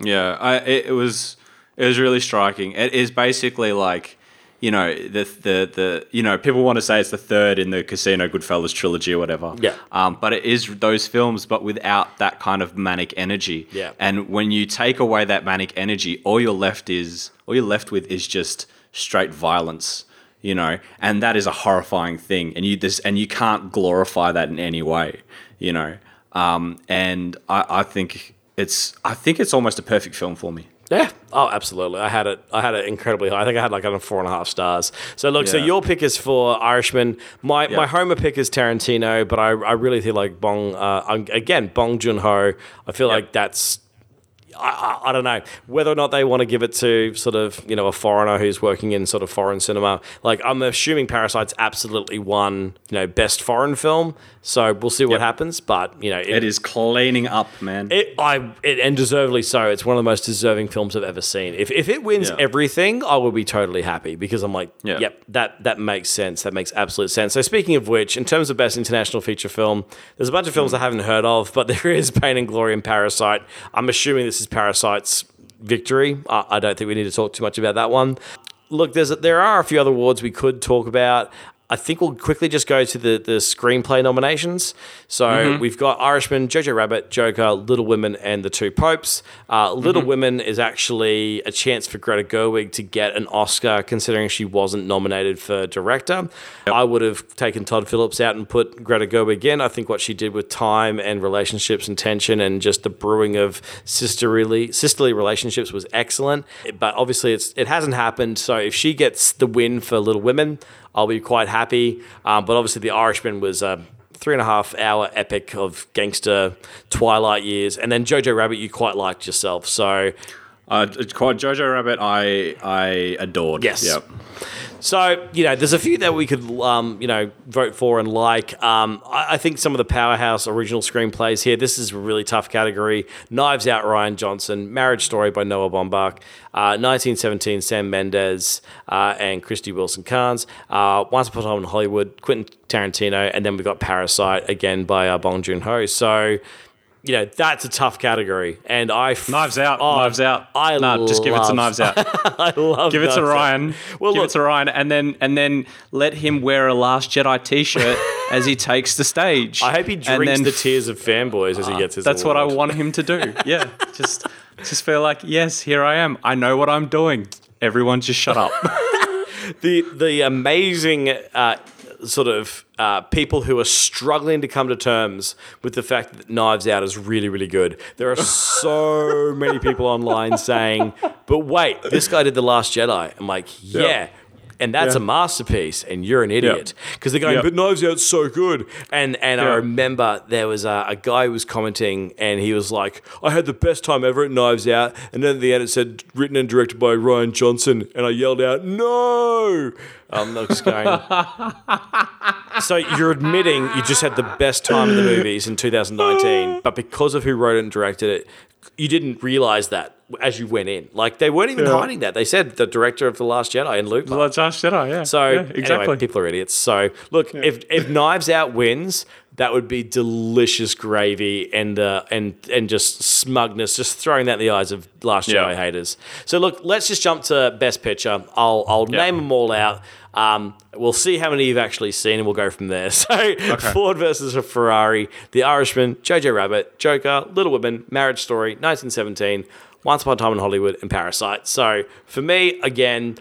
Yeah, 0.00 0.36
I, 0.40 0.56
it, 0.56 0.86
it 0.86 0.92
was 0.92 1.36
it 1.76 1.86
was 1.86 1.98
really 1.98 2.20
striking. 2.20 2.72
It 2.72 2.92
is 2.92 3.10
basically 3.10 3.72
like 3.72 4.18
you 4.64 4.70
know 4.70 4.94
the 4.94 5.24
the 5.42 5.70
the 5.74 6.06
you 6.10 6.22
know 6.22 6.38
people 6.38 6.64
want 6.64 6.76
to 6.76 6.82
say 6.82 6.98
it's 6.98 7.10
the 7.10 7.18
third 7.18 7.58
in 7.58 7.68
the 7.68 7.84
Casino 7.84 8.28
Goodfellas 8.28 8.72
trilogy 8.72 9.12
or 9.12 9.18
whatever. 9.18 9.54
Yeah. 9.60 9.74
Um, 9.92 10.16
but 10.18 10.32
it 10.32 10.42
is 10.42 10.74
those 10.78 11.06
films, 11.06 11.44
but 11.44 11.62
without 11.62 12.16
that 12.16 12.40
kind 12.40 12.62
of 12.62 12.74
manic 12.74 13.12
energy. 13.18 13.68
Yeah. 13.72 13.92
And 13.98 14.30
when 14.30 14.50
you 14.50 14.64
take 14.64 15.00
away 15.00 15.26
that 15.26 15.44
manic 15.44 15.74
energy, 15.76 16.22
all 16.24 16.40
you're 16.40 16.52
left 16.68 16.88
is 16.88 17.30
all 17.44 17.54
you're 17.54 17.62
left 17.76 17.92
with 17.92 18.06
is 18.06 18.26
just 18.26 18.64
straight 18.92 19.34
violence. 19.34 20.06
You 20.40 20.54
know, 20.54 20.78
and 20.98 21.22
that 21.22 21.36
is 21.36 21.46
a 21.46 21.52
horrifying 21.52 22.16
thing, 22.16 22.54
and 22.56 22.64
you 22.64 22.78
this 22.78 23.00
and 23.00 23.18
you 23.18 23.26
can't 23.26 23.70
glorify 23.70 24.32
that 24.32 24.48
in 24.48 24.58
any 24.58 24.82
way. 24.82 25.20
You 25.58 25.74
know, 25.74 25.98
um, 26.32 26.78
and 26.88 27.36
I, 27.50 27.66
I 27.68 27.82
think 27.82 28.34
it's 28.56 28.94
I 29.04 29.12
think 29.12 29.40
it's 29.40 29.52
almost 29.52 29.78
a 29.78 29.82
perfect 29.82 30.14
film 30.14 30.36
for 30.36 30.52
me. 30.52 30.68
Yeah. 30.90 31.10
Oh, 31.32 31.48
absolutely. 31.50 32.00
I 32.00 32.08
had 32.08 32.26
it. 32.26 32.44
I 32.52 32.60
had 32.60 32.74
it 32.74 32.86
incredibly 32.86 33.28
high. 33.30 33.42
I 33.42 33.44
think 33.44 33.56
I 33.58 33.62
had 33.62 33.70
like 33.72 33.84
a 33.84 33.98
four 33.98 34.18
and 34.18 34.28
a 34.28 34.30
half 34.30 34.46
stars. 34.48 34.92
So 35.16 35.30
look, 35.30 35.46
so 35.48 35.56
your 35.56 35.82
pick 35.82 36.02
is 36.02 36.16
for 36.16 36.62
Irishman. 36.62 37.16
My 37.42 37.66
my 37.68 37.86
homer 37.86 38.16
pick 38.16 38.38
is 38.38 38.50
Tarantino, 38.50 39.26
but 39.26 39.38
I, 39.38 39.48
I 39.50 39.72
really 39.72 40.00
feel 40.00 40.14
like 40.14 40.40
Bong 40.40 40.74
uh, 40.74 41.24
again 41.32 41.70
Bong 41.74 41.98
Joon 41.98 42.18
Ho. 42.18 42.52
I 42.86 42.92
feel 42.92 43.08
like 43.08 43.32
that's. 43.32 43.80
I, 44.56 45.00
I, 45.04 45.08
I 45.08 45.12
don't 45.12 45.24
know 45.24 45.40
whether 45.66 45.90
or 45.90 45.94
not 45.94 46.10
they 46.10 46.24
want 46.24 46.40
to 46.40 46.46
give 46.46 46.62
it 46.62 46.72
to 46.74 47.14
sort 47.14 47.34
of 47.34 47.64
you 47.68 47.76
know 47.76 47.86
a 47.86 47.92
foreigner 47.92 48.38
who's 48.38 48.60
working 48.62 48.92
in 48.92 49.06
sort 49.06 49.22
of 49.22 49.30
foreign 49.30 49.60
cinema. 49.60 50.00
Like 50.22 50.40
I'm 50.44 50.62
assuming 50.62 51.06
Parasite's 51.06 51.54
absolutely 51.58 52.18
won 52.18 52.74
you 52.90 52.94
know 52.98 53.06
best 53.06 53.42
foreign 53.42 53.74
film. 53.76 54.14
So 54.42 54.74
we'll 54.74 54.90
see 54.90 55.06
what 55.06 55.14
Yep. 55.14 55.20
happens. 55.20 55.60
But 55.60 56.02
you 56.02 56.10
know 56.10 56.18
It 56.20 56.44
is 56.44 56.58
cleaning 56.58 57.26
up, 57.26 57.48
man. 57.62 57.88
it, 57.90 58.14
I, 58.18 58.50
it, 58.62 58.78
and 58.78 58.96
deservedly 58.96 59.42
so. 59.42 59.68
It's 59.70 59.84
one 59.84 59.96
of 59.96 59.98
the 60.04 60.08
most 60.10 60.24
deserving 60.24 60.68
films 60.68 60.94
I've 60.96 61.02
ever 61.02 61.20
seen. 61.22 61.54
If, 61.54 61.70
if 61.70 61.88
it 61.88 62.02
wins 62.02 62.28
Yeah. 62.30 62.36
everything, 62.38 63.02
I 63.04 63.16
will 63.16 63.32
be 63.32 63.44
totally 63.44 63.82
happy 63.82 64.16
because 64.16 64.42
I'm 64.42 64.52
like, 64.52 64.70
Yeah. 64.82 64.98
yep, 64.98 65.22
that 65.28 65.62
that 65.64 65.78
makes 65.78 66.10
sense. 66.10 66.42
That 66.42 66.52
makes 66.52 66.72
absolute 66.74 67.10
sense. 67.10 67.32
So 67.32 67.42
speaking 67.42 67.74
of 67.76 67.88
which, 67.88 68.16
in 68.16 68.24
terms 68.24 68.50
of 68.50 68.56
best 68.56 68.76
international 68.76 69.20
feature 69.22 69.48
film, 69.48 69.84
there's 70.16 70.28
a 70.28 70.32
bunch 70.32 70.46
of 70.46 70.54
films 70.54 70.72
hmm. 70.72 70.76
I 70.76 70.80
haven't 70.80 71.00
heard 71.00 71.24
of, 71.24 71.52
but 71.54 71.66
there 71.68 71.86
is 71.92 72.10
Pain 72.10 72.36
and 72.36 72.46
Glory 72.46 72.74
and 72.74 72.84
Parasite. 72.84 73.42
I'm 73.72 73.88
assuming 73.88 74.26
this 74.26 74.40
is 74.40 74.43
Parasite's 74.46 75.24
victory. 75.60 76.18
I, 76.28 76.44
I 76.50 76.60
don't 76.60 76.76
think 76.76 76.88
we 76.88 76.94
need 76.94 77.04
to 77.04 77.12
talk 77.12 77.32
too 77.32 77.42
much 77.42 77.58
about 77.58 77.74
that 77.74 77.90
one. 77.90 78.18
Look, 78.70 78.92
there's 78.92 79.10
there 79.10 79.40
are 79.40 79.60
a 79.60 79.64
few 79.64 79.80
other 79.80 79.90
awards 79.90 80.22
we 80.22 80.30
could 80.30 80.60
talk 80.62 80.86
about. 80.86 81.32
I 81.74 81.76
think 81.76 82.00
we'll 82.00 82.14
quickly 82.14 82.48
just 82.48 82.68
go 82.68 82.84
to 82.84 82.98
the, 82.98 83.18
the 83.18 83.38
screenplay 83.38 84.00
nominations. 84.00 84.74
So 85.08 85.58
we've 85.58 85.76
got 85.76 86.00
Irishman, 86.00 86.46
Jojo 86.46 86.72
Rabbit, 86.72 87.10
Joker, 87.10 87.50
Little 87.50 87.84
Women, 87.84 88.14
and 88.14 88.44
The 88.44 88.50
Two 88.50 88.70
Popes. 88.70 89.24
Uh, 89.50 89.72
Little 89.72 90.04
Women 90.04 90.38
is 90.38 90.60
actually 90.60 91.42
a 91.42 91.50
chance 91.50 91.88
for 91.88 91.98
Greta 91.98 92.22
Gerwig 92.22 92.70
to 92.72 92.84
get 92.84 93.16
an 93.16 93.26
Oscar, 93.26 93.82
considering 93.82 94.28
she 94.28 94.44
wasn't 94.44 94.86
nominated 94.86 95.40
for 95.40 95.66
director. 95.66 96.28
I 96.68 96.84
would 96.84 97.02
have 97.02 97.26
taken 97.34 97.64
Todd 97.64 97.88
Phillips 97.88 98.20
out 98.20 98.36
and 98.36 98.48
put 98.48 98.84
Greta 98.84 99.08
Gerwig 99.08 99.44
in. 99.44 99.60
I 99.60 99.66
think 99.66 99.88
what 99.88 100.00
she 100.00 100.14
did 100.14 100.32
with 100.32 100.48
time 100.48 101.00
and 101.00 101.24
relationships 101.24 101.88
and 101.88 101.98
tension 101.98 102.40
and 102.40 102.62
just 102.62 102.84
the 102.84 102.88
brewing 102.88 103.34
of 103.34 103.60
sisterly 103.84 104.70
sisterly 104.70 105.12
relationships 105.12 105.72
was 105.72 105.86
excellent. 105.92 106.46
But 106.78 106.94
obviously, 106.94 107.32
it's 107.32 107.52
it 107.56 107.66
hasn't 107.66 107.94
happened. 107.94 108.38
So 108.38 108.58
if 108.58 108.76
she 108.76 108.94
gets 108.94 109.32
the 109.32 109.48
win 109.48 109.80
for 109.80 109.98
Little 109.98 110.22
Women, 110.22 110.60
I'll 110.94 111.06
be 111.06 111.20
quite 111.20 111.48
happy. 111.48 112.00
Um, 112.24 112.44
but 112.44 112.56
obviously, 112.56 112.80
The 112.80 112.90
Irishman 112.90 113.40
was 113.40 113.62
a 113.62 113.82
three 114.12 114.34
and 114.34 114.40
a 114.40 114.44
half 114.44 114.74
hour 114.78 115.10
epic 115.12 115.54
of 115.54 115.86
gangster 115.92 116.56
Twilight 116.90 117.42
years, 117.44 117.76
and 117.76 117.90
then 117.92 118.04
Jojo 118.04 118.34
Rabbit 118.34 118.56
you 118.56 118.70
quite 118.70 118.96
liked 118.96 119.26
yourself. 119.26 119.66
So 119.66 120.12
Uh, 120.66 120.86
it's 120.98 121.12
quite 121.12 121.36
Jojo 121.36 121.70
Rabbit. 121.74 121.98
I 122.00 122.56
I 122.62 123.16
adored. 123.20 123.62
Yes. 123.64 123.84
Yep. 123.84 124.08
So 124.84 125.26
you 125.32 125.44
know, 125.44 125.56
there's 125.56 125.72
a 125.72 125.78
few 125.78 125.96
that 125.98 126.12
we 126.12 126.26
could 126.26 126.42
um, 126.60 127.00
you 127.00 127.08
know 127.08 127.30
vote 127.46 127.74
for 127.74 127.98
and 127.98 128.06
like. 128.06 128.62
Um, 128.62 129.00
I, 129.06 129.28
I 129.30 129.36
think 129.38 129.56
some 129.56 129.72
of 129.72 129.78
the 129.78 129.84
powerhouse 129.84 130.46
original 130.46 130.82
screenplays 130.82 131.42
here. 131.42 131.56
This 131.56 131.78
is 131.78 131.92
a 131.92 131.98
really 131.98 132.22
tough 132.22 132.50
category. 132.50 133.06
Knives 133.30 133.66
Out, 133.66 133.84
Rian 133.84 134.16
Johnson. 134.16 134.74
Marriage 134.74 135.06
Story 135.06 135.30
by 135.30 135.42
Noah 135.42 135.70
Baumbach. 135.70 136.18
Uh, 136.52 136.76
1917, 136.76 137.62
Sam 137.62 137.88
Mendes 137.88 138.60
uh, 138.90 139.14
and 139.18 139.42
Krysty 139.42 139.74
Wilson-Cairns. 139.74 140.46
Uh, 140.68 141.06
Once 141.10 141.28
Upon 141.28 141.44
a 141.44 141.46
Time 141.46 141.58
in 141.58 141.64
Hollywood, 141.64 142.20
Quentin 142.20 142.54
Tarantino, 142.68 143.30
and 143.32 143.46
then 143.46 143.56
we 143.56 143.64
got 143.64 143.80
Parasite 143.80 144.50
again 144.50 144.84
by 144.84 145.08
uh, 145.08 145.16
Bong 145.16 145.40
Joon 145.40 145.62
Ho. 145.62 145.86
So. 145.86 146.38
You 147.06 147.12
know 147.12 147.24
that's 147.26 147.66
a 147.66 147.68
tough 147.68 147.98
category, 147.98 148.58
and 148.64 148.90
I 148.90 149.10
f- 149.10 149.28
Knives 149.28 149.58
Out. 149.58 149.78
oh, 149.78 149.96
knives 149.96 150.20
Out. 150.20 150.48
I 150.54 150.78
no, 150.78 151.06
just 151.06 151.22
give 151.24 151.34
it 151.34 151.44
to 151.44 151.52
Knives 151.52 151.78
Out. 151.78 151.98
I 152.40 152.54
love 152.56 152.92
give 152.92 153.02
it 153.02 153.12
to 153.12 153.20
Out. 153.20 153.60
Rian. 153.60 153.74
Well, 154.00 154.14
give 154.14 154.22
look, 154.22 154.30
it 154.30 154.32
to 154.32 154.38
Rian, 154.38 154.72
and 154.74 154.90
then 154.90 155.14
and 155.20 155.36
then 155.36 155.66
let 155.92 156.14
him 156.14 156.40
wear 156.40 156.66
a 156.66 156.72
Last 156.72 157.10
Jedi 157.10 157.44
T-shirt 157.44 157.98
as 158.32 158.46
he 158.46 158.56
takes 158.56 158.96
the 158.96 159.04
stage. 159.04 159.62
I 159.62 159.72
hope 159.72 159.86
he 159.86 159.96
drinks 159.96 160.24
then 160.24 160.42
the 160.44 160.50
tears 160.52 160.88
of 160.88 160.98
fanboys 160.98 161.58
as 161.58 161.66
he 161.68 161.76
gets 161.76 161.96
his. 161.96 162.06
That's 162.06 162.24
what 162.24 162.38
I 162.38 162.44
want 162.44 162.72
him 162.72 162.90
to 162.92 163.02
do. 163.02 163.34
Yeah, 163.44 163.68
just 163.92 164.26
just 164.56 164.82
feel 164.82 165.02
like 165.02 165.20
yes, 165.24 165.60
here 165.60 165.84
I 165.84 165.96
am. 165.96 166.16
I 166.24 166.34
know 166.34 166.56
what 166.56 166.70
I'm 166.70 166.88
doing. 166.88 167.28
Everyone, 167.60 168.00
just 168.00 168.18
shut 168.18 168.38
up. 168.38 168.50
The 169.60 169.82
the 169.94 170.22
amazing 170.22 171.10
uh, 171.34 171.56
sort 172.06 172.28
of 172.28 172.64
uh, 172.78 173.00
people 173.02 173.42
who 173.42 173.58
are 173.58 173.64
struggling 173.64 174.40
to 174.40 174.48
come 174.48 174.68
to 174.68 174.76
terms 174.76 175.34
with 175.62 175.74
the 175.74 175.82
fact 175.82 176.12
that 176.14 176.30
Knives 176.30 176.66
Out 176.68 176.82
is 176.82 176.96
really 176.98 177.28
really 177.28 177.46
good. 177.48 177.80
There 177.96 178.10
are 178.10 178.16
so 178.16 179.34
many 179.36 179.58
people 179.58 179.86
online 179.86 180.36
saying, 180.38 180.92
"But 181.26 181.38
wait, 181.40 181.82
this 181.82 182.08
guy 182.08 182.22
did 182.22 182.34
the 182.34 182.42
Last 182.42 182.72
Jedi." 182.72 183.12
I'm 183.18 183.26
like, 183.26 183.46
yeah. 183.62 184.08
And 184.60 184.72
that's 184.72 184.94
Yeah. 184.94 185.00
a 185.02 185.04
masterpiece, 185.04 185.82
and 185.82 186.06
you're 186.06 186.22
an 186.22 186.30
idiot. 186.30 186.74
Because 186.94 187.10
they're 187.10 187.20
going, 187.20 187.34
Yep. 187.34 187.42
but 187.42 187.54
Knives 187.54 187.82
Out's 187.82 188.04
so 188.04 188.28
good. 188.28 188.66
And 188.92 189.16
and 189.16 189.40
I 189.40 189.54
remember 189.56 190.22
there 190.28 190.46
was 190.46 190.64
a, 190.64 190.84
a 190.88 190.94
guy 190.94 191.26
who 191.26 191.32
was 191.32 191.44
commenting, 191.44 192.14
and 192.18 192.38
he 192.38 192.52
was 192.54 192.70
like, 192.70 193.02
I 193.20 193.30
had 193.30 193.46
the 193.46 193.52
best 193.52 193.82
time 193.82 194.04
ever 194.04 194.22
at 194.24 194.30
Knives 194.30 194.68
Out. 194.68 194.94
And 195.12 195.24
then 195.24 195.36
at 195.36 195.40
the 195.40 195.52
end 195.52 195.64
it 195.64 195.70
said, 195.70 196.04
written 196.14 196.36
and 196.36 196.48
directed 196.48 196.78
by 196.78 196.94
Rian 196.94 197.32
Johnson. 197.32 197.88
And 197.96 198.06
I 198.06 198.10
yelled 198.10 198.40
out, 198.40 198.64
no. 198.64 199.72
I'm 200.14 200.34
not 200.34 200.48
just 200.48 200.64
going. 200.64 200.86
so 202.60 202.76
you're 202.76 203.10
admitting 203.10 203.64
you 203.74 203.82
just 203.82 204.00
had 204.00 204.16
the 204.16 204.22
best 204.38 204.64
time 204.64 204.90
in 204.90 204.96
the 204.96 205.02
movies 205.02 205.46
in 205.46 205.56
2019, 205.56 206.60
but 206.62 206.74
because 206.74 207.14
of 207.14 207.24
who 207.24 207.34
wrote 207.34 207.56
it 207.56 207.60
and 207.60 207.70
directed 207.72 208.08
it, 208.10 208.26
you 208.76 208.88
didn't 208.88 209.22
realize 209.22 209.68
that 209.68 209.96
as 210.20 210.38
you 210.38 210.46
went 210.46 210.68
in. 210.68 210.88
Like 210.92 211.18
they 211.18 211.30
weren't 211.30 211.50
even 211.50 211.66
hiding 211.66 212.00
that. 212.00 212.14
They 212.14 212.24
said 212.24 212.56
the 212.56 212.66
director 212.66 213.06
of 213.06 213.16
the 213.16 213.24
Last 213.24 213.52
Jedi 213.52 213.78
and 213.78 213.88
Luke. 213.88 214.08
Like 214.08 214.32
Josh 214.32 214.60
Jedi, 214.60 214.90
yeah. 214.90 215.02
So 215.04 215.30
yeah, 215.30 215.40
exactly, 215.40 215.60
exactly. 215.60 215.96
people 215.96 216.20
are 216.20 216.26
idiots. 216.26 216.54
So 216.54 216.90
look, 217.10 217.34
if 217.34 217.64
if 217.70 217.88
Knives 217.88 218.28
Out 218.28 218.52
wins, 218.54 219.06
that 219.36 219.52
would 219.52 219.66
be 219.66 219.82
delicious 219.82 220.74
gravy 220.74 221.52
and 221.52 221.78
uh, 221.78 222.04
and 222.10 222.34
and 222.52 222.68
just 222.68 223.02
smugness, 223.02 223.76
just 223.76 223.98
throwing 223.98 224.26
that 224.26 224.34
in 224.34 224.38
the 224.38 224.50
eyes 224.50 224.70
of 224.72 224.88
Last 225.02 225.28
Yeah. 225.28 225.54
Haters. 225.54 225.96
So 226.24 226.38
look, 226.38 226.60
let's 226.62 226.86
just 226.88 227.02
jump 227.02 227.22
to 227.24 227.56
Best 227.58 227.82
Picture. 227.82 228.22
I'll 228.36 228.64
I'll 228.68 228.86
Yeah. 228.88 228.98
name 228.98 229.16
them 229.16 229.32
all 229.32 229.50
out. 229.52 229.80
Um, 230.14 230.54
we'll 230.76 230.92
see 230.92 231.18
how 231.18 231.30
many 231.30 231.44
you've 231.46 231.58
actually 231.58 231.90
seen, 231.90 232.18
and 232.20 232.24
we'll 232.26 232.34
go 232.36 232.48
from 232.50 232.68
there. 232.68 232.90
So 232.90 233.34
Ford 233.72 233.98
versus 233.98 234.36
a 234.36 234.42
Ferrari, 234.42 235.08
The 235.32 235.42
Irishman, 235.42 235.96
Jojo 235.96 236.32
Rabbit, 236.32 236.78
Joker, 236.78 237.24
Little 237.34 237.50
Women, 237.50 237.84
Marriage 237.90 238.22
Story, 238.22 238.50
1917. 238.52 239.44
Once 239.82 240.00
Upon 240.02 240.14
a 240.14 240.16
Time 240.16 240.32
in 240.32 240.38
Hollywood 240.38 240.78
and 240.80 240.90
Parasite. 240.90 241.46
So 241.46 241.82
for 242.06 242.22
me, 242.22 242.58
again, 242.62 243.18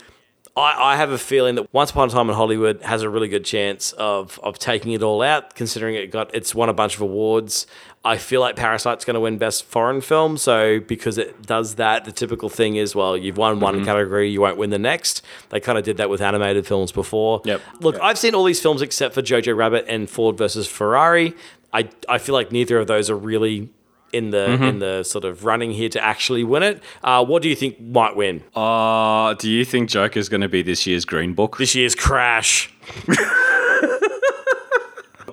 I, 0.55 0.93
I 0.93 0.95
have 0.97 1.09
a 1.09 1.17
feeling 1.17 1.55
that 1.55 1.73
Once 1.73 1.91
Upon 1.91 2.09
a 2.09 2.11
Time 2.11 2.29
in 2.29 2.35
Hollywood 2.35 2.81
has 2.83 3.01
a 3.01 3.09
really 3.09 3.27
good 3.27 3.45
chance 3.45 3.91
of 3.93 4.39
of 4.43 4.59
taking 4.59 4.91
it 4.91 5.01
all 5.01 5.21
out, 5.21 5.55
considering 5.55 5.95
it 5.95 6.11
got 6.11 6.33
it's 6.33 6.53
won 6.53 6.69
a 6.69 6.73
bunch 6.73 6.95
of 6.95 7.01
awards. 7.01 7.65
I 8.05 8.17
feel 8.17 8.41
like 8.41 8.57
Parasite's 8.57 9.05
going 9.05 9.13
to 9.13 9.21
win 9.21 9.37
Best 9.37 9.63
Foreign 9.63 10.01
Film, 10.01 10.37
so 10.37 10.81
because 10.81 11.17
it 11.17 11.43
does 11.43 11.75
that, 11.75 12.03
the 12.03 12.11
typical 12.11 12.49
thing 12.49 12.75
is, 12.75 12.93
well, 12.93 13.15
you've 13.15 13.37
won 13.37 13.61
one 13.61 13.75
mm-hmm. 13.75 13.85
category, 13.85 14.29
you 14.29 14.41
won't 14.41 14.57
win 14.57 14.71
the 14.71 14.79
next. 14.79 15.21
They 15.49 15.61
kind 15.61 15.77
of 15.77 15.85
did 15.85 15.95
that 15.97 16.09
with 16.09 16.21
animated 16.21 16.67
films 16.67 16.91
before. 16.91 17.41
Yep. 17.45 17.61
Look, 17.79 17.99
I've 18.01 18.17
seen 18.17 18.35
all 18.35 18.43
these 18.43 18.59
films 18.59 18.81
except 18.81 19.15
for 19.15 19.21
Jojo 19.21 19.55
Rabbit 19.55 19.85
and 19.87 20.09
Ford 20.09 20.37
versus 20.37 20.67
Ferrari. 20.67 21.33
I 21.71 21.89
I 22.07 22.17
feel 22.17 22.35
like 22.35 22.51
neither 22.51 22.77
of 22.77 22.87
those 22.87 23.09
are 23.09 23.17
really 23.17 23.69
in 24.13 24.29
the 24.29 24.51
in 24.63 24.79
the 24.79 25.03
sort 25.03 25.25
of 25.25 25.43
running 25.43 25.71
here 25.71 25.89
to 25.89 26.03
actually 26.03 26.43
win 26.43 26.63
it. 26.63 26.81
Uh, 27.03 27.25
what 27.25 27.41
do 27.41 27.49
you 27.49 27.55
think 27.55 27.79
might 27.81 28.15
win 28.15 28.43
Uh, 28.55 29.33
do 29.33 29.49
you 29.49 29.65
think 29.65 29.89
Joker's 29.89 30.29
going 30.29 30.41
to 30.41 30.49
be 30.49 30.61
this 30.61 30.85
year's 30.87 31.05
Green 31.05 31.33
Book? 31.33 31.57
this 31.57 31.75
year's 31.75 31.95
Crash? 31.95 32.73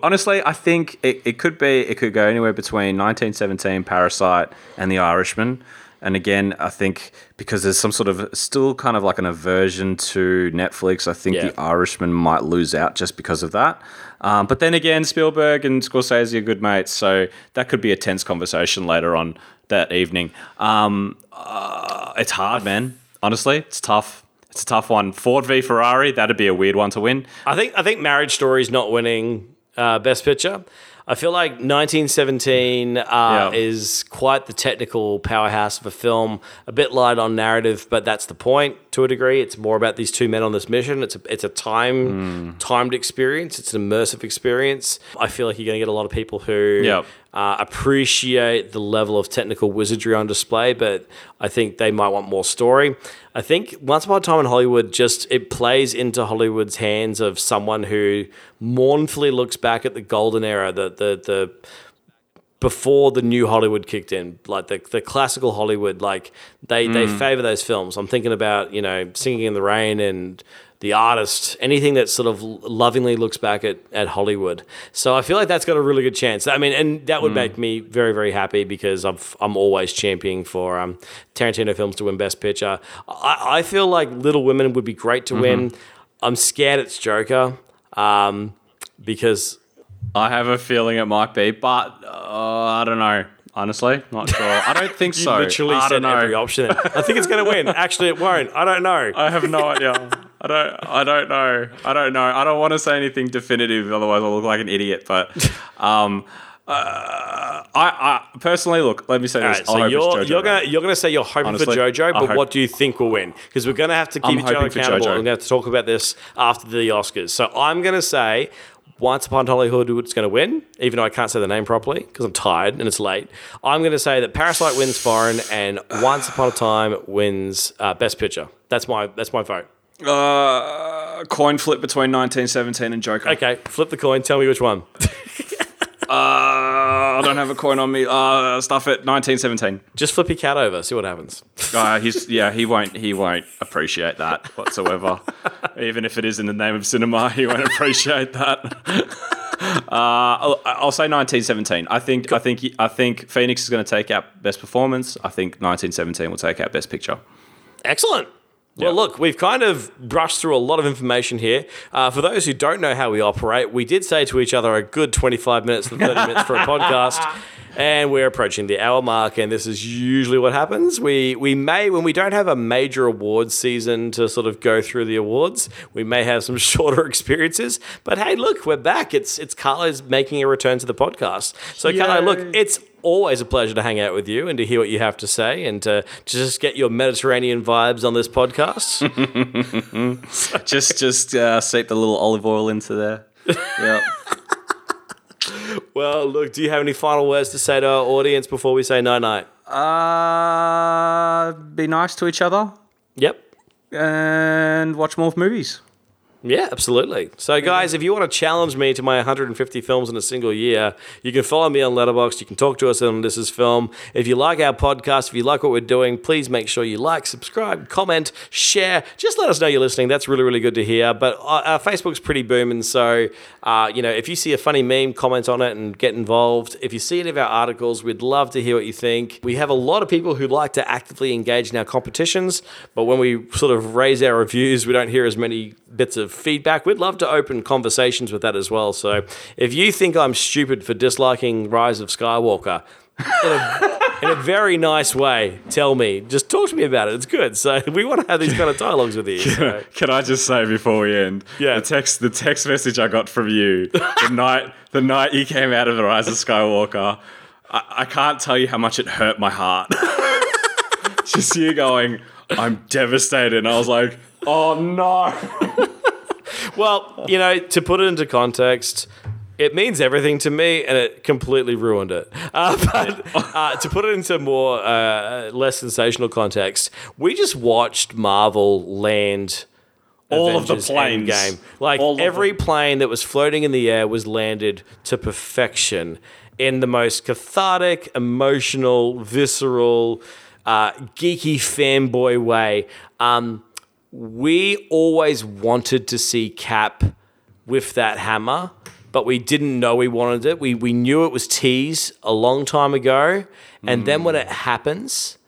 Honestly, 0.03 0.43
I 0.47 0.53
think 0.55 0.99
it, 1.03 1.21
it 1.27 1.39
could 1.39 1.59
be 1.59 1.81
it 1.81 1.99
could 1.99 2.15
go 2.15 2.27
anywhere 2.27 2.55
between 2.55 2.97
1917, 2.97 3.85
Parasite, 3.85 4.49
and 4.79 4.91
The 4.91 4.99
Irishman. 4.99 5.63
And 6.03 6.17
again, 6.17 6.55
I 6.59 6.71
think 6.71 7.13
because 7.37 7.63
there's 7.63 7.79
some 7.79 7.93
sort 7.93 8.09
of 8.09 8.31
still 8.33 8.75
kind 8.75 8.97
of 8.97 9.03
like 9.03 9.19
an 9.19 9.27
aversion 9.27 9.97
to 9.97 10.51
Netflix, 10.55 11.07
I 11.07 11.13
think 11.13 11.37
Yeah. 11.37 11.49
The 11.49 11.61
Irishman 11.61 12.15
might 12.15 12.43
lose 12.45 12.75
out 12.75 12.95
just 12.95 13.19
because 13.19 13.43
of 13.43 13.53
that. 13.53 13.83
Um, 14.21 14.47
but 14.47 14.59
then 14.61 14.75
again, 14.75 15.05
Spielberg 15.05 15.65
and 15.65 15.83
Scorsese 15.83 16.35
are 16.37 16.41
good 16.41 16.61
mates, 16.63 16.91
so 16.93 17.27
that 17.55 17.69
could 17.69 17.81
be 17.81 17.93
a 17.93 17.97
tense 17.97 18.23
conversation 18.25 18.87
later 18.87 19.17
on 19.17 19.37
that 19.69 19.93
evening. 19.93 20.31
Um, 20.59 21.17
uh, 21.33 22.13
it's 22.19 22.33
hard, 22.33 22.65
man. 22.65 22.99
Honestly, 23.23 23.59
it's 23.59 23.81
tough. 23.81 24.25
It's 24.51 24.63
a 24.63 24.67
tough 24.67 24.91
one. 24.91 25.13
Ford 25.13 25.47
v 25.47 25.61
Ferrari, 25.61 26.11
that'd 26.13 26.37
be 26.37 26.49
a 26.49 26.55
weird 26.55 26.75
one 26.77 26.91
to 26.91 27.01
win. 27.01 27.27
I 27.47 27.55
think 27.55 27.73
I 27.77 27.83
think 27.83 28.01
Marriage 28.01 28.35
Story's 28.35 28.71
not 28.71 28.91
winning 28.91 29.55
uh, 29.77 29.99
Best 30.01 30.25
Picture. 30.25 30.65
I 31.07 31.15
feel 31.17 31.33
like 31.33 31.53
1917 31.53 32.97
uh, 32.99 33.03
Yeah. 33.09 33.51
is 33.53 34.05
quite 34.05 34.47
the 34.47 34.53
technical 34.53 35.19
powerhouse 35.19 35.81
of 35.81 35.87
a 35.87 35.91
film. 35.91 36.41
A 36.67 36.73
bit 36.73 36.93
light 36.93 37.19
on 37.19 37.35
narrative, 37.35 37.87
but 37.91 38.05
that's 38.05 38.27
the 38.27 38.35
point 38.35 38.77
to 38.93 39.05
a 39.05 39.09
degree. 39.09 39.41
It's 39.41 39.57
more 39.57 39.77
about 39.77 39.97
these 39.97 40.11
two 40.11 40.29
men 40.29 40.43
on 40.43 40.53
this 40.53 40.69
mission. 40.69 41.03
It's 41.03 41.15
a 41.17 41.21
it's 41.29 41.45
a 41.45 41.49
time 41.49 42.57
timed 42.59 42.93
experience. 42.95 43.59
It's 43.59 43.73
an 43.75 43.89
immersive 43.89 44.25
experience. 44.25 44.99
I 45.19 45.29
feel 45.29 45.47
like 45.47 45.59
you're 45.59 45.67
going 45.67 45.77
to 45.77 45.79
get 45.79 45.89
a 45.89 45.93
lot 45.93 46.07
of 46.07 46.11
people 46.11 46.41
who 46.41 46.81
Yep. 46.85 47.07
uh, 47.33 47.57
appreciate 47.61 48.73
the 48.73 48.81
level 48.81 49.19
of 49.19 49.29
technical 49.29 49.71
wizardry 49.71 50.15
on 50.15 50.27
display, 50.27 50.73
but 50.73 51.07
I 51.41 51.49
think 51.49 51.79
they 51.79 51.91
might 51.91 52.09
want 52.09 52.29
more 52.29 52.45
story. 52.45 52.97
I 53.35 53.43
think 53.43 53.77
Once 53.81 54.05
Upon 54.07 54.19
a 54.19 54.21
Time 54.21 54.41
in 54.41 54.47
Hollywood 54.47 54.93
just 54.93 55.27
it 55.31 55.51
plays 55.51 55.95
into 55.95 56.27
Hollywood's 56.27 56.77
hands 56.77 57.21
of 57.21 57.39
someone 57.39 57.85
who 57.85 58.25
mournfully 58.59 59.31
looks 59.31 59.57
back 59.57 59.85
at 59.87 59.95
the 59.95 60.01
golden 60.01 60.45
era, 60.45 60.73
the 60.73 60.89
the 60.91 61.21
the 61.25 61.53
before 62.61 63.11
the 63.11 63.23
new 63.23 63.47
Hollywood 63.47 63.87
kicked 63.87 64.13
in, 64.13 64.39
like 64.47 64.69
the, 64.69 64.81
the 64.91 65.01
classical 65.01 65.53
Hollywood, 65.53 66.03
like 66.03 66.31
they, 66.67 66.87
they 66.87 67.07
favor 67.07 67.41
those 67.41 67.63
films. 67.63 67.97
I'm 67.97 68.07
thinking 68.07 68.33
about, 68.33 68.75
you 68.75 68.83
know, 68.83 69.11
Singing 69.15 69.47
in 69.47 69.55
the 69.55 69.63
Rain 69.63 69.99
and 69.99 70.45
The 70.81 70.93
Artist, 70.93 71.57
anything 71.61 71.95
that 71.95 72.11
sort 72.11 72.29
of 72.29 72.43
lovingly 72.43 73.17
looks 73.17 73.39
back 73.39 73.65
at, 73.65 73.79
at 73.93 74.09
Hollywood. 74.09 74.63
So 74.93 75.17
I 75.17 75.23
feel 75.23 75.39
like 75.39 75.49
that's 75.49 75.65
got 75.65 75.79
a 75.79 75.81
really 75.81 76.03
good 76.03 76.15
chance. 76.15 76.47
I 76.47 76.59
mean, 76.59 76.75
and 76.75 77.07
that 77.07 77.23
would 77.23 77.33
make 77.33 77.57
me 77.57 77.81
very, 77.81 78.13
very 78.13 78.33
happy 78.33 78.65
because 78.65 79.07
I've, 79.07 79.35
I'm 79.41 79.57
always 79.57 79.93
championing 79.95 80.45
for 80.45 80.79
um, 80.79 80.99
Tarantino 81.35 81.75
films 81.75 81.97
to 81.97 82.05
win 82.05 82.19
Best 82.19 82.41
Picture. 82.43 82.79
I, 83.09 83.59
I 83.59 83.63
feel 83.63 83.87
like 83.87 84.11
Little 84.11 84.45
Women 84.45 84.75
would 84.75 84.85
be 84.85 84.95
great 84.95 85.25
to 85.27 85.35
win. 85.35 85.73
I'm 86.23 86.37
scared 86.37 86.81
it's 86.81 86.99
Joker 86.99 87.57
um, 87.95 88.53
because 89.03 89.60
I 90.15 90.29
have 90.29 90.49
a 90.49 90.59
feeling 90.59 90.97
it 90.97 91.05
might 91.07 91.35
be, 91.35 91.51
but 91.53 92.03
uh, 92.05 92.65
I 92.65 92.85
don't 92.85 92.99
know. 92.99 93.25
Honestly, 93.53 94.01
not 94.13 94.29
sure. 94.29 94.47
I 94.47 94.73
don't 94.75 94.93
think 94.97 95.15
so. 95.15 95.39
literally 95.39 95.75
I 95.75 95.89
said 95.89 96.01
don't 96.01 96.03
know. 96.03 96.17
every 96.17 96.35
option. 96.35 96.71
I 96.71 97.03
think 97.03 97.19
it's 97.19 97.27
going 97.27 97.45
to 97.45 97.51
win. 97.51 97.67
Actually, 97.85 98.09
it 98.09 98.19
won't. 98.21 98.51
I 98.55 98.65
don't 98.65 98.83
know. 98.85 99.11
I 99.15 99.29
have 99.31 99.49
no 99.51 99.69
idea. 99.71 99.93
I 100.41 100.47
don't. 100.47 100.87
I 100.87 101.05
don't 101.05 101.29
know. 101.29 101.69
I 101.85 101.93
don't 101.93 102.13
know. 102.13 102.23
I 102.23 102.45
don't 102.45 102.61
want 102.61 102.73
to 102.73 102.79
say 102.79 102.97
anything 102.97 103.27
definitive, 103.27 103.93
otherwise 103.93 104.23
I'll 104.23 104.35
look 104.35 104.45
like 104.45 104.61
an 104.61 104.69
idiot. 104.69 105.05
But 105.07 105.31
um, 105.79 106.25
uh, 106.69 107.65
I, 107.75 108.23
I 108.35 108.39
personally 108.39 108.81
look. 108.83 109.09
Let 109.09 109.21
me 109.21 109.27
say 109.27 109.43
All 109.43 109.49
this. 109.49 109.59
I'll 109.69 109.75
so 109.75 109.81
hope 109.83 109.91
you're 109.91 110.21
it's 110.21 110.27
Jojo 110.27 110.29
you're 110.31 110.43
gonna 110.43 110.65
you're 110.67 110.81
gonna 110.83 110.97
say 110.97 111.11
you're 111.11 111.25
hoping 111.25 111.49
Honestly, 111.49 111.75
for 111.75 111.83
JoJo, 111.91 112.13
but 112.13 112.27
hope- 112.29 112.37
what 112.37 112.51
do 112.53 112.61
you 112.61 112.69
think 112.69 113.01
will 113.01 113.11
win? 113.11 113.35
Because 113.49 113.67
we're 113.67 113.73
gonna 113.73 113.95
have 113.95 114.09
to 114.11 114.21
keep 114.21 114.31
I'm 114.31 114.39
each 114.39 114.45
other 114.45 114.55
hoping 114.55 114.71
for 114.71 114.79
accountable. 114.79 115.07
JoJo. 115.07 115.11
We're 115.11 115.17
gonna 115.17 115.31
have 115.31 115.39
to 115.41 115.49
talk 115.49 115.67
about 115.67 115.87
this 115.87 116.15
after 116.37 116.69
the 116.69 116.89
Oscars. 116.91 117.31
So 117.31 117.51
I'm 117.57 117.83
gonna 117.83 118.01
say. 118.03 118.51
Once 119.01 119.27
Upon 119.27 119.49
a 119.49 119.51
Hollywood 119.51 119.89
is 120.07 120.13
going 120.13 120.25
to 120.25 120.29
win, 120.29 120.63
even 120.79 120.99
though 120.99 121.05
I 121.05 121.09
can't 121.11 121.31
say 121.31 121.41
the 121.41 121.49
name 121.49 121.65
properly 121.65 122.01
because 122.01 122.25
I'm 122.25 122.33
tired 122.33 122.75
and 122.79 122.87
it's 122.87 123.01
late. 123.01 123.29
I'm 123.65 123.81
going 123.81 123.93
to 123.93 123.99
say 123.99 124.21
that 124.21 124.35
Parasite 124.35 124.77
wins 124.77 124.99
foreign 124.99 125.41
and 125.51 125.81
Once 126.03 126.29
Upon 126.29 126.49
a 126.49 126.53
Time 126.53 126.97
wins 127.07 127.73
uh, 127.81 127.95
Best 127.95 128.19
Picture. 128.19 128.49
That's 128.69 128.87
my 128.87 129.07
that's 129.09 129.33
my 129.33 129.43
vote. 129.43 129.67
uh, 130.07 131.25
coin 131.29 131.59
flip 131.59 131.81
between 131.81 132.13
1917 132.13 132.93
and 132.93 133.03
Joker. 133.03 133.31
Okay, 133.31 133.57
flip 133.67 133.91
the 133.91 133.97
coin. 133.97 134.23
Tell 134.23 134.39
me 134.39 134.47
which 134.47 134.61
one. 134.61 134.83
Uh, 136.09 136.15
I 137.01 137.23
don't 137.23 137.37
have 137.37 137.51
a 137.51 137.55
coin 137.55 137.79
on 137.79 137.91
me. 137.93 138.07
Uh, 138.09 138.61
stuff 138.61 138.87
it. 138.87 139.07
1917. 139.07 139.81
Just 139.97 140.13
flip 140.13 140.29
your 140.29 140.37
cat 140.37 140.57
over. 140.57 140.83
See 140.83 140.95
what 140.95 141.05
happens. 141.05 141.43
Uh, 141.73 142.01
he's 142.01 142.29
yeah. 142.29 142.51
He 142.51 142.67
won't. 142.67 142.97
He 142.97 143.15
won't 143.15 143.45
appreciate 143.61 144.19
that 144.19 144.45
whatsoever. 144.59 145.21
Even 145.81 146.05
if 146.05 146.19
it 146.19 146.25
is 146.25 146.41
in 146.41 146.47
the 146.47 146.53
name 146.53 146.75
of 146.75 146.85
cinema, 146.85 147.31
he 147.31 147.47
won't 147.47 147.65
appreciate 147.65 148.33
that. 148.33 148.77
Uh, 149.61 150.41
I'll, 150.41 150.61
I'll 150.65 150.91
say 150.91 151.07
1917. 151.07 151.87
I 151.91 151.99
think. 151.99 152.33
I 152.33 152.39
think. 152.39 152.65
I 152.79 152.89
think 152.89 153.29
Phoenix 153.29 153.63
is 153.63 153.69
going 153.69 153.85
to 153.85 153.89
take 153.89 154.11
out 154.11 154.43
best 154.43 154.59
performance. 154.59 155.19
I 155.23 155.29
think 155.29 155.61
1917 155.61 156.31
will 156.31 156.39
take 156.39 156.61
out 156.61 156.73
best 156.73 156.89
picture. 156.89 157.19
Excellent. 157.85 158.27
Well, 158.77 158.95
look, 158.95 159.19
we've 159.19 159.37
kind 159.37 159.63
of 159.63 159.91
brushed 159.99 160.41
through 160.41 160.57
a 160.57 160.59
lot 160.59 160.79
of 160.79 160.87
information 160.87 161.39
here. 161.39 161.67
Uh, 161.93 162.11
for 162.11 162.23
those 162.23 162.47
who 162.47 162.55
don't 162.55 162.81
know 162.81 162.95
how 162.95 163.11
we 163.11 163.21
operate, 163.21 163.73
we 163.73 163.85
did 163.85 164.05
say 164.05 164.25
to 164.27 164.41
each 164.41 164.55
other 164.55 164.75
a 164.75 164.83
good 164.83 165.13
25 165.13 165.67
minutes 165.67 165.89
to 165.91 165.99
30 165.99 166.15
minutes 166.15 166.43
for 166.45 166.57
a 166.57 166.61
podcast. 166.61 167.21
And 167.77 168.11
we're 168.11 168.27
approaching 168.27 168.67
the 168.67 168.81
hour 168.81 169.01
mark, 169.01 169.39
and 169.39 169.51
this 169.51 169.65
is 169.65 169.87
usually 169.87 170.39
what 170.39 170.53
happens. 170.53 171.01
We 171.01 171.37
we 171.37 171.55
may, 171.55 171.89
when 171.89 172.03
we 172.03 172.13
don't 172.13 172.33
have 172.33 172.49
a 172.49 172.57
major 172.57 173.07
awards 173.07 173.57
season 173.57 174.11
to 174.11 174.29
sort 174.29 174.49
of 174.49 174.61
go 174.61 174.83
through 174.83 175.05
the 175.05 175.15
awards, 175.15 175.69
we 175.95 176.03
may 176.03 176.25
have 176.25 176.43
some 176.43 176.57
shorter 176.73 177.07
experiences. 177.07 177.79
But 178.03 178.19
hey, 178.19 178.35
look, 178.35 178.67
we're 178.67 178.77
back. 178.77 179.15
It's 179.15 179.39
it's 179.39 179.55
Carlo's 179.55 180.03
making 180.03 180.43
a 180.43 180.49
return 180.49 180.81
to 180.81 180.85
the 180.85 180.95
podcast. 180.95 181.55
So 181.77 181.97
Carlo, 181.97 182.21
look, 182.23 182.41
it's 182.57 182.81
always 183.03 183.41
a 183.41 183.45
pleasure 183.45 183.75
to 183.75 183.83
hang 183.83 183.99
out 184.01 184.15
with 184.15 184.29
you 184.29 184.49
and 184.49 184.57
to 184.59 184.65
hear 184.67 184.79
what 184.81 184.89
you 184.89 184.99
have 184.99 185.17
to 185.19 185.27
say 185.27 185.65
and 185.65 185.83
to, 185.83 186.03
to 186.03 186.37
just 186.37 186.61
get 186.61 186.77
your 186.77 186.91
Mediterranean 186.91 187.63
vibes 187.65 188.05
on 188.07 188.15
this 188.15 188.29
podcast. 188.29 189.01
just 190.67 190.99
just 190.99 191.35
uh, 191.35 191.61
seep 191.61 191.89
the 191.89 191.95
little 191.97 192.17
olive 192.17 192.45
oil 192.47 192.69
into 192.69 192.95
there. 192.95 193.27
Yeah. 193.79 194.01
well, 195.95 196.27
look, 196.27 196.53
do 196.53 196.63
you 196.63 196.71
have 196.71 196.81
any 196.81 196.93
final 196.93 197.29
words 197.29 197.49
to 197.51 197.59
say 197.59 197.81
to 197.81 197.87
our 197.87 198.05
audience 198.05 198.47
before 198.47 198.73
we 198.75 198.83
say 198.83 199.01
night 199.01 199.21
night? 199.21 199.47
Uh, 199.67 201.53
be 201.53 201.87
nice 201.87 202.15
to 202.17 202.27
each 202.27 202.43
other 202.43 202.73
Yep. 203.17 203.41
and 203.93 204.97
watch 204.97 205.17
more 205.17 205.33
movies. 205.37 205.81
Yeah, 206.43 206.69
absolutely. 206.73 207.31
So, 207.37 207.61
guys, 207.61 207.93
if 207.93 208.03
you 208.03 208.15
want 208.15 208.31
to 208.31 208.39
challenge 208.39 208.75
me 208.75 208.95
to 208.95 209.03
my 209.03 209.17
150 209.17 209.81
films 209.83 210.09
in 210.09 210.17
a 210.17 210.23
single 210.23 210.55
year, 210.55 210.95
you 211.23 211.33
can 211.33 211.43
follow 211.43 211.69
me 211.69 211.83
on 211.83 211.93
Letterboxd. 211.93 212.41
You 212.41 212.47
can 212.47 212.57
talk 212.57 212.79
to 212.79 212.89
us 212.89 213.03
on 213.03 213.21
This 213.21 213.37
Is 213.37 213.51
Film. 213.51 213.91
If 214.15 214.27
you 214.27 214.37
like 214.37 214.59
our 214.59 214.73
podcast, 214.73 215.29
if 215.29 215.35
you 215.35 215.43
like 215.43 215.63
what 215.63 215.71
we're 215.71 215.81
doing, 215.83 216.17
please 216.17 216.49
make 216.49 216.67
sure 216.67 216.83
you 216.83 216.97
like, 216.97 217.27
subscribe, 217.27 217.91
comment, 217.91 218.33
share. 218.49 219.05
Just 219.19 219.39
let 219.39 219.51
us 219.51 219.61
know 219.61 219.67
you're 219.67 219.83
listening. 219.83 220.09
That's 220.09 220.29
really, 220.29 220.43
really 220.43 220.61
good 220.61 220.75
to 220.77 220.85
hear. 220.85 221.13
But 221.13 221.37
uh, 221.41 221.63
our 221.67 221.79
Facebook's 221.79 222.21
pretty 222.21 222.43
booming. 222.43 222.85
So, 222.85 223.29
uh, 223.63 223.93
you 223.95 224.01
know, 224.01 224.11
if 224.11 224.27
you 224.27 224.35
see 224.35 224.55
a 224.55 224.59
funny 224.59 224.83
meme, 224.83 225.13
comment 225.13 225.47
on 225.47 225.61
it 225.61 225.77
and 225.77 225.97
get 225.99 226.15
involved. 226.15 226.75
If 226.81 226.95
you 226.95 227.01
see 227.01 227.21
any 227.21 227.29
of 227.29 227.37
our 227.37 227.49
articles, 227.49 228.03
we'd 228.03 228.23
love 228.23 228.51
to 228.53 228.63
hear 228.63 228.77
what 228.77 228.87
you 228.87 228.95
think. 228.95 229.41
We 229.43 229.57
have 229.57 229.69
a 229.69 229.75
lot 229.75 230.03
of 230.03 230.09
people 230.09 230.37
who 230.37 230.49
like 230.49 230.73
to 230.73 230.91
actively 230.91 231.35
engage 231.35 231.71
in 231.71 231.77
our 231.77 231.85
competitions, 231.85 232.63
but 232.95 233.05
when 233.05 233.19
we 233.19 233.47
sort 233.51 233.77
of 233.77 233.95
raise 233.95 234.23
our 234.23 234.35
reviews, 234.35 234.87
we 234.87 234.95
don't 234.95 235.09
hear 235.09 235.27
as 235.27 235.37
many 235.37 235.75
bits 235.95 236.17
of 236.17 236.30
feedback. 236.33 236.87
We'd 236.87 236.99
love 236.99 237.19
to 237.19 237.29
open 237.29 237.63
conversations 237.63 238.33
with 238.33 238.43
that 238.43 238.57
as 238.57 238.71
well. 238.71 238.93
So 238.93 239.25
if 239.57 239.75
you 239.75 239.93
think 239.93 240.17
I'm 240.17 240.35
stupid 240.35 240.85
for 240.85 240.95
disliking 240.95 241.71
Rise 241.71 242.01
of 242.01 242.09
Skywalker, 242.09 242.83
in 243.45 243.51
a, 243.53 244.01
in 244.23 244.31
a 244.31 244.35
very 244.35 244.77
nice 244.77 245.15
way, 245.15 245.61
tell 245.71 245.95
me. 245.95 246.21
Just 246.21 246.49
talk 246.51 246.71
to 246.71 246.77
me 246.77 246.85
about 246.85 247.09
it. 247.09 247.15
It's 247.15 247.27
good. 247.27 247.57
So 247.57 247.83
we 247.93 248.05
want 248.05 248.23
to 248.23 248.27
have 248.31 248.41
these 248.41 248.53
kind 248.55 248.71
of 248.71 248.77
dialogues 248.77 249.17
with 249.17 249.29
you. 249.29 249.39
So. 249.39 249.83
Can 249.95 250.11
I 250.11 250.23
just 250.23 250.47
say 250.47 250.65
before 250.65 251.03
we 251.03 251.17
end? 251.17 251.45
Yeah. 251.59 251.77
The 251.77 251.83
text 251.83 252.21
the 252.21 252.31
text 252.31 252.67
message 252.67 252.99
I 252.99 253.09
got 253.09 253.29
from 253.29 253.49
you 253.49 253.89
the 253.89 254.29
night 254.33 254.73
the 254.93 255.01
night 255.01 255.35
you 255.35 255.45
came 255.45 255.73
out 255.73 255.89
of 255.89 255.97
the 255.97 256.05
Rise 256.05 256.29
of 256.29 256.35
Skywalker, 256.35 257.19
I, 257.71 257.83
I 257.99 258.05
can't 258.05 258.41
tell 258.41 258.59
you 258.59 258.69
how 258.69 258.79
much 258.79 258.99
it 258.99 259.07
hurt 259.07 259.39
my 259.39 259.51
heart. 259.51 259.91
just 261.25 261.55
you 261.57 261.75
going, 261.75 262.21
I'm 262.51 262.85
devastated. 262.89 263.59
And 263.59 263.69
I 263.69 263.79
was 263.79 263.89
like, 263.89 264.19
oh 264.47 264.81
no. 264.81 265.97
Well, 266.77 267.27
you 267.29 267.39
know, 267.39 267.59
to 267.59 267.83
put 267.83 268.01
it 268.01 268.05
into 268.05 268.27
context, 268.27 269.07
it 269.59 269.75
means 269.75 270.01
everything 270.01 270.39
to 270.39 270.51
me, 270.51 270.85
and 270.85 270.97
it 270.97 271.23
completely 271.23 271.75
ruined 271.75 272.11
it. 272.11 272.33
Uh, 272.55 272.77
but 272.93 273.27
uh, 273.35 273.77
to 273.77 273.89
put 273.89 274.05
it 274.05 274.15
into 274.15 274.39
more 274.39 274.83
uh, 274.83 275.51
less 275.53 275.77
sensational 275.77 276.29
context, 276.29 276.91
we 277.19 277.35
just 277.35 277.55
watched 277.55 278.15
Marvel 278.15 278.83
land. 279.01 279.67
All 280.31 280.57
of 280.57 280.69
the 280.69 280.77
planes. 280.77 281.29
Endgame. 281.29 281.59
Like 281.81 282.01
All 282.01 282.21
every 282.21 282.55
plane 282.55 282.99
that 282.99 283.09
was 283.09 283.21
floating 283.21 283.65
in 283.65 283.73
the 283.73 283.91
air 283.91 284.07
was 284.07 284.29
landed 284.29 284.83
to 285.05 285.19
perfection 285.19 286.21
in 286.57 286.79
the 286.79 286.87
most 286.87 287.25
cathartic, 287.25 288.09
emotional, 288.15 289.19
visceral, 289.25 290.23
uh, 290.67 290.93
geeky 291.17 291.57
fanboy 291.57 292.41
way. 292.43 292.87
Um, 293.19 293.65
we 294.13 294.89
always 294.91 295.45
wanted 295.45 296.09
to 296.09 296.19
see 296.19 296.51
Cap 296.51 297.05
with 297.67 297.95
that 297.95 298.19
hammer, 298.19 298.71
but 299.13 299.25
we 299.25 299.39
didn't 299.39 299.79
know 299.79 299.95
we 299.95 300.09
wanted 300.09 300.45
it. 300.45 300.61
We 300.61 300.75
we 300.75 300.93
knew 300.93 301.25
it 301.25 301.33
was 301.33 301.47
teased 301.47 302.13
a 302.23 302.33
long 302.33 302.65
time 302.65 302.95
ago, 302.95 303.45
and 303.87 304.07
then 304.07 304.25
when 304.25 304.35
it 304.35 304.49
happens, 304.49 305.39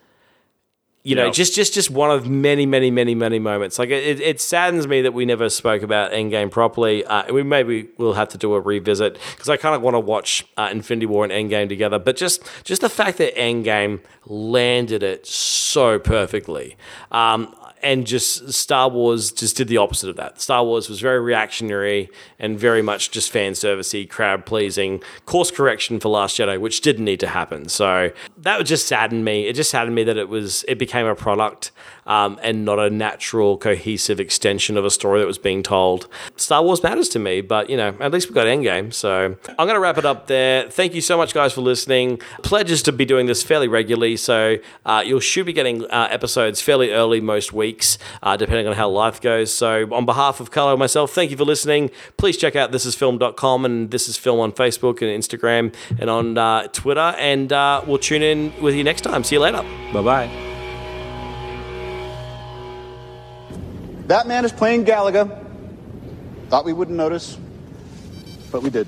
you 1.04 1.16
know, 1.16 1.24
Yep. 1.26 1.34
just 1.34 1.54
just 1.56 1.74
just 1.74 1.90
one 1.90 2.12
of 2.12 2.28
many, 2.28 2.64
many, 2.64 2.88
many, 2.92 3.16
many 3.16 3.40
moments. 3.40 3.76
Like 3.80 3.90
it, 3.90 4.20
it 4.20 4.40
saddens 4.40 4.86
me 4.86 5.02
that 5.02 5.12
we 5.12 5.24
never 5.26 5.48
spoke 5.48 5.82
about 5.82 6.12
Endgame 6.12 6.48
properly. 6.48 7.04
Uh, 7.04 7.32
we 7.32 7.42
maybe 7.42 7.88
we'll 7.98 8.12
have 8.12 8.28
to 8.28 8.38
do 8.38 8.54
a 8.54 8.60
revisit 8.60 9.18
because 9.32 9.48
I 9.48 9.56
kind 9.56 9.74
of 9.74 9.82
want 9.82 9.94
to 9.94 10.00
watch 10.00 10.46
uh, 10.56 10.68
Infinity 10.70 11.06
War 11.06 11.24
and 11.24 11.32
Endgame 11.32 11.68
together. 11.68 11.98
But 11.98 12.14
just 12.16 12.44
just 12.62 12.82
the 12.82 12.88
fact 12.88 13.18
that 13.18 13.34
Endgame 13.34 14.00
landed 14.26 15.02
it 15.02 15.26
so 15.26 15.98
perfectly. 15.98 16.76
Um, 17.10 17.52
and 17.82 18.06
just 18.06 18.52
Star 18.52 18.88
Wars 18.88 19.32
just 19.32 19.56
did 19.56 19.68
the 19.68 19.76
opposite 19.76 20.08
of 20.08 20.16
that. 20.16 20.40
Star 20.40 20.64
Wars 20.64 20.88
was 20.88 21.00
very 21.00 21.20
reactionary 21.20 22.10
and 22.38 22.58
very 22.58 22.82
much 22.82 23.10
just 23.10 23.30
fan 23.30 23.52
servicey, 23.52 24.08
crowd 24.08 24.46
pleasing, 24.46 25.02
course 25.26 25.50
correction 25.50 25.98
for 25.98 26.08
Last 26.08 26.38
Jedi, 26.38 26.60
which 26.60 26.80
didn't 26.80 27.04
need 27.04 27.20
to 27.20 27.28
happen. 27.28 27.68
So 27.68 28.10
that 28.38 28.58
would 28.58 28.66
just 28.66 28.86
sadden 28.86 29.24
me. 29.24 29.46
It 29.48 29.54
just 29.54 29.70
saddened 29.70 29.94
me 29.94 30.04
that 30.04 30.16
it 30.16 30.28
was 30.28 30.64
it 30.68 30.78
became 30.78 31.06
a 31.06 31.14
product 31.14 31.72
um, 32.07 32.38
and 32.42 32.64
not 32.64 32.78
a 32.78 32.90
natural, 32.90 33.57
cohesive 33.57 34.20
extension 34.20 34.76
of 34.76 34.84
a 34.84 34.90
story 34.90 35.20
that 35.20 35.26
was 35.26 35.38
being 35.38 35.62
told. 35.62 36.09
Star 36.36 36.62
Wars 36.62 36.82
matters 36.82 37.09
to 37.11 37.18
me, 37.18 37.40
but 37.40 37.70
you 37.70 37.76
know, 37.76 37.94
at 38.00 38.12
least 38.12 38.28
we 38.28 38.34
got 38.34 38.46
Endgame. 38.46 38.92
So 38.92 39.36
I'm 39.48 39.66
going 39.66 39.74
to 39.74 39.80
wrap 39.80 39.98
it 39.98 40.05
up 40.05 40.26
there. 40.26 40.68
Thank 40.70 40.94
you 40.94 41.00
so 41.00 41.16
much, 41.16 41.34
guys, 41.34 41.53
for 41.53 41.61
listening. 41.61 42.20
Pledges 42.42 42.82
to 42.84 42.92
be 42.92 43.05
doing 43.05 43.26
this 43.26 43.42
fairly 43.42 43.68
regularly, 43.68 44.16
so 44.16 44.57
uh, 44.84 45.03
you 45.05 45.20
should 45.20 45.46
be 45.46 45.53
getting 45.53 45.84
uh, 45.86 46.09
episodes 46.11 46.61
fairly 46.61 46.90
early 46.90 47.20
most 47.20 47.53
weeks, 47.53 47.98
uh, 48.22 48.36
depending 48.36 48.66
on 48.66 48.74
how 48.74 48.88
life 48.88 49.20
goes. 49.20 49.53
So 49.53 49.92
on 49.92 50.07
behalf 50.07 50.40
of 50.40 50.50
Carlo 50.50 50.72
and 50.72 50.78
myself, 50.78 51.12
thank 51.12 51.30
you 51.30 51.36
for 51.36 51.44
listening. 51.44 51.90
Please 52.16 52.36
check 52.36 52.57
out 52.57 52.72
thisisfilm.com 52.72 53.64
and 53.64 53.90
This 53.90 54.09
Is 54.09 54.16
Film 54.16 54.40
on 54.40 54.53
Facebook 54.53 55.03
and 55.03 55.22
Instagram 55.22 55.74
and 55.98 56.11
on 56.11 56.38
uh, 56.38 56.66
Twitter. 56.68 57.14
And 57.18 57.53
uh, 57.53 57.82
we'll 57.86 57.98
tune 57.98 58.22
in 58.22 58.53
with 58.61 58.74
you 58.74 58.84
next 58.84 59.03
time. 59.03 59.24
See 59.24 59.36
you 59.36 59.40
later. 59.40 59.62
Bye 59.92 60.03
bye. 60.03 60.51
That 64.12 64.26
man 64.26 64.44
is 64.44 64.52
playing 64.52 64.84
Galaga. 64.84 65.42
Thought 66.50 66.66
we 66.66 66.74
wouldn't 66.74 66.98
notice, 66.98 67.38
but 68.50 68.62
we 68.62 68.68
did. 68.68 68.86